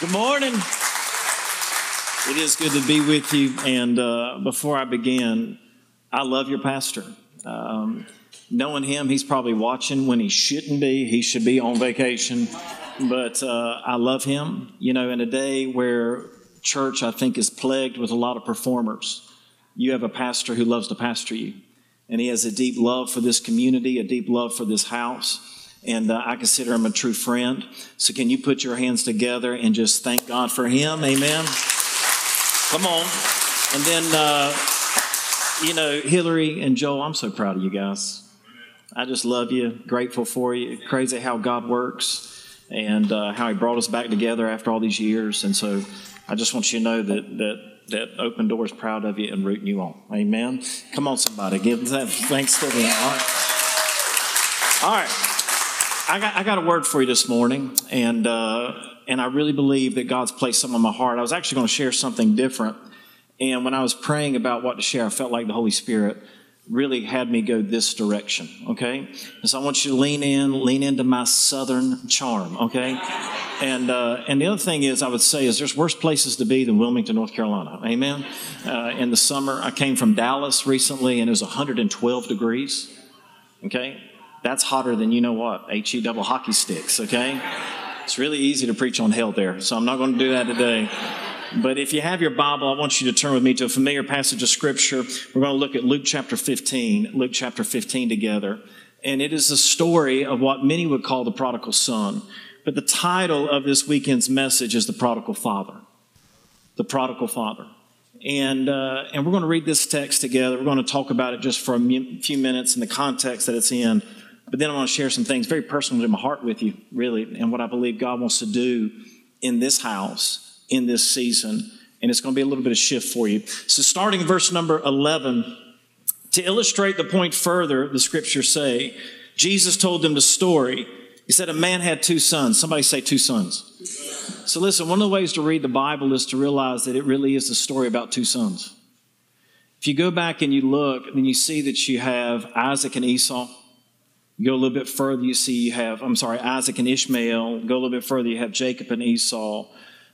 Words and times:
Good 0.00 0.12
morning. 0.12 0.54
It 2.28 2.36
is 2.36 2.54
good 2.54 2.70
to 2.70 2.86
be 2.86 3.00
with 3.00 3.32
you. 3.32 3.52
And 3.66 3.98
uh, 3.98 4.38
before 4.44 4.76
I 4.76 4.84
begin, 4.84 5.58
I 6.12 6.22
love 6.22 6.48
your 6.48 6.60
pastor. 6.60 7.02
Um, 7.44 8.06
knowing 8.48 8.84
him, 8.84 9.08
he's 9.08 9.24
probably 9.24 9.54
watching 9.54 10.06
when 10.06 10.20
he 10.20 10.28
shouldn't 10.28 10.78
be. 10.78 11.06
He 11.06 11.20
should 11.20 11.44
be 11.44 11.58
on 11.58 11.80
vacation. 11.80 12.46
But 13.08 13.42
uh, 13.42 13.80
I 13.84 13.96
love 13.96 14.22
him. 14.22 14.72
You 14.78 14.92
know, 14.92 15.10
in 15.10 15.20
a 15.20 15.26
day 15.26 15.66
where 15.66 16.26
church, 16.62 17.02
I 17.02 17.10
think, 17.10 17.36
is 17.36 17.50
plagued 17.50 17.98
with 17.98 18.12
a 18.12 18.16
lot 18.16 18.36
of 18.36 18.44
performers, 18.44 19.28
you 19.74 19.90
have 19.90 20.04
a 20.04 20.08
pastor 20.08 20.54
who 20.54 20.64
loves 20.64 20.86
to 20.88 20.94
pastor 20.94 21.34
you. 21.34 21.54
And 22.08 22.20
he 22.20 22.28
has 22.28 22.44
a 22.44 22.52
deep 22.52 22.76
love 22.78 23.10
for 23.10 23.20
this 23.20 23.40
community, 23.40 23.98
a 23.98 24.04
deep 24.04 24.28
love 24.28 24.54
for 24.54 24.64
this 24.64 24.86
house 24.86 25.57
and 25.88 26.10
uh, 26.10 26.22
I 26.24 26.36
consider 26.36 26.74
him 26.74 26.84
a 26.84 26.90
true 26.90 27.14
friend. 27.14 27.66
So, 27.96 28.12
can 28.12 28.28
you 28.28 28.38
put 28.38 28.62
your 28.62 28.76
hands 28.76 29.02
together 29.02 29.54
and 29.54 29.74
just 29.74 30.04
thank 30.04 30.26
God 30.28 30.52
for 30.52 30.68
him? 30.68 31.02
Amen. 31.02 31.44
Come 32.68 32.86
on. 32.86 33.06
And 33.74 33.82
then, 33.84 34.04
uh, 34.14 34.54
you 35.64 35.74
know, 35.74 36.00
Hillary 36.00 36.60
and 36.60 36.76
Joel, 36.76 37.02
I'm 37.02 37.14
so 37.14 37.30
proud 37.30 37.56
of 37.56 37.62
you 37.62 37.70
guys. 37.70 38.22
I 38.94 39.06
just 39.06 39.24
love 39.24 39.50
you, 39.50 39.80
grateful 39.86 40.24
for 40.24 40.54
you. 40.54 40.78
Crazy 40.88 41.18
how 41.18 41.38
God 41.38 41.66
works 41.68 42.60
and 42.70 43.10
uh, 43.10 43.32
how 43.32 43.48
He 43.48 43.54
brought 43.54 43.78
us 43.78 43.88
back 43.88 44.08
together 44.08 44.46
after 44.46 44.70
all 44.70 44.80
these 44.80 45.00
years. 45.00 45.42
And 45.42 45.56
so, 45.56 45.82
I 46.28 46.34
just 46.34 46.52
want 46.52 46.70
you 46.70 46.80
to 46.80 46.84
know 46.84 47.02
that 47.02 47.38
that 47.38 47.64
that 47.88 48.08
Open 48.18 48.46
Door 48.46 48.66
is 48.66 48.72
proud 48.72 49.06
of 49.06 49.18
you 49.18 49.32
and 49.32 49.46
rooting 49.46 49.66
you 49.66 49.80
on. 49.80 49.98
Amen. 50.12 50.62
Come 50.94 51.08
on, 51.08 51.16
somebody, 51.16 51.58
give 51.58 51.88
that 51.88 52.10
thanks 52.10 52.60
to 52.60 52.66
them. 52.66 52.84
All 52.84 53.10
right. 53.10 53.24
All 54.82 54.90
right. 54.92 55.37
I 56.10 56.18
got, 56.18 56.36
I 56.36 56.42
got 56.42 56.56
a 56.56 56.62
word 56.62 56.86
for 56.86 57.02
you 57.02 57.06
this 57.06 57.28
morning, 57.28 57.76
and, 57.90 58.26
uh, 58.26 58.72
and 59.06 59.20
I 59.20 59.26
really 59.26 59.52
believe 59.52 59.96
that 59.96 60.08
God's 60.08 60.32
placed 60.32 60.58
some 60.58 60.74
on 60.74 60.80
my 60.80 60.90
heart. 60.90 61.18
I 61.18 61.20
was 61.20 61.34
actually 61.34 61.56
going 61.56 61.66
to 61.66 61.72
share 61.72 61.92
something 61.92 62.34
different. 62.34 62.78
And 63.38 63.62
when 63.62 63.74
I 63.74 63.82
was 63.82 63.92
praying 63.92 64.34
about 64.34 64.62
what 64.62 64.76
to 64.76 64.82
share, 64.82 65.04
I 65.04 65.10
felt 65.10 65.30
like 65.30 65.48
the 65.48 65.52
Holy 65.52 65.70
Spirit 65.70 66.16
really 66.70 67.04
had 67.04 67.30
me 67.30 67.42
go 67.42 67.60
this 67.60 67.92
direction, 67.92 68.48
okay? 68.70 69.06
And 69.42 69.50
so 69.50 69.60
I 69.60 69.62
want 69.62 69.84
you 69.84 69.90
to 69.90 69.98
lean 69.98 70.22
in, 70.22 70.64
lean 70.64 70.82
into 70.82 71.04
my 71.04 71.24
southern 71.24 72.08
charm, 72.08 72.56
okay? 72.56 72.98
And, 73.60 73.90
uh, 73.90 74.24
and 74.28 74.40
the 74.40 74.46
other 74.46 74.58
thing 74.58 74.84
is, 74.84 75.02
I 75.02 75.08
would 75.08 75.20
say, 75.20 75.44
is 75.44 75.58
there's 75.58 75.76
worse 75.76 75.94
places 75.94 76.36
to 76.36 76.46
be 76.46 76.64
than 76.64 76.78
Wilmington, 76.78 77.16
North 77.16 77.34
Carolina, 77.34 77.80
amen? 77.84 78.24
Uh, 78.64 78.94
in 78.96 79.10
the 79.10 79.16
summer, 79.16 79.60
I 79.62 79.72
came 79.72 79.94
from 79.94 80.14
Dallas 80.14 80.66
recently, 80.66 81.20
and 81.20 81.28
it 81.28 81.32
was 81.32 81.42
112 81.42 82.28
degrees, 82.28 82.98
okay? 83.62 84.07
That's 84.42 84.62
hotter 84.62 84.94
than 84.94 85.12
you 85.12 85.20
know 85.20 85.32
what, 85.32 85.70
HE 85.70 86.00
double 86.02 86.22
hockey 86.22 86.52
sticks, 86.52 87.00
okay? 87.00 87.40
It's 88.04 88.18
really 88.18 88.38
easy 88.38 88.66
to 88.66 88.74
preach 88.74 89.00
on 89.00 89.10
hell 89.10 89.32
there, 89.32 89.60
so 89.60 89.76
I'm 89.76 89.84
not 89.84 89.96
going 89.96 90.12
to 90.12 90.18
do 90.18 90.32
that 90.32 90.44
today. 90.44 90.88
But 91.62 91.78
if 91.78 91.92
you 91.92 92.00
have 92.00 92.20
your 92.20 92.30
Bible, 92.30 92.68
I 92.72 92.78
want 92.78 93.00
you 93.00 93.10
to 93.10 93.18
turn 93.18 93.32
with 93.32 93.42
me 93.42 93.54
to 93.54 93.64
a 93.64 93.68
familiar 93.68 94.02
passage 94.02 94.42
of 94.42 94.48
Scripture. 94.48 95.02
We're 95.34 95.40
going 95.40 95.52
to 95.54 95.58
look 95.58 95.74
at 95.74 95.82
Luke 95.82 96.02
chapter 96.04 96.36
15, 96.36 97.12
Luke 97.14 97.30
chapter 97.32 97.64
15 97.64 98.08
together. 98.08 98.60
And 99.02 99.22
it 99.22 99.32
is 99.32 99.50
a 99.50 99.56
story 99.56 100.24
of 100.24 100.40
what 100.40 100.64
many 100.64 100.86
would 100.86 101.04
call 101.04 101.24
the 101.24 101.32
prodigal 101.32 101.72
son. 101.72 102.22
But 102.64 102.74
the 102.74 102.82
title 102.82 103.48
of 103.48 103.64
this 103.64 103.88
weekend's 103.88 104.28
message 104.28 104.74
is 104.74 104.86
The 104.86 104.92
Prodigal 104.92 105.34
Father. 105.34 105.74
The 106.76 106.84
Prodigal 106.84 107.28
Father. 107.28 107.66
And, 108.24 108.68
uh, 108.68 109.04
and 109.12 109.24
we're 109.24 109.30
going 109.30 109.42
to 109.42 109.48
read 109.48 109.64
this 109.64 109.86
text 109.86 110.20
together. 110.20 110.58
We're 110.58 110.64
going 110.64 110.78
to 110.78 110.92
talk 110.92 111.10
about 111.10 111.34
it 111.34 111.40
just 111.40 111.60
for 111.60 111.74
a 111.74 111.78
few 111.78 112.36
minutes 112.36 112.74
in 112.74 112.80
the 112.80 112.86
context 112.86 113.46
that 113.46 113.54
it's 113.54 113.72
in. 113.72 114.02
But 114.50 114.58
then 114.58 114.70
I 114.70 114.74
want 114.74 114.88
to 114.88 114.94
share 114.94 115.10
some 115.10 115.24
things 115.24 115.46
very 115.46 115.62
personal 115.62 116.02
to 116.02 116.08
my 116.08 116.18
heart 116.18 116.42
with 116.42 116.62
you, 116.62 116.74
really, 116.92 117.22
and 117.38 117.52
what 117.52 117.60
I 117.60 117.66
believe 117.66 117.98
God 117.98 118.20
wants 118.20 118.38
to 118.38 118.46
do 118.46 118.90
in 119.40 119.60
this 119.60 119.80
house, 119.82 120.64
in 120.68 120.86
this 120.86 121.08
season. 121.08 121.70
And 122.00 122.10
it's 122.10 122.20
going 122.20 122.34
to 122.34 122.36
be 122.36 122.42
a 122.42 122.46
little 122.46 122.64
bit 122.64 122.72
of 122.72 122.78
shift 122.78 123.12
for 123.12 123.28
you. 123.28 123.46
So, 123.46 123.82
starting 123.82 124.20
verse 124.20 124.52
number 124.52 124.80
11, 124.80 125.56
to 126.32 126.42
illustrate 126.42 126.96
the 126.96 127.04
point 127.04 127.34
further, 127.34 127.88
the 127.88 127.98
scriptures 127.98 128.48
say, 128.52 128.96
Jesus 129.36 129.76
told 129.76 130.02
them 130.02 130.14
the 130.14 130.20
story. 130.20 130.86
He 131.26 131.32
said, 131.32 131.48
A 131.48 131.54
man 131.54 131.80
had 131.80 132.02
two 132.02 132.18
sons. 132.18 132.58
Somebody 132.58 132.82
say, 132.82 133.00
two 133.00 133.18
sons. 133.18 133.64
So, 134.46 134.60
listen, 134.60 134.88
one 134.88 135.00
of 135.00 135.08
the 135.08 135.14
ways 135.14 135.32
to 135.34 135.42
read 135.42 135.62
the 135.62 135.68
Bible 135.68 136.12
is 136.12 136.26
to 136.26 136.36
realize 136.36 136.84
that 136.84 136.96
it 136.96 137.04
really 137.04 137.34
is 137.34 137.50
a 137.50 137.54
story 137.54 137.86
about 137.86 138.12
two 138.12 138.24
sons. 138.24 138.74
If 139.80 139.86
you 139.86 139.94
go 139.94 140.10
back 140.10 140.42
and 140.42 140.52
you 140.52 140.62
look, 140.62 141.04
then 141.14 141.24
you 141.24 141.34
see 141.34 141.62
that 141.62 141.88
you 141.88 142.00
have 142.00 142.46
Isaac 142.54 142.96
and 142.96 143.04
Esau. 143.04 143.48
Go 144.42 144.52
a 144.52 144.56
little 144.56 144.70
bit 144.70 144.88
further, 144.88 145.22
you 145.22 145.34
see 145.34 145.54
you 145.54 145.72
have, 145.72 146.00
I'm 146.00 146.14
sorry, 146.14 146.38
Isaac 146.38 146.78
and 146.78 146.86
Ishmael. 146.86 147.66
Go 147.66 147.74
a 147.74 147.78
little 147.78 147.90
bit 147.90 148.04
further, 148.04 148.28
you 148.28 148.38
have 148.38 148.52
Jacob 148.52 148.90
and 148.92 149.02
Esau. 149.02 149.66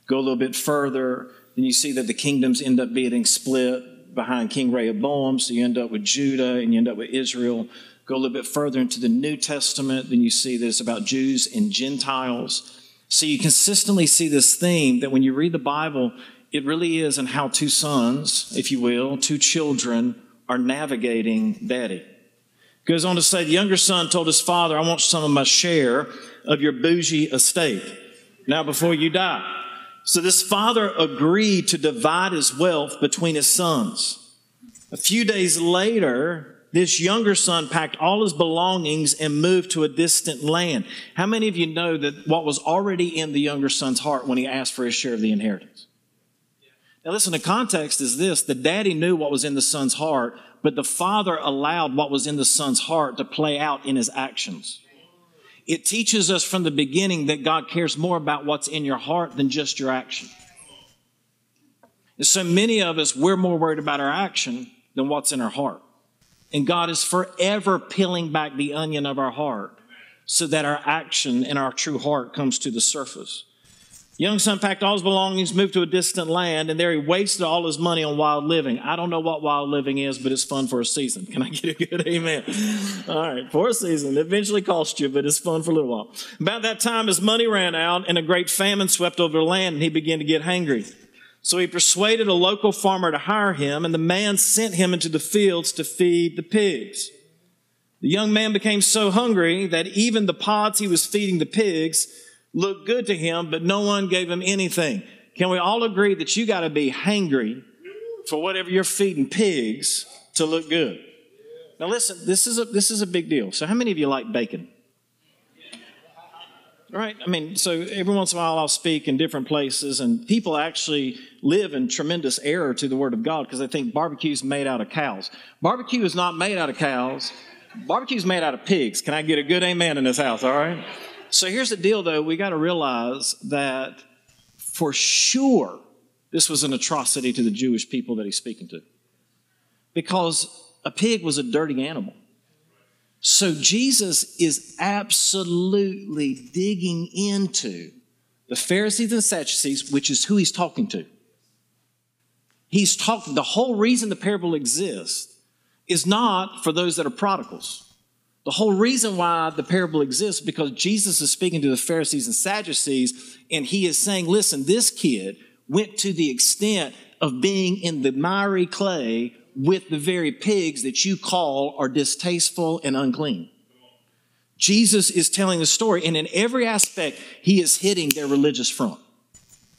Go 0.07 0.17
a 0.17 0.21
little 0.21 0.37
bit 0.37 0.57
further, 0.57 1.31
then 1.57 1.65
you 1.65 1.73
see 1.73 1.93
that 1.93 2.07
the 2.07 2.15
kingdoms 2.15 2.63
end 2.63 2.81
up 2.81 2.95
being 2.95 3.27
split 3.27 4.15
behind 4.15 4.51
King 4.51 4.73
Rehoboam. 4.73 5.39
So 5.39 5.53
you 5.53 5.65
end 5.65 5.77
up 5.77 5.91
with 5.91 6.05
Judah 6.05 6.57
and 6.57 6.73
you 6.73 6.79
end 6.79 6.89
up 6.89 6.97
with 6.97 7.11
Israel. 7.11 7.69
Go 8.07 8.15
a 8.15 8.19
little 8.19 8.33
bit 8.33 8.47
further 8.47 8.81
into 8.81 9.01
the 9.01 9.09
New 9.09 9.37
Testament, 9.37 10.11
then 10.11 10.21
you 10.21 10.31
see 10.31 10.57
that 10.57 10.67
it's 10.67 10.81
about 10.81 11.05
Jews 11.05 11.47
and 11.55 11.71
Gentiles. 11.71 12.81
So 13.09 13.27
you 13.27 13.39
consistently 13.39 14.07
see 14.07 14.29
this 14.29 14.57
theme 14.57 15.01
that 15.01 15.11
when 15.11 15.23
you 15.23 15.35
read 15.35 15.53
the 15.53 15.59
Bible, 15.59 16.13
it 16.51 16.65
really 16.65 17.01
is 17.01 17.19
in 17.19 17.27
how 17.27 17.49
two 17.49 17.69
sons, 17.69 18.55
if 18.57 18.71
you 18.71 18.81
will, 18.81 19.17
two 19.17 19.39
children 19.39 20.21
are 20.49 20.59
navigating 20.59 21.55
daddy. 21.67 22.05
Goes 22.87 23.05
on 23.05 23.17
to 23.17 23.23
say, 23.23 23.45
the 23.45 23.51
younger 23.51 23.79
son 23.79 24.11
told 24.11 24.27
his 24.27 24.41
father, 24.41 24.77
I 24.77 24.83
want 24.83 25.01
some 25.01 25.25
of 25.25 25.31
my 25.31 25.45
share 25.45 26.07
of 26.45 26.61
your 26.61 26.73
bougie 26.73 27.25
estate 27.25 27.83
now 28.47 28.63
before 28.63 28.93
you 28.95 29.09
die. 29.09 29.63
So 30.05 30.21
this 30.21 30.43
father 30.43 30.93
agreed 30.99 31.69
to 31.69 31.79
divide 31.79 32.33
his 32.33 32.57
wealth 32.57 33.01
between 33.01 33.37
his 33.37 33.47
sons. 33.47 34.21
A 34.93 34.99
few 34.99 35.25
days 35.25 35.59
later, 35.59 36.55
this 36.73 37.01
younger 37.01 37.35
son 37.35 37.69
packed 37.69 37.97
all 37.97 38.23
his 38.23 38.35
belongings 38.35 39.15
and 39.15 39.41
moved 39.41 39.71
to 39.71 39.85
a 39.85 39.89
distant 39.89 40.43
land. 40.45 40.85
How 41.15 41.25
many 41.25 41.49
of 41.49 41.57
you 41.57 41.67
know 41.67 41.97
that 41.97 42.29
what 42.29 42.45
was 42.45 42.59
already 42.59 43.19
in 43.19 43.33
the 43.33 43.41
younger 43.41 43.71
son's 43.71 44.01
heart 44.01 44.27
when 44.27 44.37
he 44.37 44.47
asked 44.47 44.75
for 44.75 44.85
his 44.85 44.95
share 44.95 45.15
of 45.15 45.21
the 45.21 45.33
inheritance? 45.33 45.87
Now, 47.05 47.13
listen, 47.13 47.33
the 47.33 47.39
context 47.39 48.01
is 48.01 48.19
this 48.19 48.43
the 48.43 48.55
daddy 48.55 48.93
knew 48.93 49.17
what 49.17 49.31
was 49.31 49.45
in 49.45 49.55
the 49.55 49.63
son's 49.63 49.95
heart, 49.95 50.39
but 50.65 50.75
the 50.75 50.83
Father 50.83 51.37
allowed 51.37 51.95
what 51.95 52.11
was 52.11 52.27
in 52.27 52.37
the 52.37 52.45
Son's 52.45 52.81
heart 52.81 53.19
to 53.19 53.25
play 53.25 53.59
out 53.59 53.85
in 53.85 53.97
his 53.97 54.11
actions. 54.15 54.81
It 55.67 55.85
teaches 55.85 56.31
us 56.31 56.43
from 56.43 56.63
the 56.63 56.71
beginning 56.71 57.27
that 57.27 57.45
God 57.45 57.69
cares 57.69 57.99
more 57.99 58.17
about 58.17 58.47
what's 58.47 58.67
in 58.67 58.83
your 58.83 58.97
heart 58.97 59.37
than 59.37 59.51
just 59.51 59.79
your 59.79 59.91
action. 59.91 60.31
And 62.17 62.27
so 62.27 62.43
many 62.43 62.81
of 62.81 62.99
us, 62.99 63.15
we're 63.15 63.37
more 63.37 63.59
worried 63.59 63.79
about 63.79 64.01
our 64.01 64.11
action 64.11 64.71
than 64.95 65.09
what's 65.09 65.33
in 65.33 65.43
our 65.43 65.51
heart. 65.51 65.83
And 66.51 66.67
God 66.67 66.89
is 66.89 67.05
forever 67.05 67.79
peeling 67.79 68.33
back 68.33 68.57
the 68.57 68.73
onion 68.73 69.05
of 69.05 69.19
our 69.19 69.33
heart 69.33 69.79
so 70.25 70.47
that 70.47 70.65
our 70.65 70.81
action 70.87 71.45
and 71.45 71.59
our 71.59 71.73
true 71.73 71.99
heart 71.99 72.33
comes 72.33 72.59
to 72.61 72.71
the 72.71 72.81
surface. 72.81 73.45
Young 74.17 74.39
son 74.39 74.61
packed 74.61 74.85
all 74.85 74.93
his 74.93 75.03
belongings, 75.03 75.53
moved 75.53 75.73
to 75.73 75.83
a 75.83 75.87
distant 75.87 76.29
land, 76.29 76.71
and 76.71 76.79
there 76.79 76.93
he 76.93 76.99
wasted 76.99 77.43
all 77.43 77.67
his 77.67 77.81
money 77.81 78.05
on 78.05 78.17
wild 78.17 78.45
living. 78.45 78.79
I 78.79 78.95
don't 78.95 79.11
know 79.11 79.19
what 79.19 79.43
wild 79.43 79.71
living 79.71 79.99
is, 79.99 80.19
but 80.19 80.31
it's 80.31 80.45
fun 80.45 80.69
for 80.69 80.81
a 80.81 80.87
season. 80.87 81.27
Can 81.27 81.43
I 81.43 81.49
get 81.49 81.81
a 81.81 81.87
good 81.87 82.07
amen? 82.07 82.45
All 83.09 83.35
right, 83.35 83.51
for 83.51 83.69
a 83.69 83.75
season. 83.75 84.17
It 84.17 84.21
eventually 84.21 84.63
cost 84.63 85.01
you, 85.01 85.09
but 85.09 85.27
it's 85.27 85.41
fun 85.41 85.65
for 85.65 85.73
a 85.73 85.75
little 85.75 85.91
while. 85.91 86.15
About 86.39 86.63
that 86.63 86.79
time, 86.79 87.09
his 87.09 87.21
money 87.21 87.49
ran 87.49 87.75
out, 87.75 88.09
and 88.09 88.17
a 88.17 88.23
great 88.23 88.49
famine 88.49 88.87
swept 88.87 89.19
over 89.19 89.39
the 89.39 89.45
land, 89.45 89.75
and 89.75 89.83
he 89.83 89.89
began 89.89 90.21
to 90.21 90.25
get 90.25 90.43
hungry. 90.43 90.87
So 91.43 91.59
he 91.59 91.67
persuaded 91.67 92.29
a 92.29 92.35
local 92.35 92.71
farmer 92.71 93.11
to 93.11 93.19
hire 93.19 93.55
him, 93.55 93.85
and 93.85 93.93
the 93.93 93.99
man 93.99 94.37
sent 94.37 94.75
him 94.75 94.95
into 94.95 95.09
the 95.09 95.19
fields 95.19 95.73
to 95.73 95.83
feed 95.83 96.37
the 96.37 96.43
pigs. 96.45 97.11
The 98.01 98.09
young 98.11 98.33
man 98.33 98.53
became 98.53 98.81
so 98.81 99.11
hungry 99.11 99.67
that 99.67 99.89
even 99.89 100.27
the 100.27 100.35
pods 100.35 100.79
he 100.79 100.87
was 100.87 101.05
feeding 101.05 101.39
the 101.39 101.47
pigs 101.47 102.07
looked 102.55 102.87
good 102.87 103.07
to 103.07 103.17
him, 103.17 103.51
but 103.51 103.63
no 103.63 103.81
one 103.81 104.09
gave 104.09 104.31
him 104.31 104.43
anything. 104.43 105.03
Can 105.35 105.51
we 105.51 105.59
all 105.59 105.83
agree 105.83 106.15
that 106.15 106.37
you 106.37 106.47
got 106.47 106.61
to 106.61 106.71
be 106.71 106.91
hangry 106.91 107.63
for 108.29 108.41
whatever 108.41 108.71
you're 108.71 108.85
feeding 108.85 109.29
pigs 109.29 110.07
to 110.35 110.47
look 110.47 110.71
good? 110.71 111.05
Now 111.81 111.89
listen, 111.89 112.19
this 112.25 112.47
is 112.47 112.59
a 112.59 112.65
this 112.65 112.91
is 112.91 113.03
a 113.03 113.07
big 113.07 113.29
deal. 113.29 113.51
So 113.53 113.67
how 113.67 113.75
many 113.75 113.91
of 113.91 113.99
you 113.99 114.07
like 114.07 114.31
bacon? 114.33 114.69
Right? 116.91 117.17
I 117.27 117.29
mean, 117.29 117.57
so 117.57 117.73
every 117.73 118.15
once 118.15 118.33
in 118.33 118.39
a 118.39 118.41
while 118.41 118.57
I'll 118.57 118.69
speak 118.69 119.09
in 119.09 119.17
different 119.17 119.49
places, 119.49 119.99
and 119.99 120.25
people 120.29 120.57
actually 120.57 121.19
live 121.43 121.75
in 121.75 121.89
tremendous 121.89 122.39
error 122.39 122.73
to 122.75 122.87
the 122.87 122.95
Word 122.95 123.15
of 123.15 123.25
God 123.25 123.47
because 123.47 123.59
they 123.59 123.67
think 123.67 123.93
barbecue 123.93 124.31
is 124.31 124.45
made 124.45 124.69
out 124.69 124.81
of 124.81 124.91
cows. 124.91 125.29
Barbecue 125.61 126.05
is 126.05 126.15
not 126.15 126.37
made 126.37 126.57
out 126.57 126.71
of 126.71 126.77
cows. 126.77 127.33
Barbecue 127.89 128.17
is 128.17 128.25
made 128.25 128.45
out 128.45 128.55
of 128.55 128.65
pigs. 128.65 129.01
Can 129.01 129.13
I 129.13 129.23
get 129.23 129.41
a 129.41 129.43
good 129.43 129.65
amen 129.65 129.99
in 129.99 130.05
this 130.05 130.19
house? 130.19 130.45
All 130.45 130.53
right. 130.53 130.85
So 131.35 131.49
here's 131.49 131.71
the 131.71 131.77
deal, 131.77 132.05
though. 132.05 132.23
We 132.23 132.37
got 132.37 132.51
to 132.51 132.57
realize 132.57 133.35
that 133.43 134.05
for 134.57 134.93
sure 134.93 135.81
this 136.31 136.49
was 136.49 136.63
an 136.63 136.73
atrocity 136.73 137.33
to 137.33 137.43
the 137.43 137.51
Jewish 137.51 137.91
people 137.91 138.15
that 138.17 138.25
he's 138.25 138.37
speaking 138.37 138.69
to. 138.69 138.81
Because 139.95 140.47
a 140.85 140.93
pig 140.93 141.25
was 141.25 141.37
a 141.37 141.43
dirty 141.43 141.85
animal. 141.89 142.15
So 143.19 143.53
Jesus 143.53 144.37
is 144.41 144.77
absolutely 144.79 146.51
digging 146.53 147.09
into 147.13 147.91
the 148.49 148.55
Pharisees 148.55 149.13
and 149.13 149.25
Sadducees, 149.25 149.91
which 149.91 150.11
is 150.11 150.27
who 150.27 150.37
he's 150.37 150.53
talking 150.53 150.87
to. 150.89 151.05
He's 152.69 152.97
talking, 152.97 153.35
the 153.35 153.43
whole 153.43 153.75
reason 153.75 154.09
the 154.09 154.15
parable 154.15 154.55
exists 154.55 155.37
is 155.89 156.07
not 156.07 156.63
for 156.63 156.71
those 156.71 156.95
that 156.95 157.07
are 157.07 157.11
prodigals. 157.11 157.94
The 158.45 158.51
whole 158.51 158.75
reason 158.75 159.17
why 159.17 159.51
the 159.51 159.63
parable 159.63 160.03
exists 160.03 160.41
because 160.41 160.71
Jesus 160.73 161.21
is 161.21 161.33
speaking 161.33 161.63
to 161.63 161.71
the 161.71 161.77
Pharisees 161.77 162.27
and 162.27 162.35
Sadducees, 162.35 163.39
and 163.51 163.65
he 163.65 163.87
is 163.87 163.97
saying, 163.97 164.27
listen, 164.27 164.65
this 164.65 164.91
kid 164.91 165.39
went 165.67 165.97
to 165.99 166.13
the 166.13 166.31
extent 166.31 166.95
of 167.23 167.41
being 167.41 167.79
in 167.79 168.03
the 168.03 168.13
miry 168.13 168.67
clay 168.67 169.35
with 169.57 169.89
the 169.89 169.99
very 169.99 170.31
pigs 170.31 170.83
that 170.83 171.05
you 171.05 171.17
call 171.17 171.75
are 171.79 171.89
distasteful 171.89 172.81
and 172.85 172.97
unclean. 172.97 173.49
Jesus 174.59 175.11
is 175.11 175.31
telling 175.31 175.59
the 175.59 175.67
story, 175.67 176.05
and 176.05 176.17
in 176.17 176.29
every 176.33 176.67
aspect, 176.67 177.19
he 177.41 177.61
is 177.61 177.79
hitting 177.79 178.11
their 178.11 178.27
religious 178.27 178.69
front, 178.69 179.01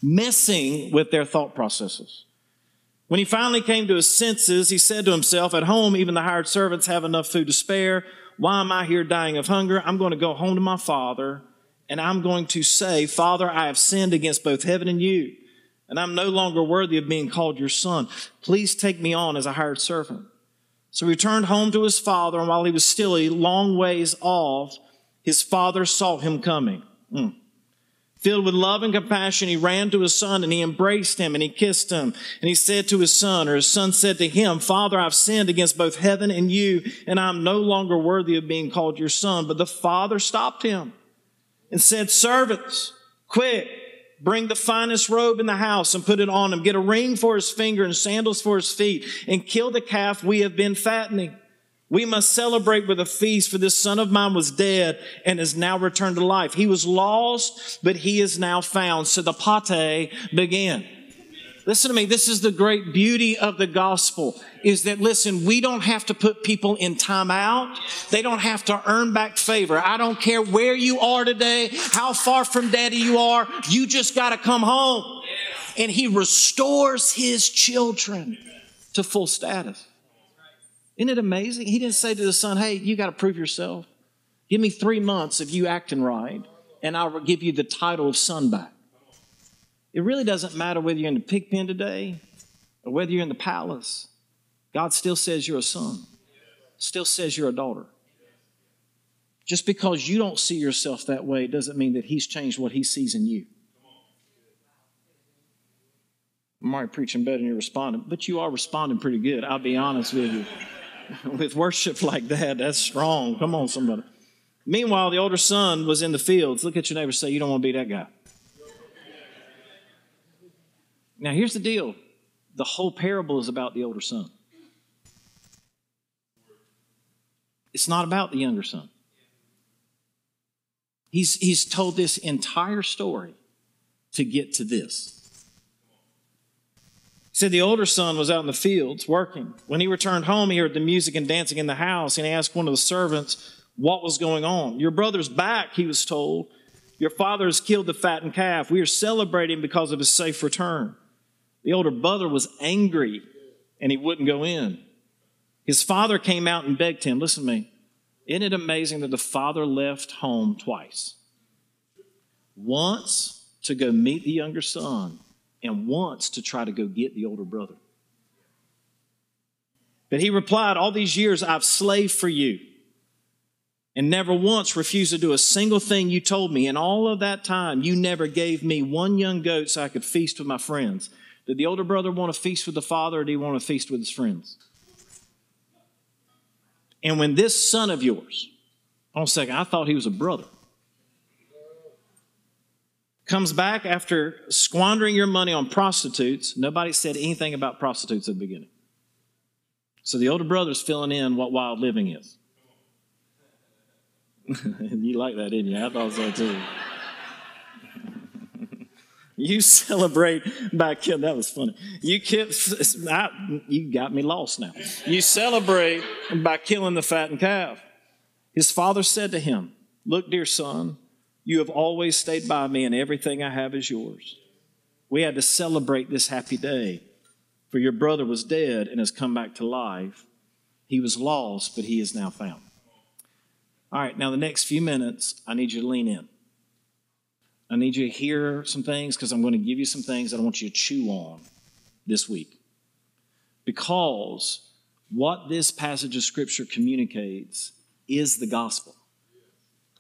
messing 0.01 0.91
with 0.91 1.11
their 1.11 1.25
thought 1.25 1.53
processes. 1.53 2.24
When 3.07 3.19
he 3.19 3.25
finally 3.25 3.61
came 3.61 3.87
to 3.87 3.95
his 3.95 4.11
senses, 4.11 4.69
he 4.69 4.77
said 4.77 5.05
to 5.05 5.11
himself, 5.11 5.53
At 5.53 5.63
home, 5.63 5.95
even 5.95 6.15
the 6.15 6.21
hired 6.21 6.47
servants 6.47 6.87
have 6.87 7.03
enough 7.03 7.27
food 7.27 7.47
to 7.47 7.53
spare. 7.53 8.03
Why 8.37 8.61
am 8.61 8.71
I 8.71 8.85
here 8.85 9.03
dying 9.03 9.37
of 9.37 9.47
hunger? 9.47 9.81
I'm 9.85 9.97
going 9.97 10.11
to 10.11 10.17
go 10.17 10.33
home 10.33 10.55
to 10.55 10.61
my 10.61 10.77
father, 10.77 11.43
and 11.87 12.01
I'm 12.01 12.21
going 12.21 12.47
to 12.47 12.63
say, 12.63 13.05
Father, 13.05 13.49
I 13.49 13.67
have 13.67 13.77
sinned 13.77 14.13
against 14.13 14.43
both 14.43 14.63
heaven 14.63 14.87
and 14.87 15.01
you, 15.01 15.35
and 15.87 15.99
I'm 15.99 16.15
no 16.15 16.29
longer 16.29 16.63
worthy 16.63 16.97
of 16.97 17.07
being 17.07 17.29
called 17.29 17.59
your 17.59 17.69
son. 17.69 18.07
Please 18.41 18.75
take 18.75 18.99
me 18.99 19.13
on 19.13 19.37
as 19.37 19.45
a 19.45 19.53
hired 19.53 19.79
servant. 19.79 20.25
So 20.89 21.05
he 21.05 21.11
returned 21.11 21.45
home 21.45 21.71
to 21.71 21.83
his 21.83 21.99
father, 21.99 22.39
and 22.39 22.47
while 22.47 22.63
he 22.63 22.71
was 22.71 22.83
still 22.83 23.15
a 23.15 23.29
long 23.29 23.77
ways 23.77 24.15
off, 24.19 24.77
his 25.21 25.41
father 25.41 25.85
saw 25.85 26.17
him 26.17 26.41
coming. 26.41 26.83
Mm. 27.13 27.35
Filled 28.25 28.45
with 28.45 28.55
love 28.55 28.81
and 28.81 28.91
compassion, 28.91 29.49
he 29.49 29.55
ran 29.55 29.91
to 29.91 30.01
his 30.01 30.15
son 30.15 30.43
and 30.43 30.51
he 30.51 30.63
embraced 30.63 31.19
him 31.19 31.35
and 31.35 31.43
he 31.43 31.47
kissed 31.47 31.91
him. 31.91 32.11
And 32.41 32.49
he 32.49 32.55
said 32.55 32.87
to 32.87 32.97
his 32.97 33.13
son, 33.13 33.47
or 33.47 33.53
his 33.53 33.67
son 33.67 33.93
said 33.93 34.17
to 34.17 34.27
him, 34.27 34.57
Father, 34.57 34.99
I've 34.99 35.13
sinned 35.13 35.47
against 35.47 35.77
both 35.77 35.97
heaven 35.97 36.31
and 36.31 36.51
you, 36.51 36.81
and 37.05 37.19
I'm 37.19 37.43
no 37.43 37.57
longer 37.57 37.95
worthy 37.95 38.35
of 38.35 38.47
being 38.47 38.71
called 38.71 38.97
your 38.97 39.09
son. 39.09 39.47
But 39.47 39.59
the 39.59 39.67
father 39.67 40.17
stopped 40.17 40.63
him 40.63 40.93
and 41.69 41.79
said, 41.79 42.09
Servants, 42.09 42.93
quick, 43.27 43.67
Bring 44.19 44.47
the 44.47 44.55
finest 44.55 45.07
robe 45.09 45.39
in 45.39 45.45
the 45.45 45.57
house 45.57 45.93
and 45.93 46.03
put 46.03 46.19
it 46.19 46.29
on 46.29 46.51
him. 46.51 46.63
Get 46.63 46.73
a 46.73 46.79
ring 46.79 47.15
for 47.17 47.35
his 47.35 47.51
finger 47.51 47.83
and 47.83 47.95
sandals 47.95 48.41
for 48.41 48.55
his 48.55 48.71
feet 48.71 49.05
and 49.27 49.45
kill 49.45 49.69
the 49.69 49.81
calf 49.81 50.23
we 50.23 50.39
have 50.39 50.55
been 50.55 50.73
fattening. 50.73 51.35
We 51.95 52.03
must 52.03 52.33
celebrate 52.33 52.89
with 52.89 52.99
a 52.99 53.05
feast 53.05 53.49
for 53.49 53.57
this 53.57 53.77
son 53.77 53.99
of 53.99 54.11
mine 54.11 54.33
was 54.33 54.51
dead 54.51 54.99
and 55.23 55.39
is 55.39 55.55
now 55.55 55.77
returned 55.79 56.17
to 56.17 56.25
life. 56.25 56.53
He 56.53 56.67
was 56.67 56.85
lost, 56.85 57.79
but 57.81 57.95
he 57.95 58.19
is 58.19 58.37
now 58.37 58.59
found. 58.59 59.07
So 59.07 59.21
the 59.21 59.31
pate 59.31 60.11
began. 60.35 60.83
Listen 61.65 61.87
to 61.87 61.95
me. 61.95 62.03
This 62.03 62.27
is 62.27 62.41
the 62.41 62.51
great 62.51 62.91
beauty 62.91 63.37
of 63.37 63.57
the 63.57 63.65
gospel 63.65 64.37
is 64.61 64.83
that, 64.83 64.99
listen, 64.99 65.45
we 65.45 65.61
don't 65.61 65.83
have 65.83 66.05
to 66.07 66.13
put 66.13 66.43
people 66.43 66.75
in 66.75 66.97
time 66.97 67.31
out. 67.31 67.79
They 68.09 68.21
don't 68.21 68.39
have 68.39 68.65
to 68.65 68.81
earn 68.85 69.13
back 69.13 69.37
favor. 69.37 69.81
I 69.81 69.95
don't 69.95 70.19
care 70.19 70.41
where 70.41 70.75
you 70.75 70.99
are 70.99 71.23
today, 71.23 71.69
how 71.71 72.11
far 72.11 72.43
from 72.43 72.71
daddy 72.71 72.97
you 72.97 73.19
are. 73.19 73.47
You 73.69 73.87
just 73.87 74.15
got 74.15 74.31
to 74.31 74.37
come 74.37 74.63
home. 74.63 75.23
And 75.77 75.89
he 75.89 76.07
restores 76.07 77.13
his 77.13 77.47
children 77.47 78.37
to 78.91 79.01
full 79.01 79.27
status. 79.27 79.87
Isn't 80.97 81.09
it 81.09 81.17
amazing? 81.17 81.67
He 81.67 81.79
didn't 81.79 81.95
say 81.95 82.13
to 82.13 82.25
the 82.25 82.33
son, 82.33 82.57
hey, 82.57 82.75
you 82.75 82.95
got 82.95 83.07
to 83.07 83.11
prove 83.11 83.37
yourself. 83.37 83.85
Give 84.49 84.61
me 84.61 84.69
three 84.69 84.99
months 84.99 85.41
of 85.41 85.49
you 85.49 85.67
acting 85.67 86.01
right, 86.01 86.41
and 86.81 86.95
I'll 86.95 87.19
give 87.19 87.43
you 87.43 87.51
the 87.51 87.63
title 87.63 88.07
of 88.07 88.15
son 88.15 88.49
back. 88.49 88.71
It 89.93 90.01
really 90.01 90.23
doesn't 90.23 90.55
matter 90.55 90.79
whether 90.81 90.99
you're 90.99 91.07
in 91.07 91.15
the 91.15 91.19
pig 91.19 91.49
pen 91.49 91.67
today 91.67 92.19
or 92.83 92.93
whether 92.93 93.11
you're 93.11 93.23
in 93.23 93.29
the 93.29 93.35
palace. 93.35 94.07
God 94.73 94.93
still 94.93 95.15
says 95.15 95.47
you're 95.47 95.59
a 95.59 95.63
son, 95.63 96.03
still 96.77 97.05
says 97.05 97.37
you're 97.37 97.49
a 97.49 97.55
daughter. 97.55 97.85
Just 99.45 99.65
because 99.65 100.07
you 100.07 100.17
don't 100.17 100.39
see 100.39 100.57
yourself 100.57 101.05
that 101.05 101.23
way 101.23 101.47
doesn't 101.47 101.77
mean 101.77 101.93
that 101.93 102.05
He's 102.05 102.27
changed 102.27 102.59
what 102.59 102.71
He 102.71 102.83
sees 102.83 103.15
in 103.15 103.25
you. 103.25 103.45
I'm 106.61 106.73
already 106.73 106.89
preaching 106.89 107.23
better 107.23 107.37
than 107.37 107.45
you're 107.45 107.55
responding, 107.55 108.03
but 108.07 108.27
you 108.27 108.39
are 108.39 108.49
responding 108.49 108.97
pretty 108.97 109.19
good. 109.19 109.43
I'll 109.43 109.59
be 109.59 109.77
honest 109.77 110.13
with 110.13 110.33
you. 110.33 110.45
with 111.25 111.55
worship 111.55 112.01
like 112.01 112.27
that, 112.29 112.57
that's 112.57 112.77
strong. 112.77 113.37
Come 113.37 113.55
on, 113.55 113.67
somebody. 113.67 114.03
Meanwhile, 114.65 115.11
the 115.11 115.17
older 115.17 115.37
son 115.37 115.85
was 115.85 116.01
in 116.01 116.11
the 116.11 116.19
fields. 116.19 116.63
Look 116.63 116.75
at 116.75 116.89
your 116.89 116.99
neighbor 116.99 117.11
say, 117.11 117.29
You 117.29 117.39
don't 117.39 117.49
want 117.49 117.61
to 117.61 117.67
be 117.67 117.71
that 117.73 117.89
guy. 117.89 118.07
Now, 121.19 121.31
here's 121.31 121.53
the 121.53 121.59
deal 121.59 121.95
the 122.55 122.63
whole 122.63 122.91
parable 122.91 123.39
is 123.39 123.47
about 123.47 123.73
the 123.73 123.83
older 123.83 124.01
son, 124.01 124.29
it's 127.73 127.87
not 127.87 128.05
about 128.05 128.31
the 128.31 128.37
younger 128.37 128.63
son. 128.63 128.89
He's, 131.09 131.35
he's 131.35 131.63
told 131.63 131.95
this 131.95 132.17
entire 132.17 132.81
story 132.81 133.35
to 134.13 134.25
get 134.25 134.53
to 134.55 134.65
this. 134.65 135.14
Said 137.35 137.51
the 137.51 137.59
older 137.59 137.85
son 137.85 138.17
was 138.17 138.31
out 138.31 138.39
in 138.39 138.47
the 138.47 138.53
fields 138.53 139.09
working. 139.09 139.55
When 139.67 139.81
he 139.81 139.87
returned 139.87 140.23
home, 140.23 140.51
he 140.51 140.57
heard 140.57 140.73
the 140.73 140.79
music 140.79 141.15
and 141.15 141.27
dancing 141.27 141.57
in 141.57 141.67
the 141.67 141.75
house, 141.75 142.17
and 142.17 142.25
he 142.25 142.31
asked 142.31 142.55
one 142.55 142.65
of 142.65 142.71
the 142.71 142.77
servants 142.77 143.61
what 143.75 144.01
was 144.01 144.17
going 144.17 144.45
on. 144.45 144.79
Your 144.79 144.89
brother's 144.89 145.27
back, 145.27 145.73
he 145.73 145.85
was 145.85 146.05
told. 146.05 146.47
Your 146.97 147.09
father 147.09 147.43
has 147.43 147.59
killed 147.59 147.87
the 147.87 147.93
fattened 147.93 148.35
calf. 148.35 148.71
We 148.71 148.79
are 148.79 148.85
celebrating 148.85 149.59
because 149.59 149.91
of 149.91 149.99
his 149.99 150.09
safe 150.09 150.41
return. 150.43 150.95
The 151.65 151.73
older 151.73 151.91
brother 151.91 152.29
was 152.29 152.47
angry 152.61 153.21
and 153.81 153.91
he 153.91 153.97
wouldn't 153.97 154.29
go 154.29 154.45
in. 154.45 154.79
His 155.65 155.83
father 155.83 156.17
came 156.17 156.47
out 156.47 156.63
and 156.63 156.77
begged 156.77 157.03
him. 157.03 157.19
Listen 157.19 157.45
to 157.45 157.51
me. 157.51 157.69
Isn't 158.25 158.43
it 158.43 158.53
amazing 158.53 159.01
that 159.01 159.11
the 159.11 159.17
father 159.17 159.65
left 159.65 160.09
home 160.09 160.55
twice? 160.57 161.15
Once 162.55 163.57
to 163.63 163.75
go 163.75 163.91
meet 163.91 164.23
the 164.23 164.31
younger 164.31 164.61
son, 164.61 165.19
and 165.65 165.87
once 165.87 166.29
to 166.31 166.41
try 166.41 166.65
to 166.65 166.71
go 166.71 166.87
get 166.87 167.15
the 167.15 167.25
older 167.25 167.43
brother. 167.43 167.75
But 170.09 170.19
he 170.19 170.29
replied, 170.29 170.77
All 170.77 170.91
these 170.91 171.17
years 171.17 171.43
I've 171.43 171.63
slaved 171.63 172.13
for 172.13 172.29
you 172.29 172.59
and 173.95 174.09
never 174.09 174.33
once 174.33 174.75
refused 174.75 175.11
to 175.11 175.17
do 175.17 175.33
a 175.33 175.37
single 175.37 175.79
thing 175.79 176.09
you 176.09 176.19
told 176.19 176.51
me. 176.51 176.67
And 176.67 176.77
all 176.77 177.07
of 177.07 177.19
that 177.19 177.43
time, 177.43 177.81
you 177.81 177.95
never 177.95 178.27
gave 178.27 178.63
me 178.63 178.81
one 178.81 179.17
young 179.17 179.41
goat 179.41 179.69
so 179.69 179.83
I 179.83 179.89
could 179.89 180.03
feast 180.03 180.39
with 180.39 180.47
my 180.47 180.57
friends. 180.57 181.09
Did 181.47 181.57
the 181.57 181.65
older 181.65 181.83
brother 181.83 182.11
want 182.11 182.33
to 182.33 182.39
feast 182.39 182.65
with 182.65 182.75
the 182.75 182.81
father 182.81 183.19
or 183.19 183.23
did 183.23 183.31
he 183.31 183.37
want 183.37 183.59
to 183.59 183.65
feast 183.65 183.89
with 183.89 184.01
his 184.01 184.11
friends? 184.11 184.57
And 187.03 187.19
when 187.19 187.35
this 187.35 187.69
son 187.69 187.89
of 187.89 188.03
yours, 188.03 188.49
on 189.13 189.23
a 189.23 189.27
second, 189.27 189.55
I 189.55 189.63
thought 189.63 189.87
he 189.87 189.95
was 189.95 190.07
a 190.07 190.11
brother, 190.11 190.45
comes 193.25 193.53
back 193.53 193.85
after 193.85 194.35
squandering 194.49 195.15
your 195.15 195.27
money 195.27 195.53
on 195.53 195.69
prostitutes, 195.69 196.55
nobody 196.57 196.91
said 196.91 197.17
anything 197.17 197.53
about 197.53 197.79
prostitutes 197.79 198.27
at 198.27 198.35
the 198.35 198.39
beginning. 198.39 198.69
So 200.03 200.17
the 200.17 200.29
older 200.29 200.43
brother's 200.43 200.81
filling 200.81 201.11
in 201.11 201.35
what 201.35 201.51
wild 201.51 201.79
living 201.79 202.09
is. 202.09 202.37
you 204.47 205.17
like 205.17 205.35
that, 205.35 205.49
didn't 205.49 205.71
you? 205.71 205.83
I 205.83 205.89
thought 205.89 206.13
so 206.13 206.31
too. 206.31 206.59
You 209.37 209.59
celebrate 209.59 210.43
by 210.71 210.95
killing. 210.95 211.23
That 211.23 211.35
was 211.35 211.49
funny. 211.49 211.75
You 212.01 212.21
kill. 212.21 212.47
I, 213.11 213.29
you 213.67 213.91
got 213.91 214.13
me 214.13 214.21
lost 214.21 214.61
now. 214.61 214.71
You 215.05 215.19
celebrate 215.19 216.03
by 216.33 216.55
killing 216.55 216.93
the 216.93 217.01
fattened 217.01 217.41
calf. 217.41 217.83
His 218.53 218.71
father 218.71 219.03
said 219.03 219.31
to 219.31 219.39
him, 219.39 219.73
"Look, 220.05 220.31
dear 220.31 220.45
son, 220.45 220.97
you 221.45 221.59
have 221.59 221.69
always 221.69 222.17
stayed 222.17 222.47
by 222.47 222.67
me, 222.67 222.83
and 222.83 222.93
everything 222.93 223.43
I 223.43 223.51
have 223.51 223.75
is 223.75 223.89
yours. 223.89 224.35
We 225.09 225.21
had 225.21 225.35
to 225.35 225.41
celebrate 225.41 226.09
this 226.09 226.27
happy 226.27 226.57
day, 226.57 227.03
for 227.69 227.77
your 227.77 227.91
brother 227.91 228.25
was 228.25 228.43
dead 228.43 228.87
and 228.87 228.99
has 228.99 229.11
come 229.11 229.33
back 229.33 229.53
to 229.55 229.65
life. 229.65 230.25
He 230.87 230.99
was 230.99 231.17
lost, 231.17 231.75
but 231.75 231.85
he 231.85 231.99
is 231.99 232.15
now 232.15 232.31
found." 232.31 232.61
All 233.91 234.01
right. 234.01 234.17
Now, 234.17 234.31
the 234.31 234.37
next 234.37 234.65
few 234.65 234.81
minutes, 234.81 235.41
I 235.47 235.53
need 235.53 235.71
you 235.71 235.81
to 235.81 235.87
lean 235.87 236.07
in. 236.07 236.27
I 237.69 237.75
need 237.75 237.95
you 237.95 238.07
to 238.07 238.13
hear 238.13 238.65
some 238.65 238.83
things 238.83 239.15
because 239.15 239.31
I'm 239.31 239.41
going 239.41 239.53
to 239.53 239.57
give 239.57 239.79
you 239.79 239.85
some 239.85 240.01
things 240.01 240.31
that 240.31 240.39
I 240.39 240.43
want 240.43 240.61
you 240.61 240.69
to 240.69 240.75
chew 240.75 241.07
on 241.09 241.41
this 242.05 242.27
week. 242.27 242.59
Because 243.63 244.61
what 245.09 245.49
this 245.49 245.71
passage 245.71 246.15
of 246.15 246.23
Scripture 246.23 246.65
communicates 246.65 247.71
is 248.07 248.37
the 248.37 248.47
gospel 248.47 248.95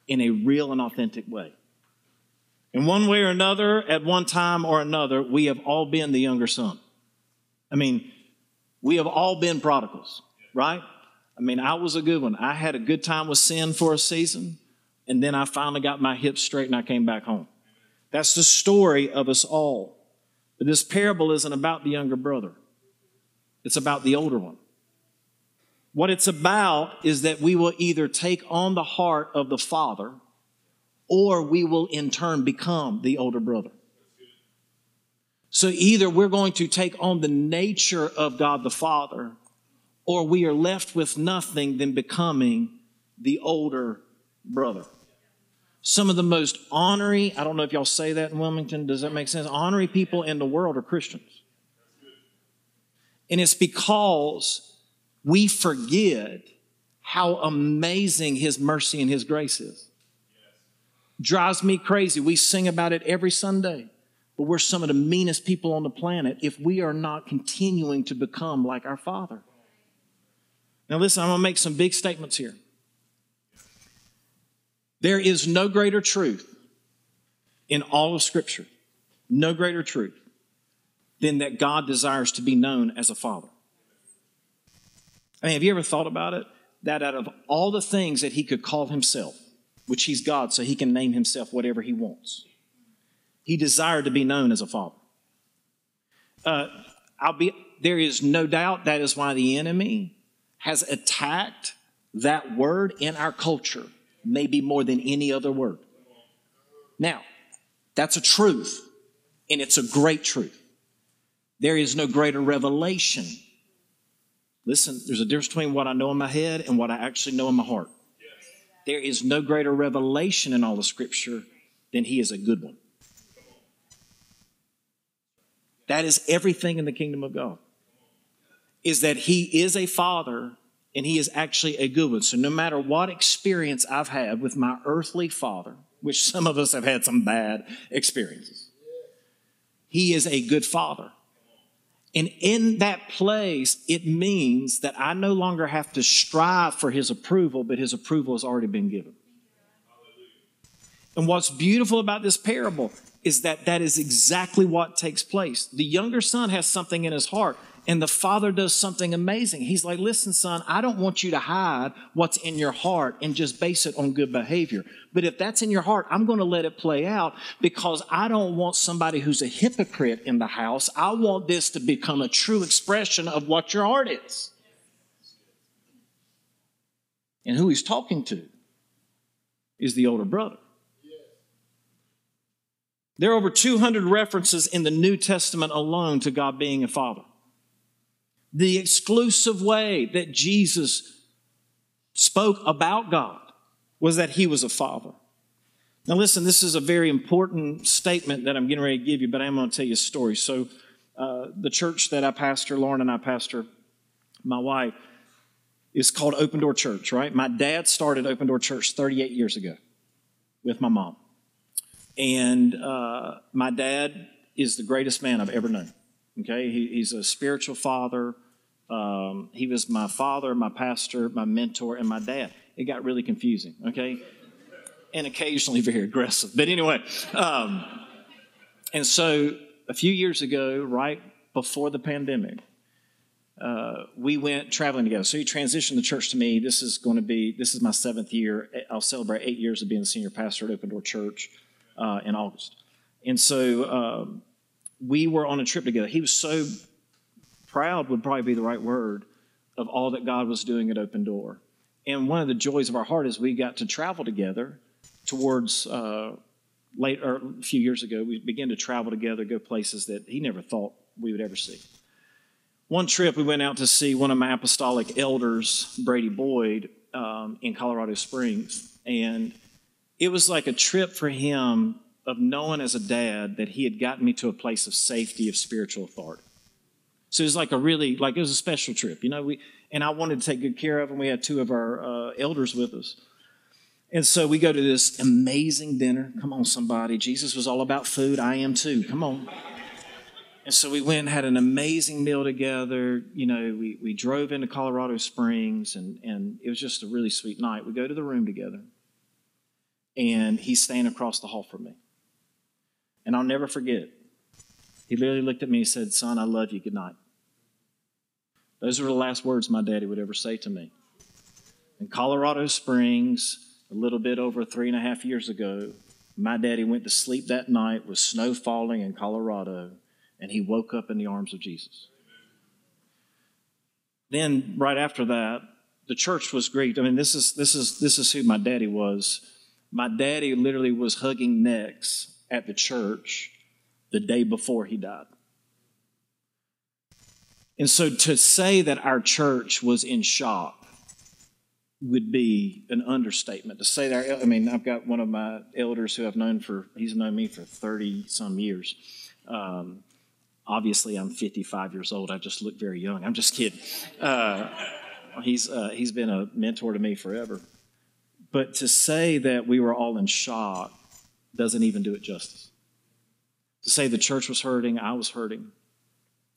in 0.07 0.21
a 0.21 0.29
real 0.29 0.71
and 0.71 0.81
authentic 0.81 1.25
way. 1.27 1.53
In 2.73 2.85
one 2.85 3.07
way 3.07 3.21
or 3.21 3.29
another, 3.29 3.83
at 3.89 4.03
one 4.03 4.25
time 4.25 4.65
or 4.65 4.81
another, 4.81 5.21
we 5.23 5.45
have 5.45 5.59
all 5.65 5.85
been 5.85 6.11
the 6.11 6.19
younger 6.19 6.47
son. 6.47 6.79
I 7.71 7.75
mean, 7.75 8.11
we 8.81 8.97
have 8.97 9.07
all 9.07 9.39
been 9.39 9.61
prodigals, 9.61 10.21
right? 10.53 10.81
I 11.37 11.41
mean, 11.41 11.59
I 11.59 11.75
was 11.75 11.95
a 11.95 12.01
good 12.01 12.21
one. 12.21 12.35
I 12.35 12.53
had 12.53 12.75
a 12.75 12.79
good 12.79 13.03
time 13.03 13.27
with 13.27 13.37
sin 13.37 13.73
for 13.73 13.93
a 13.93 13.97
season, 13.97 14.57
and 15.07 15.23
then 15.23 15.35
I 15.35 15.45
finally 15.45 15.81
got 15.81 16.01
my 16.01 16.15
hips 16.15 16.41
straight 16.41 16.67
and 16.67 16.75
I 16.75 16.81
came 16.81 17.05
back 17.05 17.23
home. 17.23 17.47
That's 18.11 18.35
the 18.35 18.43
story 18.43 19.11
of 19.11 19.27
us 19.27 19.43
all. 19.43 19.97
But 20.57 20.67
this 20.67 20.83
parable 20.83 21.31
isn't 21.31 21.51
about 21.51 21.83
the 21.83 21.89
younger 21.91 22.15
brother, 22.15 22.51
it's 23.63 23.77
about 23.77 24.03
the 24.03 24.15
older 24.15 24.37
one. 24.37 24.57
What 25.95 26.09
it's 26.09 26.27
about 26.27 27.05
is 27.05 27.21
that 27.21 27.39
we 27.39 27.55
will 27.55 27.71
either 27.77 28.09
take 28.09 28.43
on 28.49 28.75
the 28.75 28.83
heart 28.83 29.31
of 29.33 29.47
the 29.47 29.57
father 29.57 30.11
or 31.07 31.41
we 31.41 31.63
will 31.63 31.85
in 31.85 32.09
turn 32.09 32.43
become 32.43 32.99
the 33.01 33.17
older 33.17 33.39
brother. 33.39 33.69
So 35.49 35.69
either 35.69 36.09
we're 36.09 36.27
going 36.27 36.51
to 36.53 36.67
take 36.67 36.97
on 36.99 37.21
the 37.21 37.29
nature 37.29 38.09
of 38.09 38.37
God 38.37 38.63
the 38.63 38.69
Father 38.69 39.31
or 40.05 40.27
we 40.27 40.43
are 40.43 40.51
left 40.51 40.97
with 40.97 41.17
nothing 41.17 41.77
than 41.77 41.93
becoming 41.93 42.71
the 43.17 43.39
older 43.39 44.01
brother. 44.43 44.83
Some 45.81 46.09
of 46.09 46.17
the 46.17 46.23
most 46.23 46.57
honorary, 46.73 47.33
I 47.37 47.45
don't 47.45 47.55
know 47.55 47.63
if 47.63 47.71
y'all 47.71 47.85
say 47.85 48.11
that 48.11 48.31
in 48.31 48.37
Wilmington, 48.37 48.85
does 48.85 48.99
that 48.99 49.13
make 49.13 49.29
sense? 49.29 49.47
Honorary 49.47 49.87
people 49.87 50.23
in 50.23 50.39
the 50.39 50.45
world 50.45 50.75
are 50.75 50.81
Christians. 50.81 51.43
And 53.29 53.39
it's 53.39 53.53
because 53.53 54.74
we 55.25 55.47
forget 55.47 56.41
how 57.01 57.37
amazing 57.37 58.35
His 58.35 58.59
mercy 58.59 59.01
and 59.01 59.09
His 59.09 59.23
grace 59.23 59.59
is. 59.59 59.89
Drives 61.19 61.63
me 61.63 61.77
crazy. 61.77 62.19
We 62.19 62.35
sing 62.35 62.67
about 62.67 62.93
it 62.93 63.01
every 63.03 63.31
Sunday, 63.31 63.87
but 64.37 64.43
we're 64.43 64.59
some 64.59 64.83
of 64.83 64.87
the 64.87 64.93
meanest 64.93 65.45
people 65.45 65.73
on 65.73 65.83
the 65.83 65.89
planet 65.89 66.37
if 66.41 66.59
we 66.59 66.81
are 66.81 66.93
not 66.93 67.25
continuing 67.25 68.03
to 68.05 68.15
become 68.15 68.65
like 68.65 68.85
our 68.85 68.97
Father. 68.97 69.41
Now, 70.89 70.97
listen, 70.97 71.23
I'm 71.23 71.29
going 71.29 71.39
to 71.39 71.43
make 71.43 71.57
some 71.57 71.73
big 71.73 71.93
statements 71.93 72.37
here. 72.37 72.53
There 75.01 75.19
is 75.19 75.47
no 75.47 75.67
greater 75.67 76.01
truth 76.01 76.55
in 77.67 77.81
all 77.81 78.13
of 78.13 78.21
Scripture, 78.21 78.65
no 79.29 79.53
greater 79.53 79.81
truth 79.81 80.19
than 81.19 81.39
that 81.39 81.57
God 81.57 81.87
desires 81.87 82.31
to 82.33 82.41
be 82.41 82.55
known 82.55 82.91
as 82.97 83.09
a 83.09 83.15
Father. 83.15 83.47
I 85.45 85.49
mean, 85.49 85.53
have 85.53 85.63
you 85.63 85.69
ever 85.69 85.83
thought 85.83 86.07
about 86.07 86.33
it? 86.33 86.47
That 86.81 87.03
out 87.03 87.13
of 87.13 87.29
all 87.47 87.69
the 87.69 87.79
things 87.79 88.21
that 88.21 88.33
He 88.33 88.43
could 88.43 88.63
call 88.63 88.87
Himself, 88.87 89.35
which 89.85 90.05
He's 90.05 90.21
God, 90.21 90.51
so 90.51 90.63
He 90.63 90.75
can 90.75 90.91
name 90.91 91.13
Himself 91.13 91.53
whatever 91.53 91.83
He 91.83 91.93
wants, 91.93 92.45
He 93.43 93.55
desired 93.55 94.05
to 94.05 94.11
be 94.11 94.23
known 94.23 94.51
as 94.51 94.61
a 94.61 94.65
Father. 94.65 94.95
Uh, 96.43 96.69
I'll 97.19 97.37
be, 97.37 97.53
there 97.79 97.99
is 97.99 98.23
no 98.23 98.47
doubt 98.47 98.85
that 98.85 99.01
is 99.01 99.15
why 99.15 99.35
the 99.35 99.59
enemy 99.59 100.17
has 100.57 100.81
attacked 100.81 101.73
that 102.15 102.57
word 102.57 102.95
in 102.99 103.15
our 103.15 103.31
culture 103.31 103.85
maybe 104.23 104.61
more 104.61 104.83
than 104.83 104.99
any 104.99 105.31
other 105.31 105.51
word. 105.51 105.77
Now, 106.97 107.21
that's 107.93 108.17
a 108.17 108.21
truth, 108.21 108.81
and 109.47 109.61
it's 109.61 109.77
a 109.77 109.83
great 109.83 110.23
truth. 110.23 110.59
There 111.59 111.77
is 111.77 111.95
no 111.95 112.07
greater 112.07 112.41
revelation. 112.41 113.25
Listen, 114.65 114.99
there's 115.05 115.21
a 115.21 115.25
difference 115.25 115.47
between 115.47 115.73
what 115.73 115.87
I 115.87 115.93
know 115.93 116.11
in 116.11 116.17
my 116.17 116.27
head 116.27 116.61
and 116.67 116.77
what 116.77 116.91
I 116.91 116.97
actually 116.97 117.35
know 117.35 117.49
in 117.49 117.55
my 117.55 117.63
heart. 117.63 117.89
There 118.85 118.99
is 118.99 119.23
no 119.23 119.41
greater 119.41 119.73
revelation 119.73 120.53
in 120.53 120.63
all 120.63 120.75
the 120.75 120.83
Scripture 120.83 121.43
than 121.93 122.03
He 122.03 122.19
is 122.19 122.31
a 122.31 122.37
good 122.37 122.61
one. 122.61 122.77
That 125.87 126.05
is 126.05 126.23
everything 126.27 126.79
in 126.79 126.85
the 126.85 126.91
kingdom 126.91 127.23
of 127.23 127.33
God. 127.33 127.57
Is 128.83 129.01
that 129.01 129.17
He 129.17 129.61
is 129.61 129.75
a 129.75 129.85
Father 129.85 130.53
and 130.95 131.05
he 131.05 131.19
is 131.19 131.29
actually 131.33 131.77
a 131.77 131.89
good 131.89 132.09
one. 132.09 132.21
So 132.21 132.37
no 132.37 132.49
matter 132.49 132.79
what 132.79 133.09
experience 133.09 133.85
I've 133.85 134.07
had 134.07 134.41
with 134.41 134.55
my 134.55 134.77
earthly 134.85 135.27
father, 135.27 135.75
which 136.01 136.23
some 136.23 136.47
of 136.47 136.57
us 136.57 136.71
have 136.71 136.85
had 136.85 137.03
some 137.03 137.25
bad 137.25 137.65
experiences, 137.91 138.69
he 139.89 140.13
is 140.13 140.25
a 140.25 140.45
good 140.47 140.65
father. 140.65 141.11
And 142.15 142.31
in 142.39 142.77
that 142.77 143.09
place, 143.09 143.83
it 143.89 144.07
means 144.07 144.79
that 144.79 144.97
I 144.97 145.13
no 145.13 145.33
longer 145.33 145.67
have 145.67 145.91
to 145.93 146.01
strive 146.01 146.75
for 146.75 146.89
his 146.89 147.09
approval, 147.09 147.65
but 147.65 147.77
his 147.77 147.91
approval 147.91 148.33
has 148.33 148.43
already 148.43 148.67
been 148.67 148.87
given. 148.87 149.13
And 151.17 151.27
what's 151.27 151.49
beautiful 151.49 151.99
about 151.99 152.23
this 152.23 152.37
parable 152.37 152.91
is 153.23 153.41
that 153.41 153.65
that 153.65 153.81
is 153.81 153.97
exactly 153.97 154.65
what 154.65 154.95
takes 154.95 155.23
place. 155.23 155.65
The 155.65 155.83
younger 155.83 156.21
son 156.21 156.49
has 156.51 156.65
something 156.65 157.03
in 157.03 157.11
his 157.11 157.27
heart 157.27 157.57
and 157.87 158.01
the 158.01 158.07
father 158.07 158.51
does 158.51 158.73
something 158.73 159.13
amazing. 159.13 159.61
He's 159.61 159.85
like, 159.85 159.99
listen, 159.99 160.33
son, 160.33 160.63
I 160.67 160.81
don't 160.81 160.97
want 160.97 161.23
you 161.23 161.31
to 161.31 161.39
hide 161.39 161.93
what's 162.13 162.37
in 162.37 162.57
your 162.57 162.71
heart 162.71 163.17
and 163.21 163.35
just 163.35 163.59
base 163.59 163.85
it 163.85 163.95
on 163.97 164.13
good 164.13 164.31
behavior. 164.31 164.83
But 165.13 165.23
if 165.23 165.37
that's 165.37 165.61
in 165.61 165.69
your 165.69 165.83
heart, 165.83 166.07
I'm 166.09 166.25
going 166.25 166.39
to 166.39 166.45
let 166.45 166.65
it 166.65 166.77
play 166.77 167.05
out 167.05 167.35
because 167.61 168.01
I 168.09 168.27
don't 168.27 168.55
want 168.55 168.75
somebody 168.75 169.19
who's 169.19 169.41
a 169.41 169.47
hypocrite 169.47 170.23
in 170.25 170.39
the 170.39 170.47
house. 170.47 170.89
I 170.95 171.11
want 171.13 171.47
this 171.47 171.69
to 171.71 171.79
become 171.79 172.21
a 172.21 172.27
true 172.27 172.63
expression 172.63 173.27
of 173.27 173.47
what 173.47 173.73
your 173.73 173.85
heart 173.85 174.09
is. 174.09 174.51
And 177.45 177.55
who 177.55 177.69
he's 177.69 177.83
talking 177.83 178.25
to 178.25 178.41
is 179.77 179.93
the 179.93 180.07
older 180.07 180.25
brother. 180.25 180.57
There 183.17 183.31
are 183.31 183.35
over 183.35 183.51
200 183.51 184.03
references 184.03 184.65
in 184.65 184.83
the 184.83 184.91
New 184.91 185.15
Testament 185.15 185.71
alone 185.71 186.19
to 186.21 186.31
God 186.31 186.57
being 186.57 186.83
a 186.83 186.87
father 186.87 187.21
the 188.55 188.77
exclusive 188.77 189.61
way 189.61 190.05
that 190.05 190.31
Jesus 190.31 191.11
spoke 192.13 192.57
about 192.65 193.11
God 193.11 193.41
was 193.99 194.15
that 194.15 194.31
he 194.31 194.47
was 194.47 194.63
a 194.63 194.69
father. 194.69 195.11
Now, 196.07 196.15
listen, 196.15 196.45
this 196.45 196.63
is 196.63 196.73
a 196.73 196.79
very 196.79 197.09
important 197.09 197.85
statement 197.85 198.45
that 198.45 198.55
I'm 198.55 198.67
getting 198.67 198.83
ready 198.83 198.97
to 198.97 199.03
give 199.03 199.21
you, 199.21 199.27
but 199.27 199.41
I'm 199.41 199.55
going 199.55 199.69
to 199.69 199.75
tell 199.75 199.85
you 199.85 199.93
a 199.93 199.97
story. 199.97 200.37
So, 200.37 200.69
uh, 201.17 201.47
the 201.55 201.69
church 201.69 202.11
that 202.11 202.23
I 202.23 202.31
pastor, 202.31 202.77
Lauren 202.77 203.01
and 203.01 203.11
I 203.11 203.17
pastor, 203.17 203.65
my 204.43 204.59
wife, 204.59 204.93
is 205.93 206.11
called 206.11 206.35
Open 206.35 206.61
Door 206.61 206.75
Church, 206.75 207.11
right? 207.11 207.33
My 207.33 207.49
dad 207.49 207.89
started 207.89 208.25
Open 208.25 208.47
Door 208.47 208.59
Church 208.59 208.93
38 208.93 209.31
years 209.31 209.57
ago 209.57 209.75
with 210.63 210.79
my 210.79 210.89
mom. 210.89 211.17
And 212.17 212.73
uh, 212.75 213.39
my 213.51 213.71
dad 213.71 214.27
is 214.55 214.77
the 214.77 214.83
greatest 214.83 215.21
man 215.21 215.41
I've 215.41 215.49
ever 215.49 215.67
known. 215.67 215.93
Okay, 216.39 216.69
he, 216.69 216.87
he's 216.87 217.11
a 217.11 217.23
spiritual 217.23 217.75
father, 217.75 218.35
um, 218.89 219.49
he 219.53 219.67
was 219.67 219.89
my 219.89 220.07
father, 220.07 220.53
my 220.53 220.69
pastor, 220.69 221.29
my 221.29 221.45
mentor, 221.45 221.95
and 221.95 222.07
my 222.07 222.19
dad. 222.19 222.53
It 222.77 222.85
got 222.85 223.03
really 223.03 223.23
confusing, 223.23 223.75
okay? 223.87 224.21
And 225.13 225.25
occasionally 225.25 225.81
very 225.81 226.01
aggressive. 226.01 226.51
But 226.55 226.67
anyway, 226.67 227.01
um, 227.33 227.85
and 228.93 229.05
so 229.05 229.57
a 229.87 229.93
few 229.93 230.11
years 230.11 230.41
ago, 230.41 230.83
right 230.83 231.21
before 231.53 231.89
the 231.89 231.99
pandemic, 231.99 232.59
uh, 233.59 234.03
we 234.17 234.35
went 234.35 234.71
traveling 234.71 235.05
together. 235.05 235.23
So 235.23 235.37
he 235.37 235.45
transitioned 235.45 235.95
the 235.95 236.01
church 236.01 236.29
to 236.31 236.37
me. 236.37 236.59
This 236.59 236.81
is 236.81 236.97
going 236.97 237.15
to 237.15 237.21
be, 237.21 237.55
this 237.57 237.73
is 237.73 237.81
my 237.81 237.91
seventh 237.91 238.33
year. 238.33 238.69
I'll 238.91 238.99
celebrate 238.99 239.41
eight 239.43 239.57
years 239.57 239.81
of 239.81 239.87
being 239.87 240.01
the 240.01 240.05
senior 240.05 240.29
pastor 240.29 240.65
at 240.65 240.71
Open 240.71 240.89
Door 240.89 241.03
Church 241.03 241.49
uh, 241.97 242.19
in 242.25 242.35
August. 242.35 242.75
And 243.25 243.39
so 243.39 243.89
um, 243.89 244.41
we 244.99 245.27
were 245.27 245.47
on 245.47 245.59
a 245.61 245.65
trip 245.65 245.85
together. 245.85 246.07
He 246.07 246.21
was 246.21 246.33
so 246.33 246.67
proud 247.75 248.07
would 248.07 248.23
probably 248.23 248.41
be 248.41 248.53
the 248.53 248.61
right 248.61 248.81
word 248.81 249.25
of 249.77 249.89
all 249.89 250.11
that 250.11 250.25
God 250.25 250.47
was 250.47 250.63
doing 250.63 250.91
at 250.91 250.97
Open 250.97 251.25
Door. 251.25 251.59
And 252.07 252.29
one 252.29 252.39
of 252.39 252.47
the 252.47 252.53
joys 252.53 252.87
of 252.87 252.95
our 252.95 253.03
heart 253.03 253.27
is 253.27 253.37
we 253.37 253.53
got 253.53 253.75
to 253.77 253.85
travel 253.85 254.23
together 254.23 254.79
towards 255.25 255.85
uh, 255.85 256.37
late 256.97 257.21
or 257.21 257.35
a 257.35 257.61
few 257.61 257.81
years 257.81 258.01
ago. 258.01 258.23
We 258.23 258.39
began 258.39 258.69
to 258.69 258.77
travel 258.77 259.11
together, 259.11 259.43
go 259.43 259.59
places 259.59 260.05
that 260.05 260.23
he 260.25 260.39
never 260.39 260.61
thought 260.61 260.93
we 261.19 261.33
would 261.33 261.41
ever 261.41 261.57
see. 261.57 261.81
One 262.87 263.07
trip, 263.07 263.35
we 263.35 263.43
went 263.43 263.61
out 263.61 263.75
to 263.77 263.87
see 263.87 264.15
one 264.15 264.31
of 264.31 264.37
my 264.37 264.53
apostolic 264.53 265.17
elders, 265.17 265.99
Brady 266.05 266.29
Boyd, 266.29 266.87
um, 267.13 267.57
in 267.61 267.73
Colorado 267.73 268.13
Springs. 268.13 268.97
And 269.05 269.51
it 270.17 270.29
was 270.29 270.49
like 270.49 270.67
a 270.67 270.73
trip 270.73 271.11
for 271.11 271.27
him 271.27 271.99
of 272.25 272.39
knowing 272.39 272.79
as 272.79 272.95
a 272.95 273.01
dad 273.01 273.57
that 273.57 273.67
he 273.67 273.83
had 273.83 273.99
gotten 273.99 274.23
me 274.23 274.31
to 274.31 274.47
a 274.47 274.53
place 274.53 274.87
of 274.87 274.93
safety, 274.93 275.49
of 275.49 275.57
spiritual 275.57 276.05
authority. 276.05 276.44
So 277.35 277.43
it 277.43 277.47
was 277.47 277.55
like 277.57 277.73
a 277.73 277.77
really, 277.77 278.15
like 278.15 278.37
it 278.37 278.39
was 278.39 278.49
a 278.49 278.55
special 278.55 278.93
trip, 278.93 279.21
you 279.21 279.29
know. 279.29 279.43
We 279.43 279.59
and 279.91 280.05
I 280.05 280.11
wanted 280.11 280.39
to 280.39 280.45
take 280.45 280.61
good 280.61 280.77
care 280.77 281.01
of 281.01 281.09
them. 281.09 281.17
We 281.17 281.27
had 281.27 281.43
two 281.43 281.59
of 281.59 281.69
our 281.69 282.01
uh, 282.01 282.29
elders 282.39 282.73
with 282.73 282.93
us. 282.93 283.19
And 284.09 284.25
so 284.25 284.47
we 284.47 284.57
go 284.57 284.71
to 284.71 284.81
this 284.81 285.19
amazing 285.19 285.97
dinner. 285.97 286.31
Come 286.39 286.53
on, 286.53 286.63
somebody. 286.63 287.17
Jesus 287.17 287.53
was 287.53 287.67
all 287.67 287.81
about 287.81 288.07
food. 288.07 288.39
I 288.39 288.55
am 288.55 288.73
too. 288.73 289.03
Come 289.03 289.21
on. 289.21 289.49
And 290.63 290.73
so 290.73 290.89
we 290.89 291.01
went 291.01 291.19
and 291.19 291.29
had 291.29 291.43
an 291.43 291.57
amazing 291.57 292.23
meal 292.23 292.45
together. 292.45 293.21
You 293.33 293.47
know, 293.47 293.75
we, 293.77 293.99
we 294.01 294.13
drove 294.13 294.53
into 294.53 294.67
Colorado 294.67 295.17
Springs 295.17 295.97
and, 295.97 296.23
and 296.23 296.57
it 296.63 296.69
was 296.69 296.79
just 296.79 297.03
a 297.03 297.07
really 297.07 297.29
sweet 297.29 297.59
night. 297.59 297.85
We 297.85 297.91
go 297.91 298.07
to 298.07 298.13
the 298.13 298.23
room 298.23 298.45
together 298.45 298.79
and 300.15 300.57
he's 300.57 300.81
staying 300.81 301.05
across 301.05 301.41
the 301.41 301.47
hall 301.47 301.63
from 301.63 301.83
me. 301.83 301.95
And 303.25 303.35
I'll 303.35 303.43
never 303.43 303.67
forget. 303.67 304.07
He 305.09 305.17
literally 305.17 305.41
looked 305.41 305.63
at 305.63 305.69
me 305.69 305.79
and 305.79 305.87
said, 305.87 306.13
Son, 306.13 306.39
I 306.39 306.45
love 306.45 306.71
you. 306.71 306.79
Good 306.79 306.93
night. 306.93 307.15
Those 308.85 309.01
were 309.01 309.07
the 309.07 309.13
last 309.13 309.43
words 309.43 309.67
my 309.67 309.81
daddy 309.81 310.05
would 310.05 310.19
ever 310.19 310.35
say 310.35 310.57
to 310.57 310.69
me. 310.69 310.91
In 311.99 312.07
Colorado 312.07 312.67
Springs, 312.67 313.57
a 313.89 313.95
little 313.95 314.19
bit 314.19 314.37
over 314.37 314.63
three 314.63 314.87
and 314.87 314.95
a 314.95 314.99
half 314.99 315.25
years 315.25 315.49
ago, 315.49 315.93
My 316.37 316.57
daddy 316.57 316.83
went 316.83 317.03
to 317.05 317.09
sleep 317.09 317.47
that 317.47 317.67
night 317.67 318.05
with 318.05 318.19
snow 318.19 318.53
falling 318.53 319.01
in 319.01 319.13
Colorado, 319.13 319.93
and 320.39 320.51
he 320.51 320.61
woke 320.61 320.93
up 320.93 321.09
in 321.09 321.17
the 321.17 321.25
arms 321.25 321.51
of 321.51 321.61
Jesus. 321.61 322.09
Then, 324.29 324.75
right 324.77 324.99
after 324.99 325.25
that, 325.25 325.61
the 326.07 326.13
church 326.13 326.53
was 326.53 326.69
great. 326.69 326.99
I 326.99 327.01
mean, 327.01 327.15
this 327.15 327.33
is 327.33 327.53
this 327.55 327.73
is 327.73 327.99
this 327.99 328.19
is 328.19 328.33
who 328.33 328.43
my 328.43 328.59
daddy 328.59 328.85
was. 328.85 329.41
My 329.91 330.09
daddy 330.15 330.53
literally 330.53 330.91
was 330.91 331.15
hugging 331.15 331.63
necks 331.63 332.37
at 332.51 332.67
the 332.67 332.73
church 332.75 333.49
the 334.11 334.19
day 334.19 334.43
before 334.43 334.85
he 334.85 334.97
died. 334.97 335.25
And 337.77 337.89
so 337.89 338.09
to 338.09 338.37
say 338.37 338.81
that 338.81 339.03
our 339.03 339.19
church 339.19 339.83
was 339.83 340.03
in 340.03 340.21
shock 340.21 340.85
would 342.01 342.31
be 342.31 342.83
an 342.89 343.01
understatement. 343.01 343.79
To 343.79 343.85
say 343.85 344.09
that, 344.09 344.41
I 344.41 344.45
mean, 344.45 344.69
I've 344.69 344.83
got 344.83 345.07
one 345.07 345.19
of 345.19 345.27
my 345.27 345.61
elders 345.75 346.15
who 346.15 346.27
I've 346.27 346.35
known 346.35 346.59
for, 346.59 346.87
he's 346.95 347.15
known 347.15 347.35
me 347.35 347.47
for 347.47 347.63
30 347.63 348.27
some 348.27 348.59
years. 348.59 348.95
Um, 349.47 350.03
obviously, 350.67 351.15
I'm 351.15 351.29
55 351.29 351.93
years 351.93 352.11
old. 352.11 352.31
I 352.31 352.37
just 352.37 352.61
look 352.61 352.75
very 352.75 352.99
young. 352.99 353.23
I'm 353.23 353.33
just 353.33 353.55
kidding. 353.55 353.79
Uh, 354.21 354.69
he's, 355.41 355.69
uh, 355.69 355.89
he's 355.89 356.11
been 356.11 356.29
a 356.29 356.49
mentor 356.53 356.93
to 356.93 356.99
me 356.99 357.15
forever. 357.15 357.59
But 358.51 358.75
to 358.75 358.87
say 358.87 359.37
that 359.39 359.67
we 359.67 359.79
were 359.79 359.93
all 359.93 360.17
in 360.17 360.27
shock 360.27 360.93
doesn't 361.55 361.83
even 361.83 362.03
do 362.03 362.13
it 362.13 362.21
justice. 362.21 362.69
To 363.83 363.89
say 363.89 364.07
the 364.07 364.17
church 364.17 364.49
was 364.49 364.61
hurting, 364.61 364.99
I 364.99 365.13
was 365.13 365.29
hurting. 365.29 365.71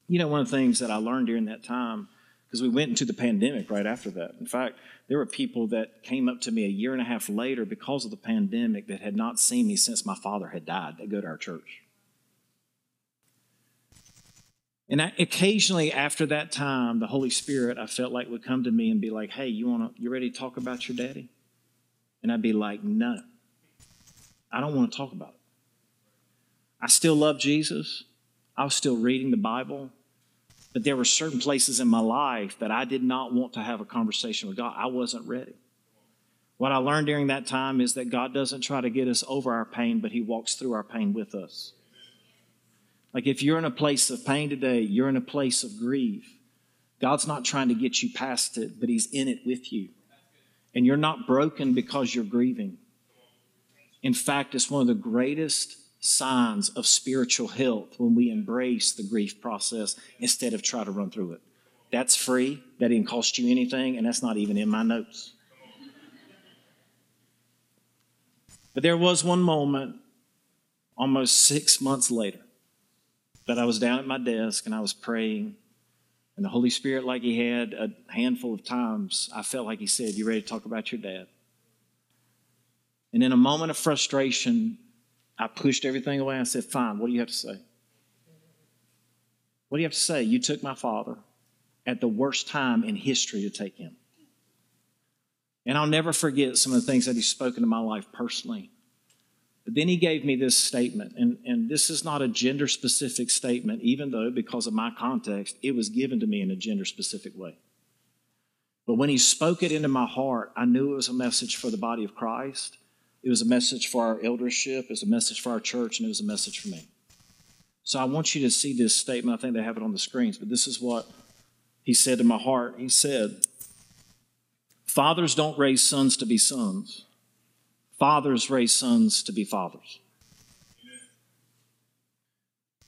You 0.08 0.18
know, 0.18 0.26
one 0.26 0.40
of 0.40 0.50
the 0.50 0.56
things 0.56 0.78
that 0.78 0.90
I 0.90 0.96
learned 0.96 1.26
during 1.26 1.44
that 1.44 1.62
time, 1.62 2.08
because 2.46 2.62
we 2.62 2.68
went 2.68 2.88
into 2.88 3.04
the 3.04 3.12
pandemic 3.12 3.70
right 3.70 3.86
after 3.86 4.10
that. 4.12 4.36
In 4.40 4.46
fact, 4.46 4.78
there 5.06 5.18
were 5.18 5.26
people 5.26 5.66
that 5.68 6.02
came 6.02 6.28
up 6.28 6.40
to 6.42 6.50
me 6.50 6.64
a 6.64 6.68
year 6.68 6.92
and 6.92 7.02
a 7.02 7.04
half 7.04 7.28
later 7.28 7.64
because 7.66 8.04
of 8.04 8.10
the 8.10 8.16
pandemic 8.16 8.86
that 8.88 9.00
had 9.00 9.14
not 9.14 9.38
seen 9.38 9.68
me 9.68 9.76
since 9.76 10.06
my 10.06 10.14
father 10.14 10.48
had 10.48 10.64
died 10.64 10.96
that 10.98 11.10
go 11.10 11.20
to 11.20 11.26
our 11.26 11.36
church. 11.36 11.82
And 14.90 15.02
I, 15.02 15.12
occasionally 15.18 15.92
after 15.92 16.24
that 16.26 16.50
time, 16.50 17.00
the 17.00 17.06
Holy 17.06 17.28
Spirit 17.28 17.76
I 17.76 17.86
felt 17.86 18.10
like 18.10 18.30
would 18.30 18.42
come 18.42 18.64
to 18.64 18.70
me 18.70 18.90
and 18.90 19.00
be 19.00 19.10
like, 19.10 19.30
"Hey, 19.30 19.48
you 19.48 19.68
want 19.68 19.94
to? 19.94 20.02
You 20.02 20.08
ready 20.08 20.30
to 20.30 20.38
talk 20.38 20.56
about 20.56 20.88
your 20.88 20.96
daddy?" 20.96 21.28
And 22.22 22.32
I'd 22.32 22.40
be 22.40 22.54
like, 22.54 22.82
"No, 22.82 23.20
I 24.50 24.60
don't 24.60 24.74
want 24.74 24.90
to 24.90 24.96
talk 24.96 25.12
about 25.12 25.30
it. 25.30 25.34
I 26.80 26.86
still 26.86 27.14
love 27.14 27.38
Jesus. 27.38 28.04
I 28.56 28.64
was 28.64 28.74
still 28.74 28.96
reading 28.96 29.30
the 29.30 29.36
Bible. 29.36 29.90
But 30.72 30.84
there 30.84 30.96
were 30.96 31.04
certain 31.04 31.40
places 31.40 31.80
in 31.80 31.88
my 31.88 32.00
life 32.00 32.58
that 32.58 32.70
I 32.70 32.84
did 32.84 33.02
not 33.02 33.32
want 33.32 33.54
to 33.54 33.60
have 33.60 33.80
a 33.80 33.84
conversation 33.84 34.48
with 34.48 34.58
God. 34.58 34.74
I 34.76 34.86
wasn't 34.86 35.26
ready. 35.26 35.54
What 36.58 36.72
I 36.72 36.76
learned 36.76 37.06
during 37.06 37.28
that 37.28 37.46
time 37.46 37.80
is 37.80 37.94
that 37.94 38.10
God 38.10 38.34
doesn't 38.34 38.62
try 38.62 38.80
to 38.80 38.90
get 38.90 39.08
us 39.08 39.24
over 39.28 39.54
our 39.54 39.64
pain, 39.64 40.00
but 40.00 40.12
He 40.12 40.20
walks 40.20 40.56
through 40.56 40.72
our 40.72 40.84
pain 40.84 41.12
with 41.14 41.34
us. 41.34 41.72
Like 43.14 43.26
if 43.26 43.42
you're 43.42 43.58
in 43.58 43.64
a 43.64 43.70
place 43.70 44.10
of 44.10 44.26
pain 44.26 44.50
today, 44.50 44.80
you're 44.80 45.08
in 45.08 45.16
a 45.16 45.22
place 45.22 45.64
of 45.64 45.78
grief. 45.78 46.34
God's 47.00 47.26
not 47.28 47.44
trying 47.44 47.68
to 47.68 47.74
get 47.74 48.02
you 48.02 48.10
past 48.12 48.58
it, 48.58 48.80
but 48.80 48.88
He's 48.88 49.06
in 49.12 49.28
it 49.28 49.40
with 49.46 49.72
you. 49.72 49.90
And 50.74 50.84
you're 50.84 50.96
not 50.96 51.26
broken 51.26 51.74
because 51.74 52.14
you're 52.14 52.24
grieving. 52.24 52.78
In 54.02 54.14
fact, 54.14 54.54
it's 54.54 54.70
one 54.70 54.82
of 54.82 54.88
the 54.88 54.94
greatest 54.94 55.76
signs 56.00 56.68
of 56.70 56.86
spiritual 56.86 57.48
health 57.48 57.94
when 57.98 58.14
we 58.14 58.30
embrace 58.30 58.92
the 58.92 59.02
grief 59.02 59.40
process 59.40 59.96
instead 60.20 60.54
of 60.54 60.62
try 60.62 60.84
to 60.84 60.90
run 60.90 61.10
through 61.10 61.32
it. 61.32 61.40
That's 61.90 62.14
free. 62.14 62.62
That 62.78 62.88
didn't 62.88 63.08
cost 63.08 63.38
you 63.38 63.50
anything, 63.50 63.96
and 63.96 64.06
that's 64.06 64.22
not 64.22 64.36
even 64.36 64.56
in 64.56 64.68
my 64.68 64.82
notes. 64.82 65.32
But 68.74 68.82
there 68.82 68.96
was 68.96 69.24
one 69.24 69.40
moment 69.40 69.96
almost 70.96 71.46
six 71.46 71.80
months 71.80 72.10
later 72.10 72.40
that 73.48 73.58
I 73.58 73.64
was 73.64 73.78
down 73.78 73.98
at 73.98 74.06
my 74.06 74.18
desk 74.18 74.66
and 74.66 74.74
I 74.74 74.80
was 74.80 74.92
praying. 74.92 75.56
And 76.36 76.44
the 76.44 76.48
Holy 76.48 76.70
Spirit, 76.70 77.04
like 77.04 77.22
He 77.22 77.38
had 77.40 77.72
a 77.72 77.90
handful 78.12 78.54
of 78.54 78.62
times, 78.62 79.30
I 79.34 79.42
felt 79.42 79.66
like 79.66 79.80
He 79.80 79.88
said, 79.88 80.14
You 80.14 80.28
ready 80.28 80.42
to 80.42 80.46
talk 80.46 80.64
about 80.64 80.92
your 80.92 81.00
dad? 81.00 81.26
And 83.12 83.24
in 83.24 83.32
a 83.32 83.36
moment 83.36 83.70
of 83.70 83.76
frustration, 83.76 84.78
I 85.38 85.46
pushed 85.46 85.84
everything 85.84 86.20
away. 86.20 86.38
I 86.38 86.42
said, 86.42 86.64
Fine, 86.64 86.98
what 86.98 87.06
do 87.06 87.12
you 87.12 87.20
have 87.20 87.28
to 87.28 87.34
say? 87.34 87.60
What 89.68 89.78
do 89.78 89.82
you 89.82 89.86
have 89.86 89.92
to 89.92 89.98
say? 89.98 90.22
You 90.22 90.40
took 90.40 90.62
my 90.62 90.74
father 90.74 91.16
at 91.86 92.00
the 92.00 92.08
worst 92.08 92.48
time 92.48 92.84
in 92.84 92.96
history 92.96 93.42
to 93.42 93.50
take 93.50 93.76
him. 93.76 93.96
And 95.66 95.76
I'll 95.76 95.86
never 95.86 96.12
forget 96.12 96.56
some 96.56 96.72
of 96.72 96.80
the 96.80 96.90
things 96.90 97.06
that 97.06 97.14
he's 97.14 97.28
spoken 97.28 97.62
to 97.62 97.66
my 97.68 97.78
life 97.78 98.06
personally. 98.12 98.70
But 99.64 99.74
then 99.74 99.86
he 99.86 99.98
gave 99.98 100.24
me 100.24 100.34
this 100.34 100.56
statement, 100.56 101.12
and, 101.18 101.36
and 101.44 101.68
this 101.68 101.90
is 101.90 102.02
not 102.02 102.22
a 102.22 102.28
gender 102.28 102.66
specific 102.66 103.28
statement, 103.28 103.82
even 103.82 104.10
though, 104.10 104.30
because 104.30 104.66
of 104.66 104.72
my 104.72 104.90
context, 104.98 105.58
it 105.62 105.74
was 105.74 105.90
given 105.90 106.20
to 106.20 106.26
me 106.26 106.40
in 106.40 106.50
a 106.50 106.56
gender 106.56 106.86
specific 106.86 107.36
way. 107.36 107.58
But 108.86 108.94
when 108.94 109.10
he 109.10 109.18
spoke 109.18 109.62
it 109.62 109.70
into 109.70 109.88
my 109.88 110.06
heart, 110.06 110.52
I 110.56 110.64
knew 110.64 110.92
it 110.92 110.96
was 110.96 111.08
a 111.08 111.12
message 111.12 111.56
for 111.56 111.70
the 111.70 111.76
body 111.76 112.04
of 112.04 112.14
Christ 112.14 112.78
it 113.22 113.30
was 113.30 113.42
a 113.42 113.46
message 113.46 113.88
for 113.88 114.04
our 114.04 114.20
eldership, 114.22 114.84
it 114.84 114.90
was 114.90 115.02
a 115.02 115.08
message 115.08 115.40
for 115.40 115.50
our 115.50 115.60
church, 115.60 115.98
and 115.98 116.06
it 116.06 116.08
was 116.08 116.20
a 116.20 116.24
message 116.24 116.60
for 116.60 116.68
me. 116.68 116.88
So 117.82 117.98
I 117.98 118.04
want 118.04 118.34
you 118.34 118.42
to 118.42 118.50
see 118.50 118.76
this 118.76 118.94
statement. 118.94 119.38
I 119.38 119.40
think 119.40 119.54
they 119.54 119.62
have 119.62 119.76
it 119.76 119.82
on 119.82 119.92
the 119.92 119.98
screens, 119.98 120.38
but 120.38 120.48
this 120.48 120.66
is 120.66 120.80
what 120.80 121.06
he 121.82 121.94
said 121.94 122.18
to 122.18 122.24
my 122.24 122.38
heart. 122.38 122.74
He 122.76 122.88
said, 122.88 123.46
Fathers 124.84 125.34
don't 125.34 125.58
raise 125.58 125.82
sons 125.82 126.16
to 126.18 126.26
be 126.26 126.38
sons, 126.38 127.06
fathers 127.98 128.50
raise 128.50 128.72
sons 128.72 129.22
to 129.22 129.32
be 129.32 129.44
fathers. 129.44 130.00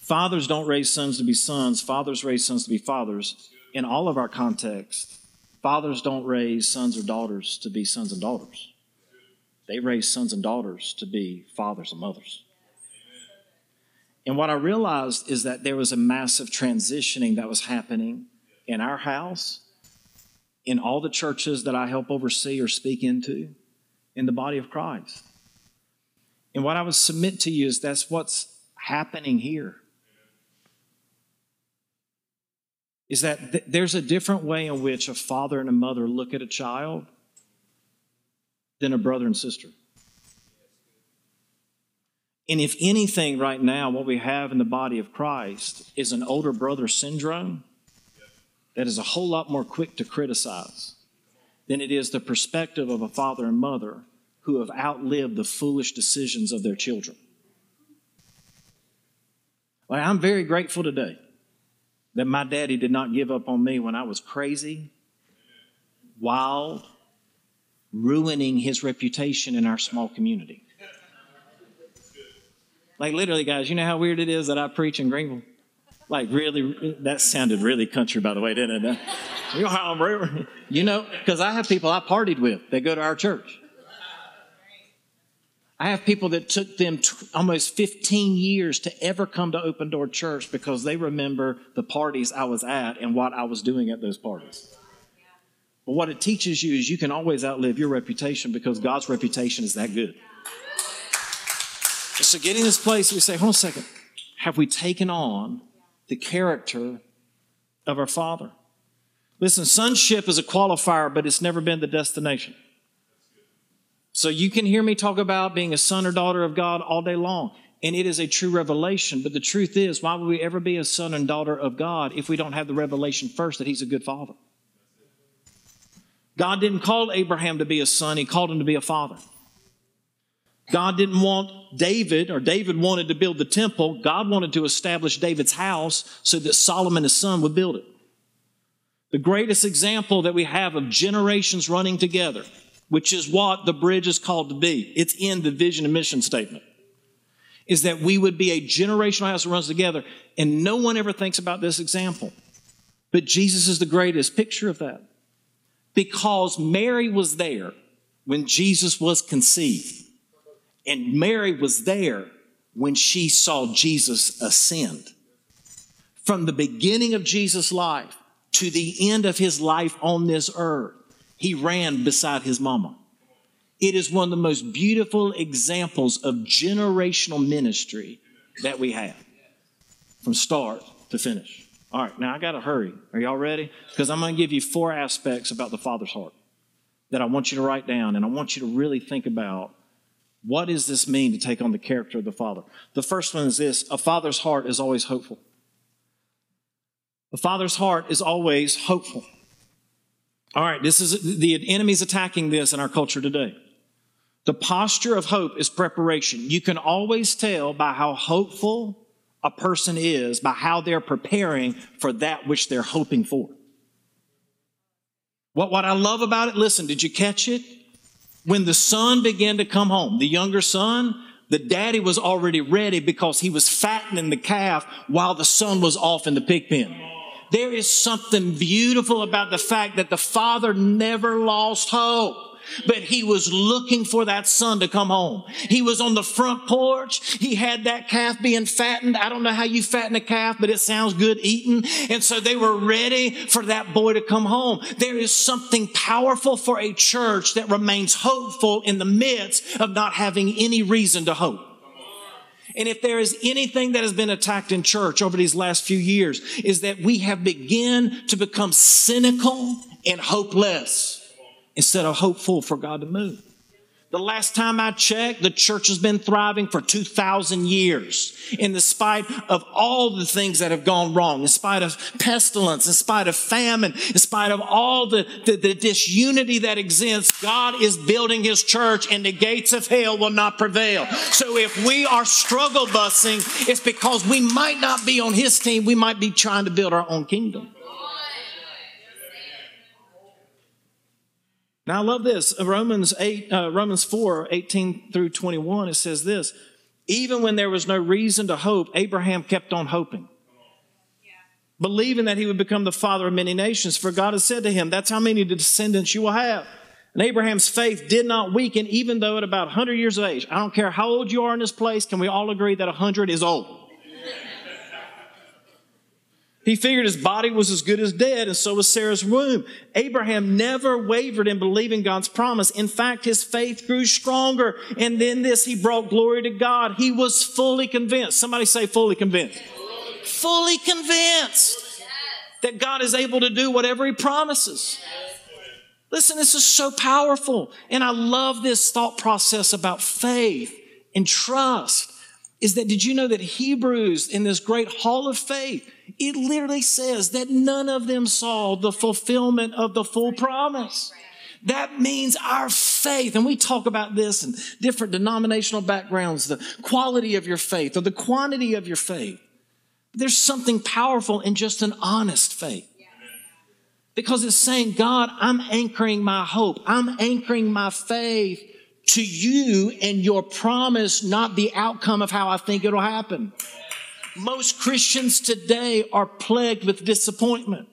Fathers 0.00 0.48
don't 0.48 0.66
raise 0.66 0.90
sons 0.90 1.18
to 1.18 1.24
be 1.24 1.34
sons, 1.34 1.80
fathers 1.80 2.24
raise 2.24 2.44
sons 2.44 2.64
to 2.64 2.70
be 2.70 2.78
fathers. 2.78 3.50
In 3.72 3.84
all 3.84 4.08
of 4.08 4.18
our 4.18 4.28
context, 4.28 5.20
fathers 5.62 6.02
don't 6.02 6.24
raise 6.24 6.66
sons 6.66 6.98
or 6.98 7.02
daughters 7.02 7.58
to 7.58 7.70
be 7.70 7.84
sons 7.84 8.10
and 8.10 8.20
daughters. 8.20 8.69
They 9.70 9.78
raise 9.78 10.08
sons 10.08 10.32
and 10.32 10.42
daughters 10.42 10.94
to 10.94 11.06
be 11.06 11.46
fathers 11.56 11.92
and 11.92 12.00
mothers. 12.00 12.42
And 14.26 14.36
what 14.36 14.50
I 14.50 14.54
realized 14.54 15.30
is 15.30 15.44
that 15.44 15.62
there 15.62 15.76
was 15.76 15.92
a 15.92 15.96
massive 15.96 16.48
transitioning 16.48 17.36
that 17.36 17.48
was 17.48 17.66
happening 17.66 18.26
in 18.66 18.80
our 18.80 18.96
house, 18.96 19.60
in 20.64 20.80
all 20.80 21.00
the 21.00 21.08
churches 21.08 21.62
that 21.64 21.76
I 21.76 21.86
help 21.86 22.10
oversee 22.10 22.60
or 22.60 22.66
speak 22.66 23.04
into, 23.04 23.54
in 24.16 24.26
the 24.26 24.32
body 24.32 24.58
of 24.58 24.70
Christ. 24.70 25.22
And 26.52 26.64
what 26.64 26.76
I 26.76 26.82
would 26.82 26.96
submit 26.96 27.38
to 27.40 27.50
you 27.52 27.68
is 27.68 27.78
that's 27.78 28.10
what's 28.10 28.52
happening 28.74 29.38
here. 29.38 29.76
Is 33.08 33.20
that 33.20 33.52
th- 33.52 33.64
there's 33.68 33.94
a 33.94 34.02
different 34.02 34.42
way 34.42 34.66
in 34.66 34.82
which 34.82 35.08
a 35.08 35.14
father 35.14 35.60
and 35.60 35.68
a 35.68 35.72
mother 35.72 36.08
look 36.08 36.34
at 36.34 36.42
a 36.42 36.46
child 36.48 37.06
than 38.80 38.92
a 38.92 38.98
brother 38.98 39.26
and 39.26 39.36
sister. 39.36 39.68
And 42.48 42.60
if 42.60 42.74
anything, 42.80 43.38
right 43.38 43.62
now, 43.62 43.90
what 43.90 44.06
we 44.06 44.18
have 44.18 44.50
in 44.50 44.58
the 44.58 44.64
body 44.64 44.98
of 44.98 45.12
Christ 45.12 45.92
is 45.94 46.12
an 46.12 46.24
older 46.24 46.52
brother 46.52 46.88
syndrome 46.88 47.62
that 48.74 48.88
is 48.88 48.98
a 48.98 49.02
whole 49.02 49.28
lot 49.28 49.48
more 49.48 49.64
quick 49.64 49.96
to 49.98 50.04
criticize 50.04 50.96
than 51.68 51.80
it 51.80 51.92
is 51.92 52.10
the 52.10 52.18
perspective 52.18 52.88
of 52.88 53.02
a 53.02 53.08
father 53.08 53.44
and 53.44 53.58
mother 53.58 54.02
who 54.40 54.58
have 54.58 54.70
outlived 54.70 55.36
the 55.36 55.44
foolish 55.44 55.92
decisions 55.92 56.50
of 56.50 56.64
their 56.64 56.74
children. 56.74 57.16
Like, 59.88 60.02
I'm 60.02 60.18
very 60.18 60.42
grateful 60.42 60.82
today 60.82 61.18
that 62.14 62.24
my 62.24 62.42
daddy 62.42 62.76
did 62.76 62.90
not 62.90 63.12
give 63.12 63.30
up 63.30 63.48
on 63.48 63.62
me 63.62 63.78
when 63.78 63.94
I 63.94 64.02
was 64.02 64.18
crazy, 64.18 64.90
wild, 66.18 66.84
ruining 67.92 68.58
his 68.58 68.82
reputation 68.82 69.54
in 69.54 69.66
our 69.66 69.78
small 69.78 70.08
community. 70.08 70.62
Like 72.98 73.14
literally, 73.14 73.44
guys, 73.44 73.70
you 73.70 73.76
know 73.76 73.84
how 73.84 73.96
weird 73.96 74.20
it 74.20 74.28
is 74.28 74.48
that 74.48 74.58
I 74.58 74.68
preach 74.68 75.00
in 75.00 75.08
Greenville? 75.08 75.42
Like 76.10 76.28
really, 76.30 76.96
that 77.00 77.20
sounded 77.20 77.60
really 77.60 77.86
country, 77.86 78.20
by 78.20 78.34
the 78.34 78.40
way, 78.40 78.52
didn't 78.52 78.84
it? 78.84 78.98
You 79.54 79.62
know 79.62 79.68
you 80.68 80.84
know, 80.84 81.06
because 81.20 81.40
I 81.40 81.52
have 81.52 81.68
people 81.68 81.90
I 81.90 82.00
partied 82.00 82.40
with 82.40 82.60
that 82.70 82.80
go 82.80 82.94
to 82.94 83.00
our 83.00 83.16
church. 83.16 83.60
I 85.78 85.88
have 85.88 86.04
people 86.04 86.28
that 86.30 86.50
took 86.50 86.76
them 86.76 86.98
t- 86.98 87.26
almost 87.32 87.74
15 87.74 88.36
years 88.36 88.80
to 88.80 89.02
ever 89.02 89.24
come 89.24 89.52
to 89.52 89.62
Open 89.62 89.88
Door 89.88 90.08
Church 90.08 90.52
because 90.52 90.84
they 90.84 90.96
remember 90.96 91.58
the 91.74 91.82
parties 91.82 92.32
I 92.32 92.44
was 92.44 92.62
at 92.62 93.00
and 93.00 93.14
what 93.14 93.32
I 93.32 93.44
was 93.44 93.62
doing 93.62 93.88
at 93.88 94.02
those 94.02 94.18
parties. 94.18 94.76
But 95.90 95.96
what 95.96 96.08
it 96.08 96.20
teaches 96.20 96.62
you 96.62 96.78
is 96.78 96.88
you 96.88 96.96
can 96.96 97.10
always 97.10 97.44
outlive 97.44 97.76
your 97.76 97.88
reputation 97.88 98.52
because 98.52 98.78
God's 98.78 99.08
reputation 99.08 99.64
is 99.64 99.74
that 99.74 99.92
good. 99.92 100.14
So, 102.22 102.38
getting 102.38 102.62
this 102.62 102.78
place, 102.78 103.12
we 103.12 103.18
say, 103.18 103.36
hold 103.36 103.48
on 103.48 103.50
a 103.50 103.54
second. 103.54 103.84
Have 104.38 104.56
we 104.56 104.68
taken 104.68 105.10
on 105.10 105.62
the 106.06 106.14
character 106.14 107.00
of 107.88 107.98
our 107.98 108.06
Father? 108.06 108.52
Listen, 109.40 109.64
sonship 109.64 110.28
is 110.28 110.38
a 110.38 110.44
qualifier, 110.44 111.12
but 111.12 111.26
it's 111.26 111.42
never 111.42 111.60
been 111.60 111.80
the 111.80 111.88
destination. 111.88 112.54
So 114.12 114.28
you 114.28 114.48
can 114.48 114.66
hear 114.66 114.84
me 114.84 114.94
talk 114.94 115.18
about 115.18 115.56
being 115.56 115.74
a 115.74 115.76
son 115.76 116.06
or 116.06 116.12
daughter 116.12 116.44
of 116.44 116.54
God 116.54 116.82
all 116.82 117.02
day 117.02 117.16
long. 117.16 117.50
And 117.82 117.96
it 117.96 118.06
is 118.06 118.20
a 118.20 118.28
true 118.28 118.50
revelation. 118.50 119.24
But 119.24 119.32
the 119.32 119.40
truth 119.40 119.76
is, 119.76 120.04
why 120.04 120.14
would 120.14 120.28
we 120.28 120.40
ever 120.40 120.60
be 120.60 120.76
a 120.76 120.84
son 120.84 121.14
and 121.14 121.26
daughter 121.26 121.58
of 121.58 121.76
God 121.76 122.12
if 122.14 122.28
we 122.28 122.36
don't 122.36 122.52
have 122.52 122.68
the 122.68 122.74
revelation 122.74 123.28
first 123.28 123.58
that 123.58 123.66
He's 123.66 123.82
a 123.82 123.86
good 123.86 124.04
father? 124.04 124.34
God 126.40 126.58
didn't 126.58 126.80
call 126.80 127.12
Abraham 127.12 127.58
to 127.58 127.66
be 127.66 127.80
a 127.80 127.86
son, 127.86 128.16
He 128.16 128.24
called 128.24 128.50
him 128.50 128.60
to 128.60 128.64
be 128.64 128.74
a 128.74 128.80
father. 128.80 129.16
God 130.72 130.96
didn't 130.96 131.20
want 131.20 131.50
David, 131.76 132.30
or 132.30 132.40
David 132.40 132.78
wanted 132.78 133.08
to 133.08 133.14
build 133.14 133.36
the 133.36 133.44
temple. 133.44 134.00
God 134.00 134.26
wanted 134.30 134.54
to 134.54 134.64
establish 134.64 135.18
David's 135.18 135.52
house 135.52 136.18
so 136.22 136.38
that 136.38 136.54
Solomon, 136.54 137.02
his 137.02 137.14
son, 137.14 137.42
would 137.42 137.54
build 137.54 137.76
it. 137.76 137.84
The 139.12 139.18
greatest 139.18 139.66
example 139.66 140.22
that 140.22 140.32
we 140.32 140.44
have 140.44 140.76
of 140.76 140.88
generations 140.88 141.68
running 141.68 141.98
together, 141.98 142.44
which 142.88 143.12
is 143.12 143.28
what 143.28 143.66
the 143.66 143.74
bridge 143.74 144.08
is 144.08 144.18
called 144.18 144.48
to 144.48 144.54
be, 144.54 144.94
it's 144.96 145.14
in 145.18 145.42
the 145.42 145.50
vision 145.50 145.84
and 145.84 145.92
mission 145.92 146.22
statement, 146.22 146.64
is 147.66 147.82
that 147.82 148.00
we 148.00 148.16
would 148.16 148.38
be 148.38 148.52
a 148.52 148.66
generational 148.66 149.26
house 149.26 149.44
that 149.44 149.50
runs 149.50 149.66
together. 149.66 150.04
And 150.38 150.64
no 150.64 150.76
one 150.76 150.96
ever 150.96 151.12
thinks 151.12 151.38
about 151.38 151.60
this 151.60 151.80
example. 151.80 152.32
But 153.10 153.26
Jesus 153.26 153.68
is 153.68 153.78
the 153.78 153.84
greatest 153.84 154.36
picture 154.36 154.70
of 154.70 154.78
that. 154.78 155.02
Because 155.94 156.58
Mary 156.58 157.08
was 157.08 157.36
there 157.36 157.72
when 158.24 158.46
Jesus 158.46 159.00
was 159.00 159.22
conceived. 159.22 160.04
And 160.86 161.14
Mary 161.14 161.52
was 161.52 161.84
there 161.84 162.26
when 162.74 162.94
she 162.94 163.28
saw 163.28 163.72
Jesus 163.72 164.40
ascend. 164.40 165.08
From 166.24 166.46
the 166.46 166.52
beginning 166.52 167.14
of 167.14 167.24
Jesus' 167.24 167.72
life 167.72 168.16
to 168.52 168.70
the 168.70 169.10
end 169.10 169.26
of 169.26 169.38
his 169.38 169.60
life 169.60 169.96
on 170.00 170.26
this 170.26 170.50
earth, 170.56 170.94
he 171.36 171.54
ran 171.54 172.04
beside 172.04 172.42
his 172.42 172.60
mama. 172.60 172.94
It 173.80 173.94
is 173.94 174.10
one 174.10 174.24
of 174.24 174.30
the 174.30 174.36
most 174.36 174.72
beautiful 174.72 175.32
examples 175.32 176.22
of 176.22 176.34
generational 176.36 177.46
ministry 177.46 178.20
that 178.62 178.78
we 178.78 178.92
have 178.92 179.16
from 180.22 180.34
start 180.34 180.84
to 181.08 181.18
finish. 181.18 181.59
All 181.92 182.02
right, 182.02 182.18
now 182.18 182.34
I 182.34 182.38
got 182.38 182.52
to 182.52 182.60
hurry. 182.60 182.94
Are 183.12 183.20
y'all 183.20 183.36
ready? 183.36 183.72
Because 183.88 184.10
I'm 184.10 184.20
going 184.20 184.36
to 184.36 184.40
give 184.40 184.52
you 184.52 184.60
four 184.60 184.92
aspects 184.92 185.50
about 185.50 185.70
the 185.70 185.78
Father's 185.78 186.12
heart 186.12 186.32
that 187.10 187.20
I 187.20 187.24
want 187.24 187.50
you 187.50 187.56
to 187.56 187.62
write 187.62 187.86
down 187.86 188.14
and 188.14 188.24
I 188.24 188.28
want 188.28 188.56
you 188.56 188.60
to 188.60 188.76
really 188.76 189.00
think 189.00 189.26
about 189.26 189.74
what 190.42 190.66
does 190.66 190.86
this 190.86 191.08
mean 191.08 191.32
to 191.32 191.38
take 191.38 191.60
on 191.60 191.72
the 191.72 191.78
character 191.78 192.18
of 192.18 192.24
the 192.24 192.32
Father? 192.32 192.62
The 192.94 193.02
first 193.02 193.34
one 193.34 193.46
is 193.46 193.56
this 193.56 193.88
a 193.90 193.98
father's 193.98 194.38
heart 194.38 194.66
is 194.66 194.80
always 194.80 195.04
hopeful. 195.04 195.38
A 197.32 197.36
father's 197.36 197.76
heart 197.76 198.06
is 198.08 198.22
always 198.22 198.76
hopeful. 198.76 199.24
All 200.54 200.64
right, 200.64 200.82
this 200.82 201.00
is 201.00 201.38
the 201.38 201.68
enemy's 201.68 202.02
attacking 202.02 202.50
this 202.50 202.72
in 202.72 202.80
our 202.80 202.88
culture 202.88 203.20
today. 203.20 203.56
The 204.46 204.54
posture 204.54 205.14
of 205.16 205.26
hope 205.26 205.58
is 205.58 205.68
preparation. 205.68 206.50
You 206.50 206.60
can 206.60 206.78
always 206.78 207.34
tell 207.34 207.74
by 207.74 207.92
how 207.92 208.14
hopeful 208.14 208.99
a 209.42 209.50
person 209.50 209.96
is 209.98 210.40
by 210.40 210.52
how 210.52 210.80
they're 210.80 211.00
preparing 211.00 211.72
for 211.98 212.12
that 212.14 212.46
which 212.46 212.68
they're 212.68 212.82
hoping 212.82 213.24
for. 213.24 213.48
What, 215.52 215.70
what 215.70 215.84
I 215.84 215.92
love 215.92 216.20
about 216.20 216.48
it, 216.48 216.56
listen, 216.56 216.86
did 216.86 217.02
you 217.02 217.10
catch 217.10 217.48
it? 217.48 217.62
When 218.44 218.64
the 218.64 218.74
son 218.74 219.22
began 219.22 219.58
to 219.58 219.64
come 219.64 219.88
home, 219.88 220.18
the 220.18 220.26
younger 220.26 220.60
son, 220.60 221.14
the 221.48 221.58
daddy 221.58 222.00
was 222.00 222.18
already 222.18 222.60
ready 222.60 223.00
because 223.00 223.40
he 223.40 223.50
was 223.50 223.68
fattening 223.68 224.30
the 224.30 224.36
calf 224.36 224.86
while 225.08 225.34
the 225.34 225.44
son 225.44 225.80
was 225.80 225.96
off 225.96 226.26
in 226.26 226.34
the 226.34 226.40
pig 226.40 226.68
pen. 226.68 226.94
There 227.50 227.72
is 227.72 227.90
something 227.90 228.54
beautiful 228.54 229.22
about 229.22 229.50
the 229.50 229.58
fact 229.58 229.96
that 229.96 230.08
the 230.08 230.16
father 230.16 230.72
never 230.72 231.36
lost 231.36 231.90
hope 231.90 232.36
but 232.86 232.96
he 232.96 233.22
was 233.22 233.52
looking 233.52 234.04
for 234.04 234.24
that 234.24 234.46
son 234.46 234.80
to 234.80 234.88
come 234.88 235.08
home. 235.08 235.44
He 235.48 235.82
was 235.82 236.00
on 236.00 236.14
the 236.14 236.22
front 236.22 236.66
porch. 236.66 237.38
He 237.38 237.54
had 237.54 237.84
that 237.84 238.08
calf 238.08 238.40
being 238.40 238.66
fattened. 238.66 239.16
I 239.16 239.28
don't 239.28 239.42
know 239.42 239.52
how 239.52 239.64
you 239.64 239.82
fatten 239.82 240.16
a 240.16 240.20
calf, 240.20 240.56
but 240.60 240.70
it 240.70 240.80
sounds 240.80 241.14
good 241.14 241.38
eating. 241.42 241.84
And 242.10 242.22
so 242.22 242.40
they 242.40 242.56
were 242.56 242.76
ready 242.76 243.30
for 243.30 243.64
that 243.66 243.92
boy 243.92 244.14
to 244.14 244.20
come 244.20 244.44
home. 244.44 244.80
There 244.98 245.16
is 245.16 245.34
something 245.34 245.88
powerful 245.88 246.56
for 246.56 246.78
a 246.78 246.92
church 246.92 247.54
that 247.54 247.68
remains 247.68 248.14
hopeful 248.14 248.82
in 248.82 248.98
the 248.98 249.04
midst 249.04 249.80
of 249.80 249.90
not 249.90 250.14
having 250.14 250.54
any 250.58 250.82
reason 250.82 251.24
to 251.26 251.34
hope. 251.34 251.60
And 252.76 252.88
if 252.88 253.02
there 253.02 253.18
is 253.18 253.36
anything 253.42 253.92
that 253.92 254.02
has 254.02 254.12
been 254.12 254.30
attacked 254.30 254.72
in 254.72 254.82
church 254.82 255.22
over 255.22 255.36
these 255.36 255.54
last 255.54 255.82
few 255.82 255.98
years 255.98 256.40
is 256.58 256.82
that 256.82 257.00
we 257.00 257.18
have 257.18 257.42
begun 257.42 258.26
to 258.28 258.36
become 258.36 258.72
cynical 258.72 259.76
and 260.06 260.20
hopeless 260.20 261.19
instead 261.76 262.04
of 262.04 262.16
hopeful 262.16 262.62
for 262.62 262.76
God 262.76 263.00
to 263.00 263.06
move. 263.06 263.42
The 264.10 264.18
last 264.18 264.56
time 264.56 264.80
I 264.80 264.90
checked, 264.90 265.40
the 265.40 265.50
church 265.50 265.86
has 265.86 265.98
been 265.98 266.18
thriving 266.18 266.66
for 266.66 266.80
2,000 266.80 267.68
years 267.68 268.36
in 268.58 268.72
the 268.72 268.80
spite 268.80 269.24
of 269.48 269.64
all 269.72 270.16
the 270.16 270.24
things 270.24 270.58
that 270.58 270.72
have 270.72 270.84
gone 270.84 271.14
wrong, 271.14 271.42
in 271.42 271.48
spite 271.48 271.84
of 271.84 271.96
pestilence, 272.18 272.88
in 272.88 272.92
spite 272.92 273.28
of 273.28 273.36
famine, 273.36 273.92
in 273.92 274.18
spite 274.18 274.50
of 274.50 274.60
all 274.60 275.06
the, 275.06 275.28
the, 275.46 275.54
the 275.54 275.74
disunity 275.74 276.58
that 276.58 276.76
exists. 276.76 277.40
God 277.40 277.80
is 277.80 277.96
building 277.96 278.42
his 278.42 278.64
church 278.64 279.06
and 279.12 279.24
the 279.24 279.30
gates 279.30 279.72
of 279.72 279.86
hell 279.86 280.18
will 280.18 280.30
not 280.30 280.58
prevail. 280.58 281.06
So 281.30 281.56
if 281.56 281.86
we 281.86 282.04
are 282.04 282.24
struggle 282.24 282.86
busing, 282.86 283.68
it's 283.68 283.78
because 283.78 284.26
we 284.26 284.40
might 284.40 284.80
not 284.80 285.06
be 285.06 285.20
on 285.20 285.34
his 285.34 285.60
team. 285.60 285.84
We 285.84 285.94
might 285.94 286.18
be 286.18 286.32
trying 286.32 286.64
to 286.64 286.72
build 286.72 286.92
our 286.92 287.08
own 287.08 287.26
kingdom. 287.26 287.76
Now 291.90 292.02
I 292.02 292.04
love 292.04 292.22
this. 292.22 292.54
Romans 292.60 293.12
8, 293.18 293.52
uh, 293.52 293.72
Romans 293.72 294.04
4, 294.04 294.46
18 294.52 295.10
through 295.12 295.30
21, 295.30 295.88
it 295.88 295.94
says 295.94 296.22
this. 296.22 296.52
Even 297.08 297.42
when 297.42 297.56
there 297.56 297.68
was 297.68 297.88
no 297.88 297.98
reason 297.98 298.46
to 298.46 298.54
hope, 298.54 298.90
Abraham 298.94 299.42
kept 299.42 299.72
on 299.72 299.86
hoping. 299.86 300.28
Believing 301.80 302.26
that 302.26 302.38
he 302.38 302.46
would 302.46 302.58
become 302.58 302.84
the 302.84 302.92
father 302.92 303.26
of 303.26 303.32
many 303.32 303.54
nations. 303.54 303.96
For 303.96 304.12
God 304.12 304.34
has 304.34 304.44
said 304.44 304.62
to 304.62 304.72
him, 304.72 304.88
That's 304.88 305.10
how 305.10 305.18
many 305.18 305.42
descendants 305.42 306.14
you 306.14 306.22
will 306.22 306.30
have. 306.30 306.64
And 307.14 307.24
Abraham's 307.24 307.68
faith 307.68 308.06
did 308.08 308.24
not 308.24 308.54
weaken, 308.54 308.86
even 308.86 309.18
though 309.18 309.36
at 309.36 309.42
about 309.42 309.66
100 309.66 309.94
years 309.94 310.16
of 310.16 310.26
age. 310.26 310.46
I 310.48 310.60
don't 310.60 310.72
care 310.72 310.92
how 310.92 311.08
old 311.08 311.32
you 311.32 311.42
are 311.42 311.54
in 311.54 311.58
this 311.58 311.72
place, 311.72 312.06
can 312.06 312.20
we 312.20 312.28
all 312.28 312.50
agree 312.50 312.76
that 312.76 312.86
100 312.86 313.30
is 313.30 313.42
old? 313.42 313.79
He 316.70 316.76
figured 316.76 317.04
his 317.04 317.16
body 317.16 317.50
was 317.50 317.68
as 317.68 317.82
good 317.82 317.98
as 317.98 318.12
dead, 318.12 318.46
and 318.46 318.56
so 318.56 318.74
was 318.74 318.86
Sarah's 318.86 319.24
womb. 319.24 319.64
Abraham 319.96 320.56
never 320.56 320.96
wavered 320.96 321.48
in 321.48 321.58
believing 321.58 322.04
God's 322.04 322.28
promise. 322.28 322.70
In 322.70 322.86
fact, 322.86 323.24
his 323.24 323.42
faith 323.42 323.88
grew 323.88 324.04
stronger, 324.04 324.76
and 324.96 325.20
in 325.20 325.42
this 325.42 325.64
he 325.64 325.74
brought 325.74 326.10
glory 326.10 326.42
to 326.42 326.50
God. 326.50 326.94
He 326.96 327.10
was 327.10 327.42
fully 327.42 327.88
convinced. 327.88 328.38
Somebody 328.38 328.66
say, 328.66 328.86
fully 328.86 329.16
convinced. 329.16 329.60
Fully 330.22 330.78
convinced 330.78 332.04
that 332.62 332.78
God 332.78 333.02
is 333.02 333.14
able 333.14 333.40
to 333.40 333.50
do 333.50 333.72
whatever 333.72 334.06
he 334.06 334.12
promises. 334.12 334.96
Listen, 336.12 336.36
this 336.36 336.54
is 336.54 336.64
so 336.64 336.92
powerful. 336.92 337.72
And 337.90 338.04
I 338.04 338.10
love 338.10 338.62
this 338.62 338.92
thought 338.92 339.18
process 339.18 339.72
about 339.72 340.00
faith 340.00 340.72
and 341.16 341.26
trust. 341.26 342.12
Is 342.60 342.74
that, 342.74 342.86
did 342.86 343.02
you 343.02 343.14
know 343.14 343.26
that 343.26 343.40
Hebrews 343.40 344.28
in 344.28 344.44
this 344.44 344.60
great 344.60 344.86
hall 344.86 345.26
of 345.26 345.36
faith, 345.36 345.90
it 346.18 346.36
literally 346.36 346.82
says 346.82 347.30
that 347.30 347.50
none 347.50 347.88
of 347.88 348.06
them 348.06 348.26
saw 348.26 348.76
the 348.76 348.92
fulfillment 348.92 349.74
of 349.74 349.94
the 349.94 350.04
full 350.04 350.32
promise. 350.32 351.12
That 351.64 352.00
means 352.00 352.36
our 352.42 352.70
faith, 352.70 353.36
and 353.36 353.44
we 353.44 353.56
talk 353.56 353.86
about 353.86 354.14
this 354.14 354.42
in 354.42 354.54
different 354.80 355.12
denominational 355.12 355.82
backgrounds, 355.82 356.46
the 356.46 356.64
quality 356.82 357.36
of 357.36 357.46
your 357.46 357.58
faith 357.58 357.96
or 357.96 358.00
the 358.00 358.10
quantity 358.10 358.74
of 358.74 358.86
your 358.86 358.96
faith. 358.96 359.38
There's 360.14 360.38
something 360.38 360.80
powerful 360.80 361.40
in 361.40 361.54
just 361.54 361.82
an 361.82 361.94
honest 362.00 362.54
faith. 362.54 362.86
Because 364.14 364.44
it's 364.44 364.56
saying, 364.56 364.92
God, 364.92 365.30
I'm 365.38 365.60
anchoring 365.60 366.22
my 366.22 366.44
hope. 366.44 366.80
I'm 366.86 367.16
anchoring 367.20 367.72
my 367.72 367.90
faith 367.90 368.60
to 369.08 369.22
you 369.22 369.90
and 370.02 370.18
your 370.18 370.42
promise, 370.42 371.22
not 371.22 371.56
the 371.56 371.72
outcome 371.74 372.22
of 372.22 372.30
how 372.30 372.48
I 372.48 372.56
think 372.56 372.84
it'll 372.84 373.00
happen. 373.00 373.52
Most 374.40 374.80
Christians 374.80 375.40
today 375.40 376.08
are 376.12 376.24
plagued 376.24 376.84
with 376.84 377.04
disappointment 377.04 377.88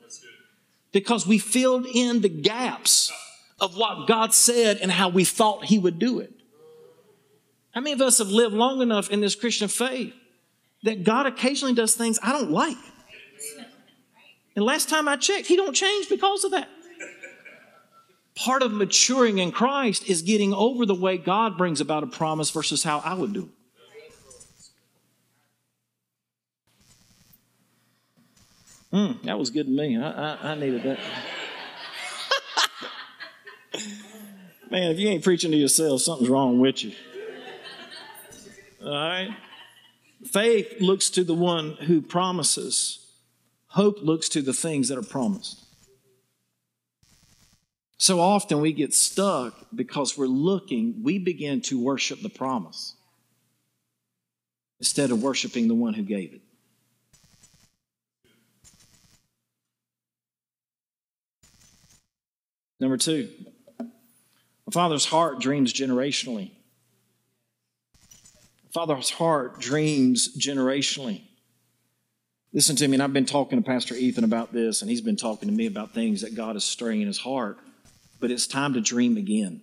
because 0.94 1.28
we 1.28 1.40
filled 1.40 1.86
in 1.86 2.22
the 2.22 2.30
gaps 2.30 3.12
of 3.60 3.76
what 3.76 4.08
God 4.08 4.34
said 4.34 4.78
and 4.78 4.90
how 4.90 5.10
we 5.10 5.26
thought 5.26 5.66
He 5.66 5.78
would 5.78 6.00
do 6.00 6.20
it. 6.20 6.32
How 7.72 7.82
many 7.82 7.92
of 7.94 8.02
us 8.02 8.20
have 8.20 8.30
lived 8.30 8.56
long 8.56 8.82
enough 8.82 9.10
in 9.10 9.20
this 9.20 9.36
Christian 9.36 9.68
faith 9.68 10.14
that 10.84 11.04
God 11.04 11.26
occasionally 11.26 11.74
does 11.74 11.96
things 11.96 12.18
I 12.24 12.32
don't 12.32 12.52
like? 12.52 12.78
And 14.56 14.64
last 14.64 14.88
time 14.90 15.08
I 15.08 15.18
checked, 15.18 15.48
He 15.48 15.58
don't 15.58 15.76
change 15.76 16.08
because 16.08 16.46
of 16.46 16.52
that. 16.52 16.70
Part 18.36 18.62
of 18.64 18.72
maturing 18.72 19.40
in 19.40 19.52
Christ 19.52 20.08
is 20.08 20.22
getting 20.22 20.54
over 20.54 20.86
the 20.86 20.96
way 20.96 21.18
God 21.18 21.58
brings 21.58 21.82
about 21.82 22.04
a 22.04 22.08
promise 22.08 22.52
versus 22.52 22.84
how 22.84 23.00
I 23.00 23.16
would 23.16 23.34
do 23.34 23.44
it. 23.44 23.50
Mm, 28.92 29.22
that 29.24 29.38
was 29.38 29.50
good 29.50 29.66
to 29.66 29.72
me. 29.72 29.98
I, 29.98 30.10
I, 30.10 30.52
I 30.52 30.56
needed 30.56 30.84
that. 30.84 31.00
Man, 34.72 34.92
if 34.92 35.00
you 35.00 35.10
ain't 35.10 35.24
preaching 35.24 35.52
to 35.52 35.58
yourself, 35.58 36.02
something's 36.02 36.30
wrong 36.30 36.60
with 36.60 36.84
you. 36.84 36.94
All 38.84 38.92
right? 38.92 39.30
Faith 40.26 40.82
looks 40.82 41.10
to 41.12 41.24
the 41.24 41.34
one 41.34 41.74
who 41.74 42.02
promises, 42.02 43.06
hope 43.68 43.98
looks 44.02 44.30
to 44.30 44.42
the 44.42 44.54
things 44.54 44.90
that 44.90 44.98
are 44.98 45.04
promised. 45.04 45.64
So 47.98 48.20
often 48.20 48.62
we 48.62 48.74
get 48.74 48.94
stuck 48.94 49.68
because 49.74 50.18
we're 50.18 50.28
looking, 50.28 51.02
we 51.04 51.18
begin 51.18 51.62
to 51.62 51.82
worship 51.82 52.22
the 52.22 52.30
promise 52.30 52.96
instead 54.80 55.12
of 55.12 55.24
worshiping 55.24 55.68
the 55.68 55.76
one 55.76 55.94
who 55.94 56.04
gave 56.04 56.34
it. 56.34 56.42
Number 62.80 62.98
two, 62.98 63.30
a 64.68 64.72
father's 64.72 65.06
heart 65.06 65.40
dreams 65.40 65.74
generationally. 65.74 66.52
A 68.70 68.72
father's 68.72 69.10
heart 69.10 69.60
dreams 69.60 70.38
generationally. 70.38 71.24
Listen 72.54 72.76
to 72.76 72.88
me, 72.88 72.96
and 72.96 73.04
I've 73.04 73.14
been 73.14 73.26
talking 73.26 73.62
to 73.62 73.66
Pastor 73.66 73.96
Ethan 73.96 74.24
about 74.24 74.54
this, 74.54 74.82
and 74.82 74.90
he's 74.90 75.02
been 75.02 75.16
talking 75.16 75.50
to 75.50 75.54
me 75.54 75.66
about 75.66 75.94
things 75.94 76.22
that 76.22 76.36
God 76.36 76.56
is 76.56 76.64
stirring 76.64 77.02
in 77.02 77.08
his 77.08 77.20
heart. 77.20 77.58
But 78.20 78.32
it's 78.32 78.48
time 78.48 78.74
to 78.74 78.82
dream 78.82 79.18
again. 79.18 79.62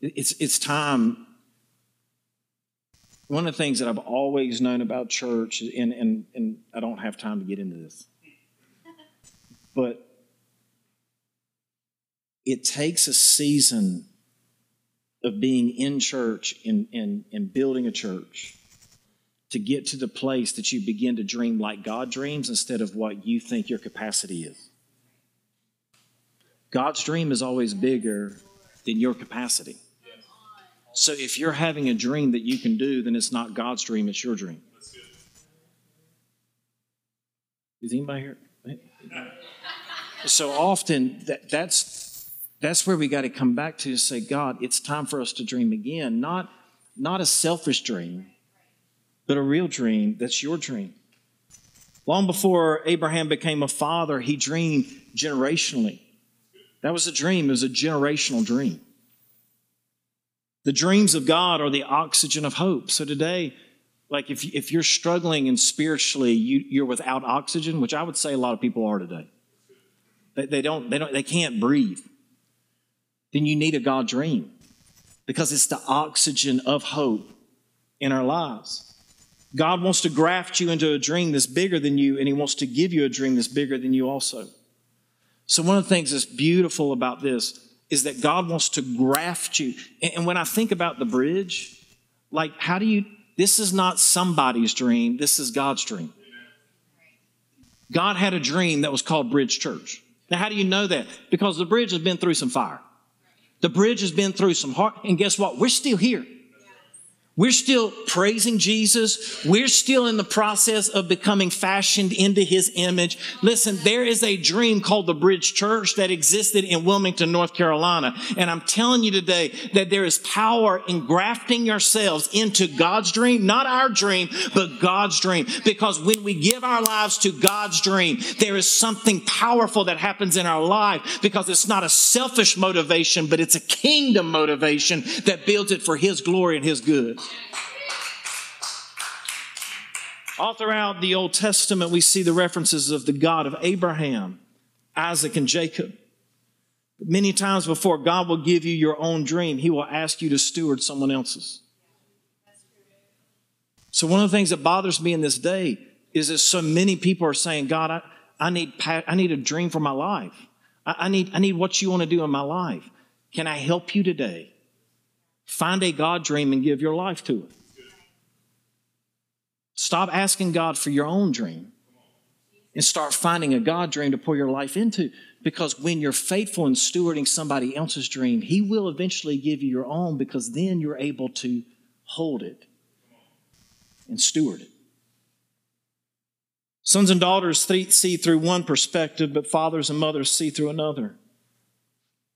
It's, 0.00 0.32
it's 0.40 0.58
time. 0.58 1.26
One 3.28 3.46
of 3.46 3.54
the 3.54 3.56
things 3.56 3.78
that 3.78 3.88
I've 3.88 3.98
always 3.98 4.60
known 4.60 4.80
about 4.80 5.08
church, 5.08 5.62
and, 5.62 5.92
and, 5.92 6.26
and 6.34 6.58
I 6.74 6.80
don't 6.80 6.98
have 6.98 7.16
time 7.16 7.40
to 7.40 7.46
get 7.46 7.58
into 7.58 7.76
this, 7.76 8.06
but 9.74 10.06
it 12.44 12.64
takes 12.64 13.08
a 13.08 13.14
season 13.14 14.06
of 15.22 15.40
being 15.40 15.70
in 15.70 15.98
church 16.00 16.54
and, 16.64 16.86
and, 16.92 17.24
and 17.32 17.52
building 17.52 17.86
a 17.86 17.92
church 17.92 18.56
to 19.50 19.58
get 19.58 19.86
to 19.86 19.96
the 19.96 20.08
place 20.08 20.52
that 20.52 20.72
you 20.72 20.84
begin 20.84 21.16
to 21.16 21.24
dream 21.24 21.58
like 21.58 21.82
God 21.82 22.10
dreams 22.10 22.48
instead 22.48 22.80
of 22.80 22.94
what 22.94 23.26
you 23.26 23.40
think 23.40 23.70
your 23.70 23.78
capacity 23.78 24.44
is. 24.44 24.70
God's 26.70 27.02
dream 27.02 27.32
is 27.32 27.40
always 27.40 27.72
bigger 27.72 28.36
than 28.84 28.98
your 28.98 29.14
capacity. 29.14 29.76
So 30.92 31.12
if 31.12 31.38
you're 31.38 31.52
having 31.52 31.88
a 31.88 31.94
dream 31.94 32.32
that 32.32 32.42
you 32.42 32.58
can 32.58 32.76
do, 32.76 33.02
then 33.02 33.16
it's 33.16 33.32
not 33.32 33.54
God's 33.54 33.82
dream, 33.82 34.08
it's 34.08 34.22
your 34.22 34.36
dream. 34.36 34.62
Is 37.80 37.92
anybody 37.92 38.20
here? 38.20 38.38
So 40.26 40.50
often 40.50 41.20
that, 41.26 41.50
that's 41.50 42.04
that's 42.64 42.86
where 42.86 42.96
we 42.96 43.08
got 43.08 43.22
to 43.22 43.28
come 43.28 43.54
back 43.54 43.76
to 43.78 43.94
say, 43.98 44.20
God, 44.20 44.56
it's 44.62 44.80
time 44.80 45.04
for 45.04 45.20
us 45.20 45.34
to 45.34 45.44
dream 45.44 45.70
again. 45.72 46.18
Not, 46.18 46.50
not 46.96 47.20
a 47.20 47.26
selfish 47.26 47.82
dream, 47.82 48.24
but 49.26 49.36
a 49.36 49.42
real 49.42 49.68
dream 49.68 50.16
that's 50.18 50.42
your 50.42 50.56
dream. 50.56 50.94
Long 52.06 52.26
before 52.26 52.80
Abraham 52.86 53.28
became 53.28 53.62
a 53.62 53.68
father, 53.68 54.18
he 54.18 54.36
dreamed 54.36 54.86
generationally. 55.14 56.00
That 56.80 56.94
was 56.94 57.06
a 57.06 57.12
dream, 57.12 57.48
it 57.48 57.50
was 57.50 57.64
a 57.64 57.68
generational 57.68 58.42
dream. 58.42 58.80
The 60.64 60.72
dreams 60.72 61.14
of 61.14 61.26
God 61.26 61.60
are 61.60 61.68
the 61.68 61.82
oxygen 61.82 62.46
of 62.46 62.54
hope. 62.54 62.90
So 62.90 63.04
today, 63.04 63.54
like 64.08 64.30
if, 64.30 64.42
if 64.42 64.72
you're 64.72 64.82
struggling 64.82 65.48
and 65.48 65.60
spiritually 65.60 66.32
you, 66.32 66.64
you're 66.66 66.86
without 66.86 67.24
oxygen, 67.24 67.82
which 67.82 67.92
I 67.92 68.02
would 68.02 68.16
say 68.16 68.32
a 68.32 68.38
lot 68.38 68.54
of 68.54 68.62
people 68.62 68.86
are 68.86 68.98
today. 68.98 69.28
They, 70.34 70.46
they 70.46 70.62
don't, 70.62 70.90
they 70.90 70.98
don't, 70.98 71.12
they 71.12 71.22
can't 71.22 71.60
breathe 71.60 72.00
then 73.34 73.44
you 73.44 73.56
need 73.56 73.74
a 73.74 73.80
God 73.80 74.06
dream 74.06 74.52
because 75.26 75.52
it's 75.52 75.66
the 75.66 75.82
oxygen 75.88 76.60
of 76.64 76.84
hope 76.84 77.28
in 78.00 78.12
our 78.12 78.22
lives. 78.22 78.94
God 79.56 79.82
wants 79.82 80.00
to 80.02 80.08
graft 80.08 80.60
you 80.60 80.70
into 80.70 80.92
a 80.92 80.98
dream 80.98 81.32
that's 81.32 81.46
bigger 81.46 81.80
than 81.80 81.98
you, 81.98 82.16
and 82.16 82.28
He 82.28 82.32
wants 82.32 82.54
to 82.56 82.66
give 82.66 82.92
you 82.92 83.04
a 83.04 83.08
dream 83.08 83.34
that's 83.34 83.48
bigger 83.48 83.76
than 83.76 83.92
you 83.92 84.08
also. 84.08 84.46
So, 85.46 85.62
one 85.62 85.76
of 85.76 85.82
the 85.82 85.88
things 85.88 86.12
that's 86.12 86.24
beautiful 86.24 86.92
about 86.92 87.22
this 87.22 87.58
is 87.90 88.04
that 88.04 88.20
God 88.20 88.48
wants 88.48 88.68
to 88.70 88.82
graft 88.82 89.58
you. 89.58 89.74
And 90.14 90.26
when 90.26 90.36
I 90.36 90.44
think 90.44 90.70
about 90.72 90.98
the 90.98 91.04
bridge, 91.04 91.84
like, 92.30 92.52
how 92.58 92.78
do 92.78 92.86
you, 92.86 93.04
this 93.36 93.58
is 93.58 93.72
not 93.72 93.98
somebody's 93.98 94.74
dream, 94.74 95.16
this 95.16 95.38
is 95.38 95.50
God's 95.50 95.84
dream. 95.84 96.12
God 97.92 98.16
had 98.16 98.32
a 98.32 98.40
dream 98.40 98.82
that 98.82 98.92
was 98.92 99.02
called 99.02 99.30
Bridge 99.30 99.58
Church. 99.58 100.03
Now, 100.34 100.40
how 100.40 100.48
do 100.48 100.56
you 100.56 100.64
know 100.64 100.88
that? 100.88 101.06
Because 101.30 101.58
the 101.58 101.64
bridge 101.64 101.92
has 101.92 102.00
been 102.00 102.16
through 102.16 102.34
some 102.34 102.50
fire. 102.50 102.80
The 103.60 103.68
bridge 103.68 104.00
has 104.00 104.10
been 104.10 104.32
through 104.32 104.54
some 104.54 104.72
heart, 104.72 104.94
and 105.04 105.16
guess 105.16 105.38
what? 105.38 105.58
We're 105.58 105.68
still 105.68 105.96
here. 105.96 106.26
We're 107.36 107.50
still 107.50 107.90
praising 108.06 108.58
Jesus. 108.58 109.44
We're 109.44 109.66
still 109.66 110.06
in 110.06 110.16
the 110.16 110.22
process 110.22 110.88
of 110.88 111.08
becoming 111.08 111.50
fashioned 111.50 112.12
into 112.12 112.42
his 112.42 112.70
image. 112.76 113.18
Listen, 113.42 113.76
there 113.82 114.04
is 114.04 114.22
a 114.22 114.36
dream 114.36 114.80
called 114.80 115.08
the 115.08 115.14
Bridge 115.14 115.52
Church 115.52 115.96
that 115.96 116.12
existed 116.12 116.62
in 116.62 116.84
Wilmington, 116.84 117.32
North 117.32 117.52
Carolina. 117.52 118.14
And 118.36 118.48
I'm 118.48 118.60
telling 118.60 119.02
you 119.02 119.10
today 119.10 119.48
that 119.72 119.90
there 119.90 120.04
is 120.04 120.18
power 120.18 120.80
in 120.86 121.06
grafting 121.06 121.66
yourselves 121.66 122.28
into 122.32 122.68
God's 122.68 123.10
dream, 123.10 123.46
not 123.46 123.66
our 123.66 123.88
dream, 123.88 124.28
but 124.54 124.78
God's 124.78 125.18
dream. 125.18 125.48
Because 125.64 126.00
when 126.00 126.22
we 126.22 126.34
give 126.34 126.62
our 126.62 126.82
lives 126.82 127.18
to 127.18 127.32
God's 127.32 127.80
dream, 127.80 128.18
there 128.38 128.56
is 128.56 128.70
something 128.70 129.20
powerful 129.22 129.86
that 129.86 129.98
happens 129.98 130.36
in 130.36 130.46
our 130.46 130.62
life 130.62 131.18
because 131.20 131.48
it's 131.48 131.66
not 131.66 131.82
a 131.82 131.88
selfish 131.88 132.56
motivation, 132.56 133.26
but 133.26 133.40
it's 133.40 133.56
a 133.56 133.60
kingdom 133.60 134.30
motivation 134.30 135.02
that 135.24 135.46
builds 135.46 135.72
it 135.72 135.82
for 135.82 135.96
his 135.96 136.20
glory 136.20 136.54
and 136.54 136.64
his 136.64 136.80
good. 136.80 137.18
All 140.38 140.54
throughout 140.54 141.00
the 141.00 141.14
Old 141.14 141.32
Testament, 141.32 141.90
we 141.90 142.00
see 142.00 142.22
the 142.22 142.32
references 142.32 142.90
of 142.90 143.06
the 143.06 143.12
God 143.12 143.46
of 143.46 143.54
Abraham, 143.60 144.40
Isaac, 144.96 145.36
and 145.36 145.46
Jacob. 145.46 145.92
Many 146.98 147.32
times 147.32 147.66
before 147.66 147.98
God 147.98 148.28
will 148.28 148.42
give 148.42 148.64
you 148.64 148.74
your 148.74 149.00
own 149.00 149.24
dream, 149.24 149.58
He 149.58 149.70
will 149.70 149.84
ask 149.84 150.22
you 150.22 150.30
to 150.30 150.38
steward 150.38 150.82
someone 150.82 151.10
else's. 151.10 151.60
So, 153.90 154.08
one 154.08 154.20
of 154.20 154.30
the 154.30 154.36
things 154.36 154.50
that 154.50 154.62
bothers 154.62 155.00
me 155.00 155.12
in 155.12 155.20
this 155.20 155.38
day 155.38 155.78
is 156.12 156.28
that 156.28 156.38
so 156.38 156.62
many 156.62 156.96
people 156.96 157.28
are 157.28 157.34
saying, 157.34 157.66
God, 157.68 157.90
I, 157.90 158.02
I, 158.40 158.50
need, 158.50 158.72
I 158.86 159.14
need 159.14 159.30
a 159.30 159.36
dream 159.36 159.70
for 159.70 159.80
my 159.80 159.90
life. 159.90 160.34
I, 160.86 160.94
I, 161.00 161.08
need, 161.08 161.30
I 161.34 161.38
need 161.38 161.52
what 161.52 161.80
you 161.80 161.90
want 161.90 162.02
to 162.02 162.08
do 162.08 162.24
in 162.24 162.30
my 162.30 162.40
life. 162.40 162.88
Can 163.32 163.46
I 163.46 163.56
help 163.56 163.94
you 163.94 164.02
today? 164.02 164.53
Find 165.44 165.82
a 165.82 165.92
God 165.92 166.24
dream 166.24 166.52
and 166.52 166.62
give 166.62 166.80
your 166.80 166.94
life 166.94 167.22
to 167.24 167.44
it. 167.44 167.50
Stop 169.74 170.08
asking 170.12 170.52
God 170.52 170.78
for 170.78 170.90
your 170.90 171.06
own 171.06 171.32
dream 171.32 171.72
and 172.74 172.84
start 172.84 173.12
finding 173.12 173.54
a 173.54 173.60
God 173.60 173.90
dream 173.90 174.12
to 174.12 174.18
pour 174.18 174.36
your 174.36 174.50
life 174.50 174.76
into. 174.76 175.10
Because 175.42 175.78
when 175.78 176.00
you're 176.00 176.12
faithful 176.12 176.66
in 176.66 176.74
stewarding 176.74 177.28
somebody 177.28 177.76
else's 177.76 178.08
dream, 178.08 178.40
He 178.40 178.60
will 178.60 178.88
eventually 178.88 179.36
give 179.36 179.62
you 179.62 179.68
your 179.68 179.86
own 179.86 180.16
because 180.16 180.52
then 180.52 180.80
you're 180.80 180.98
able 180.98 181.28
to 181.30 181.62
hold 182.04 182.42
it 182.42 182.64
and 184.08 184.20
steward 184.20 184.62
it. 184.62 184.70
Sons 186.82 187.10
and 187.10 187.20
daughters 187.20 187.60
see 187.60 188.16
through 188.16 188.38
one 188.38 188.62
perspective, 188.62 189.32
but 189.32 189.46
fathers 189.46 189.88
and 189.88 189.98
mothers 189.98 190.30
see 190.30 190.50
through 190.50 190.68
another. 190.68 191.16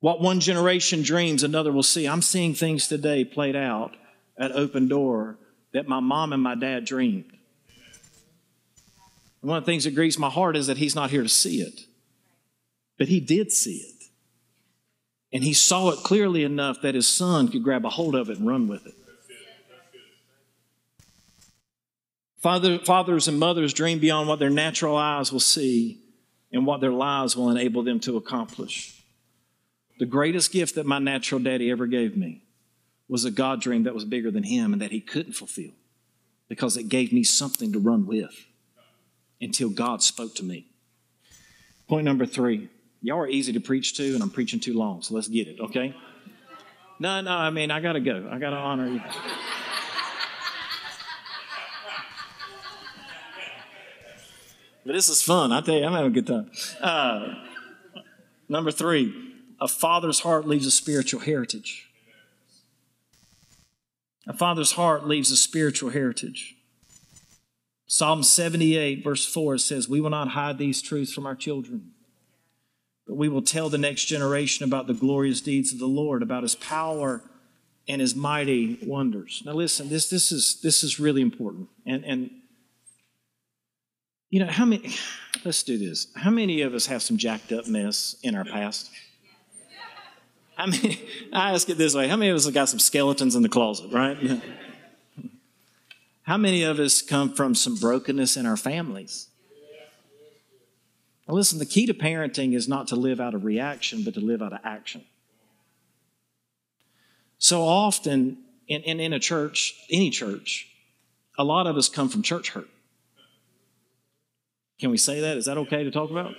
What 0.00 0.20
one 0.20 0.40
generation 0.40 1.02
dreams, 1.02 1.42
another 1.42 1.72
will 1.72 1.82
see. 1.82 2.06
I'm 2.06 2.22
seeing 2.22 2.54
things 2.54 2.86
today 2.86 3.24
played 3.24 3.56
out 3.56 3.96
at 4.36 4.52
Open 4.52 4.86
Door 4.86 5.38
that 5.72 5.88
my 5.88 6.00
mom 6.00 6.32
and 6.32 6.42
my 6.42 6.54
dad 6.54 6.84
dreamed. 6.84 7.32
And 9.42 9.48
one 9.48 9.58
of 9.58 9.64
the 9.64 9.70
things 9.70 9.84
that 9.84 9.94
grieves 9.94 10.18
my 10.18 10.30
heart 10.30 10.56
is 10.56 10.68
that 10.68 10.78
he's 10.78 10.94
not 10.94 11.10
here 11.10 11.22
to 11.22 11.28
see 11.28 11.60
it. 11.60 11.82
But 12.96 13.08
he 13.08 13.20
did 13.20 13.52
see 13.52 13.76
it. 13.76 14.04
And 15.32 15.44
he 15.44 15.52
saw 15.52 15.90
it 15.90 15.98
clearly 15.98 16.42
enough 16.42 16.80
that 16.82 16.94
his 16.94 17.06
son 17.06 17.48
could 17.48 17.62
grab 17.62 17.84
a 17.84 17.90
hold 17.90 18.14
of 18.14 18.30
it 18.30 18.38
and 18.38 18.46
run 18.46 18.66
with 18.66 18.86
it. 18.86 18.94
Father, 22.40 22.78
fathers 22.78 23.26
and 23.26 23.38
mothers 23.38 23.74
dream 23.74 23.98
beyond 23.98 24.28
what 24.28 24.38
their 24.38 24.48
natural 24.48 24.96
eyes 24.96 25.32
will 25.32 25.40
see 25.40 26.00
and 26.52 26.64
what 26.64 26.80
their 26.80 26.92
lives 26.92 27.36
will 27.36 27.50
enable 27.50 27.82
them 27.82 28.00
to 28.00 28.16
accomplish. 28.16 28.97
The 29.98 30.06
greatest 30.06 30.52
gift 30.52 30.76
that 30.76 30.86
my 30.86 30.98
natural 30.98 31.40
daddy 31.40 31.70
ever 31.70 31.86
gave 31.86 32.16
me 32.16 32.42
was 33.08 33.24
a 33.24 33.30
God 33.30 33.60
dream 33.60 33.82
that 33.84 33.94
was 33.94 34.04
bigger 34.04 34.30
than 34.30 34.44
him 34.44 34.72
and 34.72 34.80
that 34.80 34.92
he 34.92 35.00
couldn't 35.00 35.32
fulfill 35.32 35.72
because 36.48 36.76
it 36.76 36.88
gave 36.88 37.12
me 37.12 37.24
something 37.24 37.72
to 37.72 37.78
run 37.78 38.06
with 38.06 38.46
until 39.40 39.70
God 39.70 40.02
spoke 40.02 40.34
to 40.36 40.44
me. 40.44 40.66
Point 41.88 42.04
number 42.04 42.26
three. 42.26 42.68
Y'all 43.00 43.18
are 43.18 43.28
easy 43.28 43.52
to 43.52 43.60
preach 43.60 43.96
to, 43.96 44.14
and 44.14 44.22
I'm 44.22 44.30
preaching 44.30 44.60
too 44.60 44.76
long, 44.76 45.02
so 45.02 45.14
let's 45.14 45.28
get 45.28 45.46
it, 45.46 45.60
okay? 45.60 45.94
No, 46.98 47.20
no, 47.20 47.30
I 47.30 47.50
mean, 47.50 47.70
I 47.70 47.80
got 47.80 47.92
to 47.92 48.00
go. 48.00 48.28
I 48.30 48.38
got 48.38 48.50
to 48.50 48.56
honor 48.56 48.88
you. 48.88 49.00
but 54.84 54.92
this 54.94 55.08
is 55.08 55.22
fun. 55.22 55.52
I 55.52 55.60
tell 55.60 55.76
you, 55.76 55.84
I'm 55.84 55.92
having 55.92 56.08
a 56.08 56.14
good 56.14 56.26
time. 56.26 56.50
Uh, 56.80 57.34
number 58.48 58.72
three 58.72 59.27
a 59.60 59.68
father's 59.68 60.20
heart 60.20 60.46
leaves 60.46 60.66
a 60.66 60.70
spiritual 60.70 61.20
heritage. 61.20 61.88
A 64.26 64.32
father's 64.32 64.72
heart 64.72 65.06
leaves 65.06 65.30
a 65.30 65.36
spiritual 65.36 65.90
heritage. 65.90 66.54
Psalm 67.86 68.22
78, 68.22 69.02
verse 69.02 69.24
4 69.24 69.56
says, 69.56 69.88
We 69.88 70.00
will 70.00 70.10
not 70.10 70.28
hide 70.28 70.58
these 70.58 70.82
truths 70.82 71.12
from 71.12 71.26
our 71.26 71.34
children, 71.34 71.92
but 73.06 73.16
we 73.16 73.30
will 73.30 73.40
tell 73.40 73.70
the 73.70 73.78
next 73.78 74.04
generation 74.04 74.64
about 74.64 74.86
the 74.86 74.94
glorious 74.94 75.40
deeds 75.40 75.72
of 75.72 75.78
the 75.78 75.88
Lord, 75.88 76.22
about 76.22 76.42
his 76.42 76.54
power 76.54 77.22
and 77.88 78.02
his 78.02 78.14
mighty 78.14 78.78
wonders. 78.82 79.42
Now 79.46 79.52
listen, 79.52 79.88
this, 79.88 80.10
this, 80.10 80.30
is, 80.30 80.60
this 80.60 80.84
is 80.84 81.00
really 81.00 81.22
important. 81.22 81.68
And, 81.86 82.04
and 82.04 82.30
you 84.28 84.40
know, 84.40 84.52
how 84.52 84.66
many, 84.66 84.90
let's 85.46 85.62
do 85.62 85.78
this. 85.78 86.08
How 86.14 86.30
many 86.30 86.60
of 86.60 86.74
us 86.74 86.84
have 86.86 87.02
some 87.02 87.16
jacked 87.16 87.50
up 87.52 87.66
mess 87.66 88.16
in 88.22 88.34
our 88.34 88.44
past? 88.44 88.90
How 90.58 90.66
many, 90.66 91.00
I 91.32 91.52
ask 91.52 91.70
it 91.70 91.78
this 91.78 91.94
way 91.94 92.08
how 92.08 92.16
many 92.16 92.30
of 92.30 92.36
us 92.36 92.44
have 92.44 92.52
got 92.52 92.68
some 92.68 92.80
skeletons 92.80 93.34
in 93.34 93.42
the 93.42 93.48
closet, 93.48 93.90
right? 93.92 94.18
How 96.22 96.36
many 96.36 96.62
of 96.62 96.78
us 96.78 97.00
come 97.00 97.32
from 97.32 97.54
some 97.54 97.76
brokenness 97.76 98.36
in 98.36 98.44
our 98.44 98.58
families? 98.58 99.28
Now, 101.26 101.32
listen, 101.32 101.58
the 101.58 101.64
key 101.64 101.86
to 101.86 101.94
parenting 101.94 102.54
is 102.54 102.68
not 102.68 102.86
to 102.88 102.96
live 102.96 103.18
out 103.18 103.32
of 103.32 103.46
reaction, 103.46 104.04
but 104.04 104.12
to 104.12 104.20
live 104.20 104.42
out 104.42 104.52
of 104.52 104.58
action. 104.62 105.06
So 107.38 107.62
often 107.62 108.36
in, 108.66 108.82
in, 108.82 109.00
in 109.00 109.14
a 109.14 109.18
church, 109.18 109.74
any 109.90 110.10
church, 110.10 110.68
a 111.38 111.44
lot 111.44 111.66
of 111.66 111.78
us 111.78 111.88
come 111.88 112.10
from 112.10 112.20
church 112.20 112.50
hurt. 112.50 112.68
Can 114.78 114.90
we 114.90 114.98
say 114.98 115.22
that? 115.22 115.38
Is 115.38 115.46
that 115.46 115.56
okay 115.56 115.82
to 115.82 115.90
talk 115.90 116.10
about? 116.10 116.34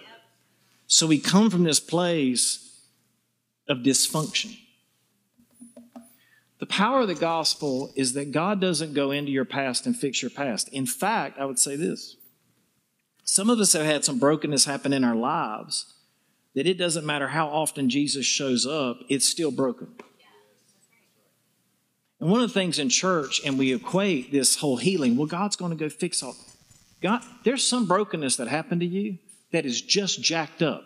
So 0.86 1.08
we 1.08 1.18
come 1.18 1.50
from 1.50 1.64
this 1.64 1.80
place 1.80 2.69
of 3.70 3.80
dysfunction. 3.80 4.58
The 6.60 6.66
power 6.66 7.02
of 7.02 7.08
the 7.08 7.16
gospel 7.16 7.94
is 7.96 8.14
that 8.14 8.34
God 8.34 8.60
doesn't 8.60 8.94
go 8.94 9.12
into 9.12 9.32
your 9.32 9.46
past 9.46 9.86
and 9.86 9.96
fix 9.96 10.22
your 10.22 10.32
past. 10.32 10.68
In 10.70 10.86
fact, 10.86 11.40
I 11.40 11.46
would 11.46 11.60
say 11.60 11.78
this 11.78 12.18
some 13.24 13.50
of 13.50 13.60
us 13.60 13.74
have 13.74 13.86
had 13.86 14.04
some 14.04 14.20
brokenness 14.20 14.66
happen 14.66 14.92
in 14.92 15.04
our 15.04 15.16
lives 15.16 15.94
that 16.56 16.68
it 16.68 16.78
doesn't 16.78 17.06
matter 17.06 17.28
how 17.28 17.48
often 17.48 17.90
Jesus 17.90 18.26
shows 18.26 18.66
up, 18.66 19.00
it's 19.08 19.28
still 19.28 19.52
broken. 19.52 19.88
And 22.20 22.30
one 22.30 22.42
of 22.42 22.50
the 22.50 22.54
things 22.54 22.80
in 22.80 22.90
church, 22.90 23.40
and 23.46 23.58
we 23.58 23.74
equate 23.74 24.32
this 24.32 24.58
whole 24.58 24.78
healing, 24.78 25.16
well, 25.16 25.28
God's 25.28 25.56
going 25.56 25.72
to 25.72 25.78
go 25.78 25.90
fix 25.90 26.22
all. 26.22 26.36
God, 27.02 27.22
there's 27.46 27.66
some 27.66 27.86
brokenness 27.86 28.36
that 28.38 28.48
happened 28.50 28.82
to 28.82 28.88
you 28.88 29.20
that 29.52 29.66
is 29.66 29.82
just 29.82 30.22
jacked 30.22 30.62
up. 30.62 30.84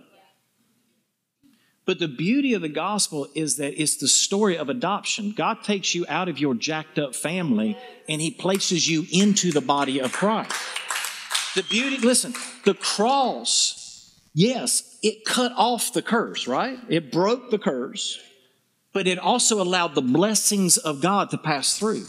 But 1.86 2.00
the 2.00 2.08
beauty 2.08 2.54
of 2.54 2.62
the 2.62 2.70
gospel 2.70 3.28
is 3.36 3.58
that 3.58 3.80
it's 3.82 3.98
the 3.98 4.08
story 4.08 4.58
of 4.58 4.70
adoption. 4.70 5.34
God 5.36 5.64
takes 5.64 5.94
you 5.94 6.06
out 6.08 6.30
of 6.30 6.40
your 6.40 6.56
jacked 6.56 6.98
up 6.98 7.14
family 7.14 7.78
and 8.08 8.22
he 8.22 8.32
places 8.32 8.90
you 8.90 9.06
into 9.12 9.52
the 9.52 9.62
body 9.62 10.00
of 10.00 10.14
Christ. 10.14 10.52
The 11.56 11.64
beauty, 11.64 11.98
listen, 11.98 12.34
the 12.64 12.74
cross, 12.74 14.18
yes, 14.34 14.98
it 15.04 15.26
cut 15.26 15.52
off 15.56 15.94
the 15.94 16.02
curse, 16.02 16.48
right? 16.48 16.80
It 16.88 17.12
broke 17.12 17.52
the 17.52 17.60
curse, 17.60 18.18
but 18.94 19.06
it 19.06 19.20
also 19.20 19.62
allowed 19.62 19.94
the 19.94 20.02
blessings 20.02 20.78
of 20.78 21.02
God 21.02 21.30
to 21.32 21.38
pass 21.38 21.78
through. 21.78 22.06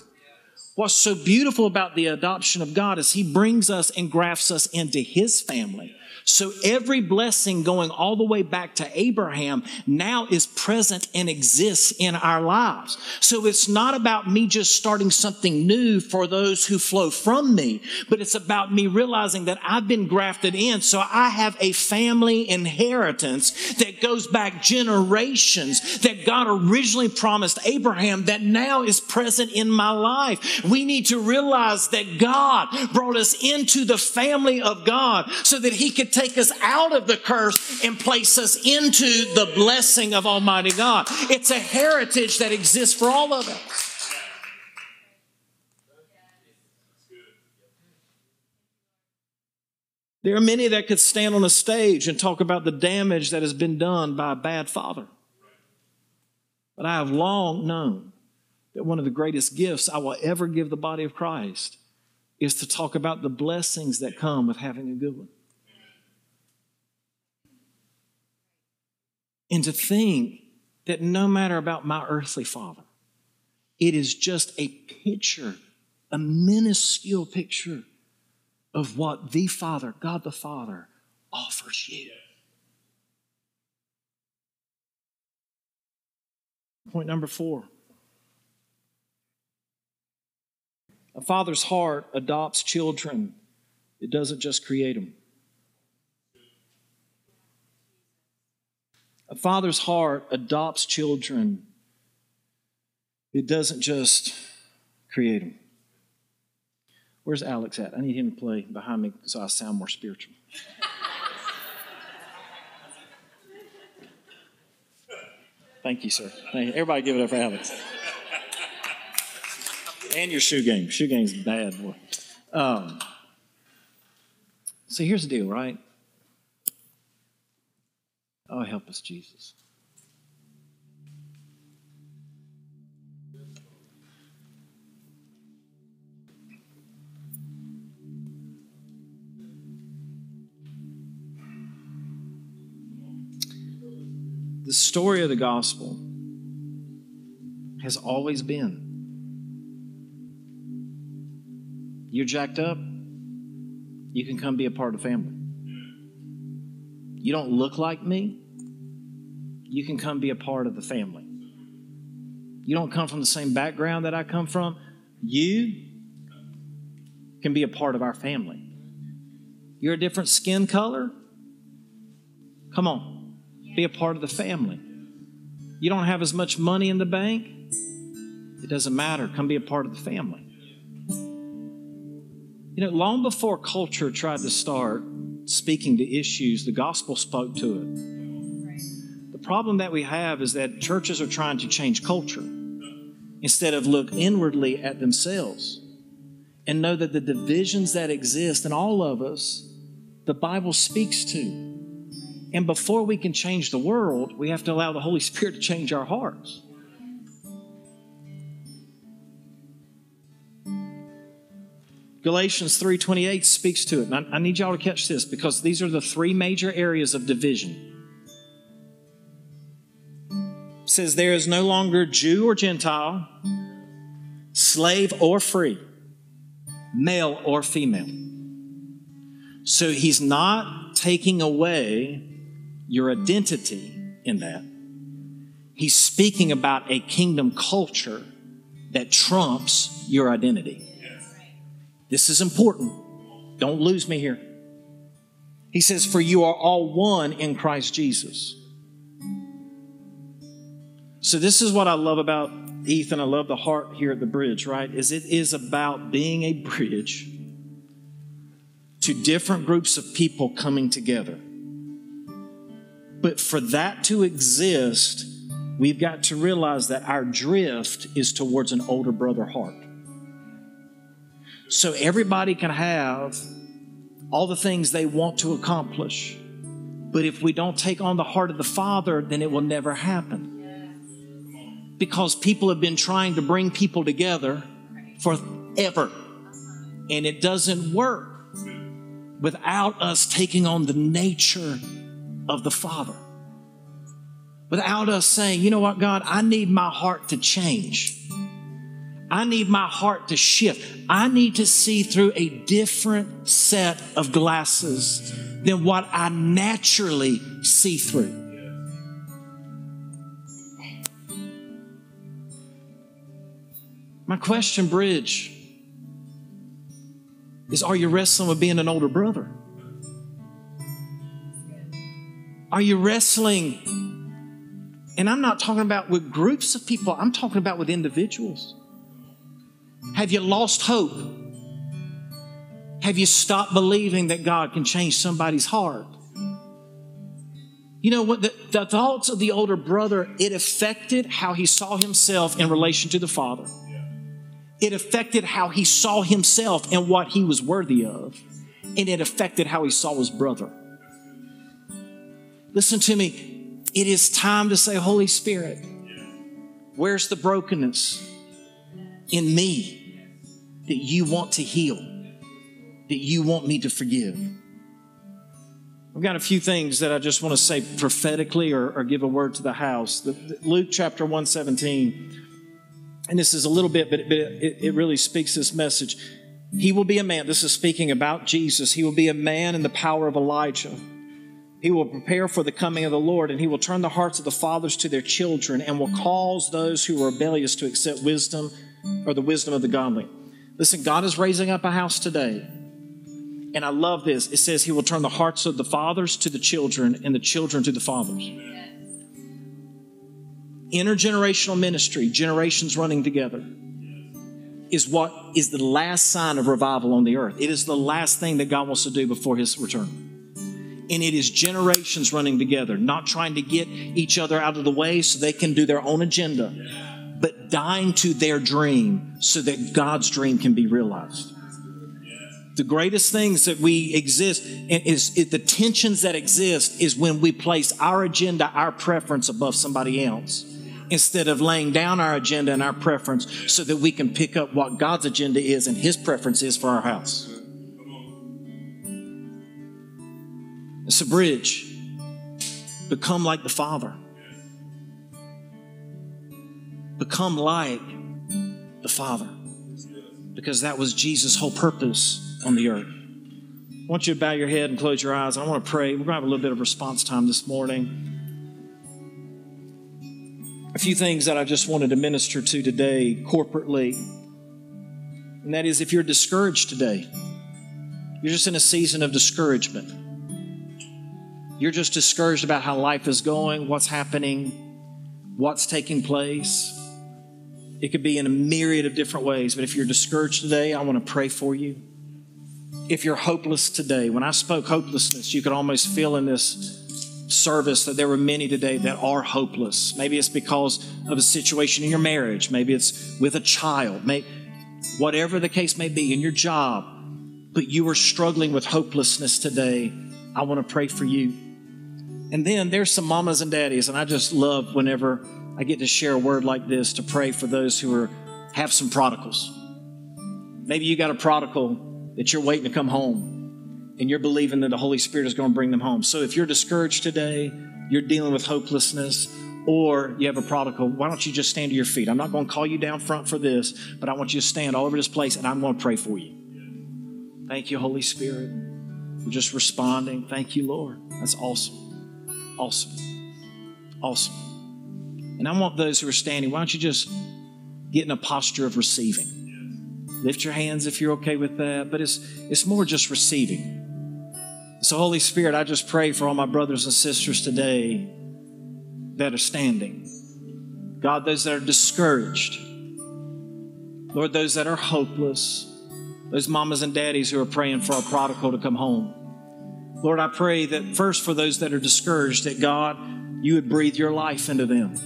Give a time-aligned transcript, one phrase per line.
[0.77, 4.67] What's so beautiful about the adoption of God is He brings us and grafts us
[4.67, 5.95] into His family.
[6.27, 11.93] So every blessing going all the way back to Abraham now is present and exists
[11.99, 12.97] in our lives.
[13.21, 17.83] So it's not about me just starting something new for those who flow from me,
[18.09, 20.81] but it's about me realizing that I've been grafted in.
[20.81, 28.25] So I have a family inheritance that goes back generations that God originally promised Abraham
[28.25, 30.65] that now is present in my life.
[30.65, 35.75] We need to realize that God brought us into the family of God so that
[35.75, 40.27] he could take us out of the curse and place us into the blessing of
[40.27, 41.07] Almighty God.
[41.31, 43.85] It's a heritage that exists for all of us.
[50.23, 53.43] There are many that could stand on a stage and talk about the damage that
[53.43, 55.07] has been done by a bad father.
[56.77, 58.13] But I have long known
[58.75, 61.77] that one of the greatest gifts I will ever give the body of Christ
[62.41, 65.29] is to talk about the blessings that come with having a good one.
[69.55, 70.41] And to think
[70.87, 72.83] that no matter about my earthly father,
[73.79, 75.55] it is just a picture,
[76.11, 77.85] a minuscule picture
[78.75, 80.89] of what the Father, God the Father,
[81.33, 82.11] offers you.
[86.91, 87.63] Point number four.
[91.15, 93.37] A father's heart adopts children,
[94.01, 95.15] it doesn't just create them.
[99.35, 101.67] A father's heart adopts children,
[103.33, 104.33] it doesn't just
[105.13, 105.59] create them.
[107.25, 107.99] Where's Alex at?
[107.99, 110.35] I need him to play behind me so I sound more spiritual.
[115.83, 116.31] Thank you, sir.
[116.53, 116.73] Thank you.
[116.75, 117.73] Everybody give it up for Alex.
[120.17, 120.91] And your shoe game.
[120.91, 121.97] Shoe game's bad, boy.
[122.53, 123.01] Um,
[124.87, 125.77] so here's the deal, right?
[128.57, 129.53] Oh, help us, Jesus.
[144.63, 145.99] The story of the gospel
[147.83, 148.83] has always been
[152.13, 152.79] you're jacked up,
[154.13, 155.35] you can come be a part of the family.
[157.17, 158.44] You don't look like me,
[159.75, 161.25] you can come be a part of the family.
[162.65, 164.77] You don't come from the same background that I come from,
[165.21, 165.89] you
[167.43, 168.63] can be a part of our family.
[169.81, 171.11] You're a different skin color?
[172.73, 173.41] Come on,
[173.75, 174.81] be a part of the family.
[175.81, 177.49] You don't have as much money in the bank?
[178.63, 179.29] It doesn't matter.
[179.35, 180.41] Come be a part of the family.
[182.77, 185.03] You know, long before culture tried to start
[185.47, 188.14] speaking to issues, the gospel spoke to it.
[189.45, 192.43] Problem that we have is that churches are trying to change culture
[193.43, 195.81] instead of look inwardly at themselves
[196.67, 199.71] and know that the divisions that exist in all of us,
[200.25, 201.41] the Bible speaks to.
[202.55, 205.61] And before we can change the world, we have to allow the Holy Spirit to
[205.61, 206.63] change our hearts.
[212.23, 214.05] Galatians 3:28 speaks to it.
[214.07, 217.15] And I, I need y'all to catch this because these are the three major areas
[217.15, 217.94] of division.
[220.95, 223.29] Says there is no longer Jew or Gentile,
[224.53, 225.79] slave or free,
[226.95, 228.09] male or female.
[229.65, 232.23] So he's not taking away
[232.87, 234.63] your identity in that.
[235.75, 238.23] He's speaking about a kingdom culture
[238.93, 240.87] that trumps your identity.
[242.11, 242.93] This is important.
[243.59, 244.39] Don't lose me here.
[245.73, 248.55] He says, For you are all one in Christ Jesus.
[251.25, 252.51] So, this is what I love about
[252.85, 253.19] Ethan.
[253.19, 254.95] I love the heart here at the bridge, right?
[254.95, 257.27] Is it is about being a bridge
[259.01, 261.39] to different groups of people coming together.
[263.23, 265.25] But for that to exist,
[265.79, 269.77] we've got to realize that our drift is towards an older brother heart.
[271.71, 273.35] So everybody can have
[274.31, 276.37] all the things they want to accomplish.
[276.63, 279.95] But if we don't take on the heart of the Father, then it will never
[279.95, 280.54] happen.
[281.97, 284.63] Because people have been trying to bring people together
[285.21, 286.11] forever.
[287.11, 288.29] And it doesn't work
[289.41, 291.79] without us taking on the nature
[292.49, 293.15] of the Father.
[294.71, 298.21] Without us saying, you know what, God, I need my heart to change.
[299.31, 301.07] I need my heart to shift.
[301.09, 305.33] I need to see through a different set of glasses
[305.63, 308.44] than what I naturally see through.
[314.27, 315.53] My question, Bridge,
[317.71, 319.51] is are you wrestling with being an older brother?
[322.73, 323.79] Are you wrestling?
[325.17, 328.75] And I'm not talking about with groups of people, I'm talking about with individuals.
[330.17, 331.13] Have you lost hope?
[333.03, 336.07] Have you stopped believing that God can change somebody's heart?
[338.01, 338.43] You know what?
[338.43, 343.11] The, the, thoughts of the older brother, it affected how he saw himself in relation
[343.11, 343.65] to the father.
[344.85, 348.39] It affected how he saw himself and what he was worthy of.
[348.97, 350.71] And it affected how he saw his brother.
[352.73, 353.83] Listen to me.
[353.95, 355.79] It is time to say, Holy Spirit,
[356.97, 358.23] where's the brokenness
[359.31, 360.03] in me?
[360.87, 364.39] that you want to heal, that you want me to forgive.
[366.15, 369.23] I've got a few things that I just want to say prophetically or, or give
[369.23, 370.21] a word to the house.
[370.21, 372.44] The, the Luke chapter 117,
[373.29, 376.17] and this is a little bit, but, it, it, it really speaks this message.
[376.77, 378.93] He will be a man, this is speaking about Jesus.
[378.93, 380.95] He will be a man in the power of Elijah.
[381.81, 384.39] He will prepare for the coming of the Lord, and he will turn the hearts
[384.39, 388.23] of the fathers to their children, and will cause those who are rebellious to accept
[388.23, 388.71] wisdom
[389.27, 390.29] or the wisdom of the godly.
[390.79, 392.67] Listen, God is raising up a house today.
[393.75, 394.51] And I love this.
[394.51, 397.41] It says he will turn the hearts of the fathers to the children and the
[397.41, 398.43] children to the fathers.
[400.95, 403.63] Intergenerational ministry, generations running together,
[404.91, 407.61] is what is the last sign of revival on the earth.
[407.61, 410.09] It is the last thing that God wants to do before his return.
[411.11, 414.91] And it is generations running together, not trying to get each other out of the
[414.91, 416.73] way so they can do their own agenda
[417.45, 421.53] but dying to their dream so that God's dream can be realized.
[422.77, 427.53] The greatest things that we exist is, is the tensions that exist is when we
[427.53, 430.65] place our agenda, our preference above somebody else
[431.11, 434.75] instead of laying down our agenda and our preference so that we can pick up
[434.75, 437.51] what God's agenda is and His preference is for our house.
[441.07, 441.91] It's a bridge.
[443.09, 444.15] Become like the Father
[447.19, 448.01] become like
[449.03, 449.49] the Father.
[450.55, 453.07] Because that was Jesus' whole purpose on the earth.
[453.07, 455.57] I want you to bow your head and close your eyes.
[455.57, 456.13] I want to pray.
[456.13, 458.44] We're going to have a little bit of response time this morning.
[460.95, 464.15] A few things that I just wanted to minister to today corporately.
[465.65, 467.29] And that is if you're discouraged today,
[468.41, 470.13] you're just in a season of discouragement.
[471.81, 474.71] You're just discouraged about how life is going, what's happening,
[475.57, 476.97] what's taking place.
[478.01, 481.03] It could be in a myriad of different ways, but if you're discouraged today, I
[481.03, 482.01] want to pray for you.
[483.09, 487.04] If you're hopeless today, when I spoke hopelessness, you could almost feel in this
[487.49, 490.17] service that there were many today that are hopeless.
[490.17, 494.47] Maybe it's because of a situation in your marriage, maybe it's with a child, maybe,
[495.19, 497.05] whatever the case may be in your job,
[497.73, 500.13] but you are struggling with hopelessness today.
[500.57, 501.53] I want to pray for you.
[502.53, 505.45] And then there's some mamas and daddies, and I just love whenever
[505.77, 508.31] I get to share a word like this to pray for those who are
[508.73, 509.73] have some prodigals.
[510.85, 513.55] Maybe you got a prodigal that you're waiting to come home
[514.19, 516.23] and you're believing that the Holy Spirit is going to bring them home.
[516.23, 517.73] So if you're discouraged today,
[518.11, 519.49] you're dealing with hopelessness,
[519.87, 522.29] or you have a prodigal, why don't you just stand to your feet?
[522.29, 524.67] I'm not going to call you down front for this, but I want you to
[524.67, 526.57] stand all over this place and I'm going to pray for you.
[527.69, 528.71] Thank you, Holy Spirit.
[529.45, 530.47] We're just responding.
[530.49, 531.19] Thank you, Lord.
[531.41, 532.77] That's awesome.
[532.79, 533.13] Awesome.
[534.23, 534.55] Awesome.
[535.59, 537.29] And I want those who are standing, why don't you just
[538.11, 540.27] get in a posture of receiving?
[540.43, 542.39] Lift your hands if you're okay with that, but it's,
[542.71, 544.04] it's more just receiving.
[545.05, 548.27] So, Holy Spirit, I just pray for all my brothers and sisters today
[549.37, 550.27] that are standing.
[551.21, 552.81] God, those that are discouraged.
[554.35, 555.95] Lord, those that are hopeless.
[556.51, 559.35] Those mamas and daddies who are praying for a prodigal to come home.
[560.23, 563.19] Lord, I pray that first for those that are discouraged, that God,
[563.61, 565.17] you would breathe your life into them.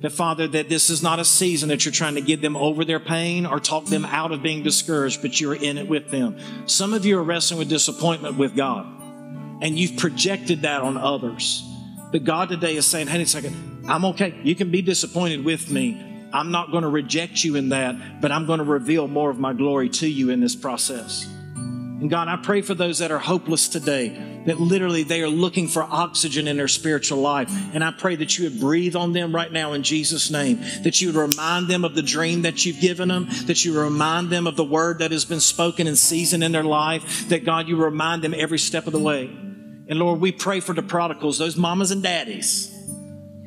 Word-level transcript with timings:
That, 0.00 0.12
Father, 0.12 0.46
that 0.48 0.68
this 0.68 0.90
is 0.90 1.02
not 1.02 1.18
a 1.18 1.24
season 1.24 1.70
that 1.70 1.84
you're 1.84 1.92
trying 1.92 2.16
to 2.16 2.20
get 2.20 2.42
them 2.42 2.54
over 2.54 2.84
their 2.84 3.00
pain 3.00 3.46
or 3.46 3.58
talk 3.58 3.86
them 3.86 4.04
out 4.04 4.30
of 4.30 4.42
being 4.42 4.62
discouraged, 4.62 5.22
but 5.22 5.40
you're 5.40 5.54
in 5.54 5.78
it 5.78 5.88
with 5.88 6.10
them. 6.10 6.38
Some 6.66 6.92
of 6.92 7.06
you 7.06 7.18
are 7.18 7.22
wrestling 7.22 7.58
with 7.58 7.70
disappointment 7.70 8.36
with 8.36 8.54
God, 8.54 8.86
and 9.62 9.78
you've 9.78 9.96
projected 9.96 10.62
that 10.62 10.82
on 10.82 10.98
others. 10.98 11.64
But 12.12 12.24
God 12.24 12.50
today 12.50 12.76
is 12.76 12.86
saying, 12.86 13.06
hey, 13.06 13.22
a 13.22 13.26
second, 13.26 13.86
I'm 13.88 14.04
okay. 14.06 14.38
You 14.42 14.54
can 14.54 14.70
be 14.70 14.82
disappointed 14.82 15.44
with 15.44 15.70
me. 15.70 16.28
I'm 16.32 16.50
not 16.50 16.70
going 16.70 16.82
to 16.82 16.88
reject 16.88 17.42
you 17.42 17.56
in 17.56 17.70
that, 17.70 18.20
but 18.20 18.30
I'm 18.30 18.46
going 18.46 18.58
to 18.58 18.64
reveal 18.64 19.08
more 19.08 19.30
of 19.30 19.38
my 19.38 19.54
glory 19.54 19.88
to 19.88 20.08
you 20.08 20.30
in 20.30 20.40
this 20.40 20.54
process. 20.54 21.26
And 22.06 22.10
God, 22.12 22.28
I 22.28 22.36
pray 22.36 22.62
for 22.62 22.72
those 22.72 23.00
that 23.00 23.10
are 23.10 23.18
hopeless 23.18 23.66
today, 23.66 24.10
that 24.46 24.60
literally 24.60 25.02
they 25.02 25.22
are 25.22 25.28
looking 25.28 25.66
for 25.66 25.82
oxygen 25.82 26.46
in 26.46 26.56
their 26.56 26.68
spiritual 26.68 27.18
life. 27.18 27.50
And 27.74 27.82
I 27.82 27.90
pray 27.90 28.14
that 28.14 28.38
you 28.38 28.44
would 28.44 28.60
breathe 28.60 28.94
on 28.94 29.12
them 29.12 29.34
right 29.34 29.50
now 29.50 29.72
in 29.72 29.82
Jesus' 29.82 30.30
name, 30.30 30.60
that 30.84 31.00
you 31.00 31.08
would 31.08 31.16
remind 31.16 31.66
them 31.66 31.84
of 31.84 31.96
the 31.96 32.02
dream 32.02 32.42
that 32.42 32.64
you've 32.64 32.78
given 32.78 33.08
them, 33.08 33.26
that 33.46 33.64
you 33.64 33.76
remind 33.76 34.30
them 34.30 34.46
of 34.46 34.54
the 34.54 34.62
word 34.62 35.00
that 35.00 35.10
has 35.10 35.24
been 35.24 35.40
spoken 35.40 35.88
and 35.88 35.98
seasoned 35.98 36.44
in 36.44 36.52
their 36.52 36.62
life, 36.62 37.28
that 37.28 37.44
God, 37.44 37.66
you 37.66 37.74
remind 37.74 38.22
them 38.22 38.34
every 38.38 38.60
step 38.60 38.86
of 38.86 38.92
the 38.92 39.00
way. 39.00 39.24
And 39.24 39.98
Lord, 39.98 40.20
we 40.20 40.30
pray 40.30 40.60
for 40.60 40.74
the 40.74 40.84
prodigals, 40.84 41.38
those 41.38 41.56
mamas 41.56 41.90
and 41.90 42.04
daddies 42.04 42.72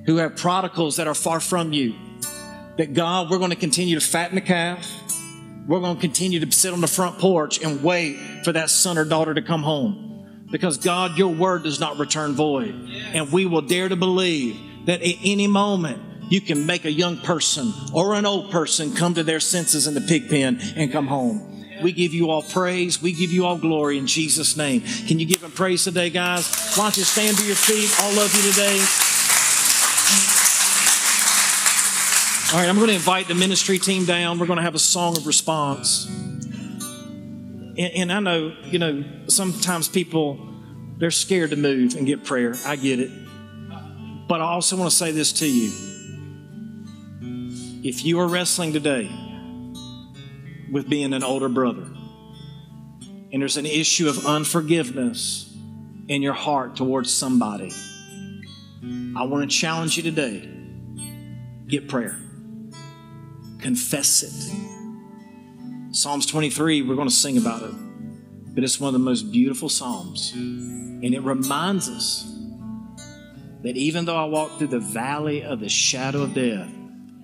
who 0.06 0.18
have 0.18 0.36
prodigals 0.36 0.98
that 0.98 1.08
are 1.08 1.16
far 1.16 1.40
from 1.40 1.72
you, 1.72 1.96
that 2.76 2.94
God, 2.94 3.30
we're 3.30 3.38
going 3.38 3.52
to 3.52 3.56
continue 3.56 3.98
to 3.98 4.06
fatten 4.06 4.36
the 4.36 4.42
calf 4.42 4.86
we're 5.70 5.80
going 5.80 5.96
to 5.96 6.02
continue 6.02 6.40
to 6.40 6.52
sit 6.52 6.74
on 6.74 6.82
the 6.82 6.88
front 6.88 7.20
porch 7.20 7.62
and 7.64 7.84
wait 7.84 8.18
for 8.44 8.52
that 8.52 8.72
son 8.72 8.98
or 8.98 9.06
daughter 9.06 9.36
to 9.36 9.42
come 9.44 9.62
home. 9.62 10.48
Because 10.52 10.80
God, 10.80 11.16
your 11.16 11.32
word 11.32 11.62
does 11.62 11.80
not 11.80 12.00
return 12.00 12.34
void. 12.34 12.74
And 13.14 13.32
we 13.32 13.46
will 13.46 13.62
dare 13.62 13.88
to 13.88 13.96
believe 13.96 14.60
that 14.88 15.04
at 15.04 15.16
any 15.24 15.46
moment 15.46 16.02
you 16.32 16.42
can 16.42 16.66
make 16.66 16.86
a 16.86 16.92
young 16.92 17.18
person 17.18 17.72
or 17.94 18.16
an 18.16 18.26
old 18.26 18.50
person 18.50 18.96
come 18.96 19.14
to 19.14 19.22
their 19.22 19.40
senses 19.40 19.86
in 19.86 19.94
the 19.94 20.02
pig 20.02 20.28
pen 20.28 20.60
and 20.76 20.92
come 20.92 21.06
home. 21.06 21.46
We 21.84 21.92
give 21.92 22.16
you 22.16 22.32
all 22.32 22.42
praise. 22.42 23.00
We 23.00 23.14
give 23.14 23.32
you 23.32 23.46
all 23.46 23.60
glory 23.60 24.00
in 24.00 24.08
Jesus' 24.08 24.58
name. 24.58 24.82
Can 25.08 25.20
you 25.20 25.28
give 25.28 25.44
him 25.44 25.52
praise 25.52 25.84
today, 25.84 26.10
guys? 26.10 26.74
Why 26.76 26.86
don't 26.86 26.98
you 26.98 27.04
stand 27.04 27.38
to 27.38 27.46
your 27.46 27.56
feet, 27.56 27.94
all 28.02 28.18
of 28.20 28.34
you 28.34 28.52
today? 28.52 29.09
All 32.52 32.58
right, 32.58 32.68
I'm 32.68 32.78
going 32.78 32.88
to 32.88 32.96
invite 32.96 33.28
the 33.28 33.36
ministry 33.36 33.78
team 33.78 34.06
down. 34.06 34.40
We're 34.40 34.48
going 34.48 34.58
to 34.58 34.64
have 34.64 34.74
a 34.74 34.80
song 34.80 35.16
of 35.16 35.28
response. 35.28 36.08
And, 36.08 37.80
and, 37.80 38.12
I 38.12 38.20
know, 38.22 38.56
you 38.64 38.80
know, 38.80 39.06
sometimes 39.28 39.88
people, 39.88 40.40
they're 40.98 41.12
scared 41.12 41.52
to 41.52 41.56
move 41.56 41.94
and 41.94 42.08
get 42.08 42.24
prayer. 42.24 42.56
I 42.66 42.76
get 42.76 43.00
it. 43.00 43.12
But 44.28 44.42
I 44.42 44.46
also 44.46 44.78
want 44.78 44.90
to 44.90 44.98
say 44.98 45.12
this 45.12 45.32
to 45.34 45.46
you. 45.46 45.72
If 47.84 48.04
you 48.04 48.20
are 48.20 48.28
wrestling 48.28 48.74
today 48.74 49.12
with 50.72 50.90
being 50.90 51.14
an 51.14 51.24
older 51.24 51.50
brother, 51.50 51.86
and 53.32 53.40
there's 53.44 53.58
an 53.58 53.68
issue 53.68 54.10
of 54.10 54.26
unforgiveness 54.26 55.56
in 56.08 56.24
your 56.24 56.34
heart 56.34 56.76
towards 56.76 57.14
somebody, 57.14 57.72
I 59.16 59.24
want 59.26 59.48
to 59.48 59.56
challenge 59.56 59.98
you 59.98 60.02
today 60.02 60.50
get 61.68 61.88
prayer 61.88 62.20
confess 63.60 64.24
it. 64.24 65.94
Psalms 65.96 66.26
23, 66.26 66.84
we're 66.84 66.96
going 66.96 67.08
to 67.08 67.14
sing 67.14 67.38
about 67.38 67.64
it, 67.64 67.74
but 68.54 68.64
it's 68.64 68.80
one 68.80 68.90
of 68.90 68.94
the 68.94 69.00
most 69.04 69.32
beautiful 69.32 69.70
Psalms. 69.70 70.34
And 70.34 71.14
it 71.14 71.22
reminds 71.22 71.90
us 71.90 72.32
that 73.64 73.76
even 73.76 74.06
though 74.06 74.16
I 74.16 74.26
walk 74.26 74.58
through 74.58 74.68
the 74.68 74.80
valley 74.80 75.44
of 75.44 75.60
the 75.60 75.70
shadow 75.70 76.22
of 76.22 76.34
death, 76.34 76.70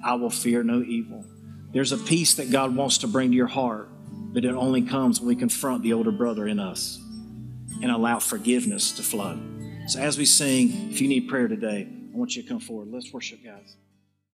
I 0.04 0.16
will 0.16 0.30
fear 0.30 0.64
no 0.64 0.82
evil. 0.82 1.26
There's 1.72 1.92
a 1.92 1.98
peace 1.98 2.36
that 2.36 2.52
God 2.52 2.76
wants 2.76 3.00
to 3.00 3.08
bring 3.08 3.32
to 3.32 3.36
your 3.36 3.48
heart, 3.48 3.90
but 4.34 4.46
it 4.46 4.54
only 4.54 4.82
comes 4.82 5.20
when 5.20 5.28
we 5.28 5.36
confront 5.36 5.84
the 5.84 5.94
older 5.94 6.12
brother 6.12 6.48
in 6.48 6.60
us 6.60 7.00
and 7.82 7.92
allow 7.92 8.20
forgiveness 8.20 8.92
to 8.94 9.04
flow. 9.04 9.40
So 9.88 10.00
as 10.00 10.18
we 10.18 10.26
sing, 10.26 10.90
if 10.92 11.02
you 11.02 11.08
need 11.08 11.28
prayer 11.28 11.48
today, 11.48 11.88
I 12.14 12.18
want 12.18 12.36
you 12.36 12.44
to 12.44 12.48
come 12.50 12.60
forward. 12.60 12.90
Let's 12.92 13.12
worship, 13.14 13.44
guys. 13.44 13.76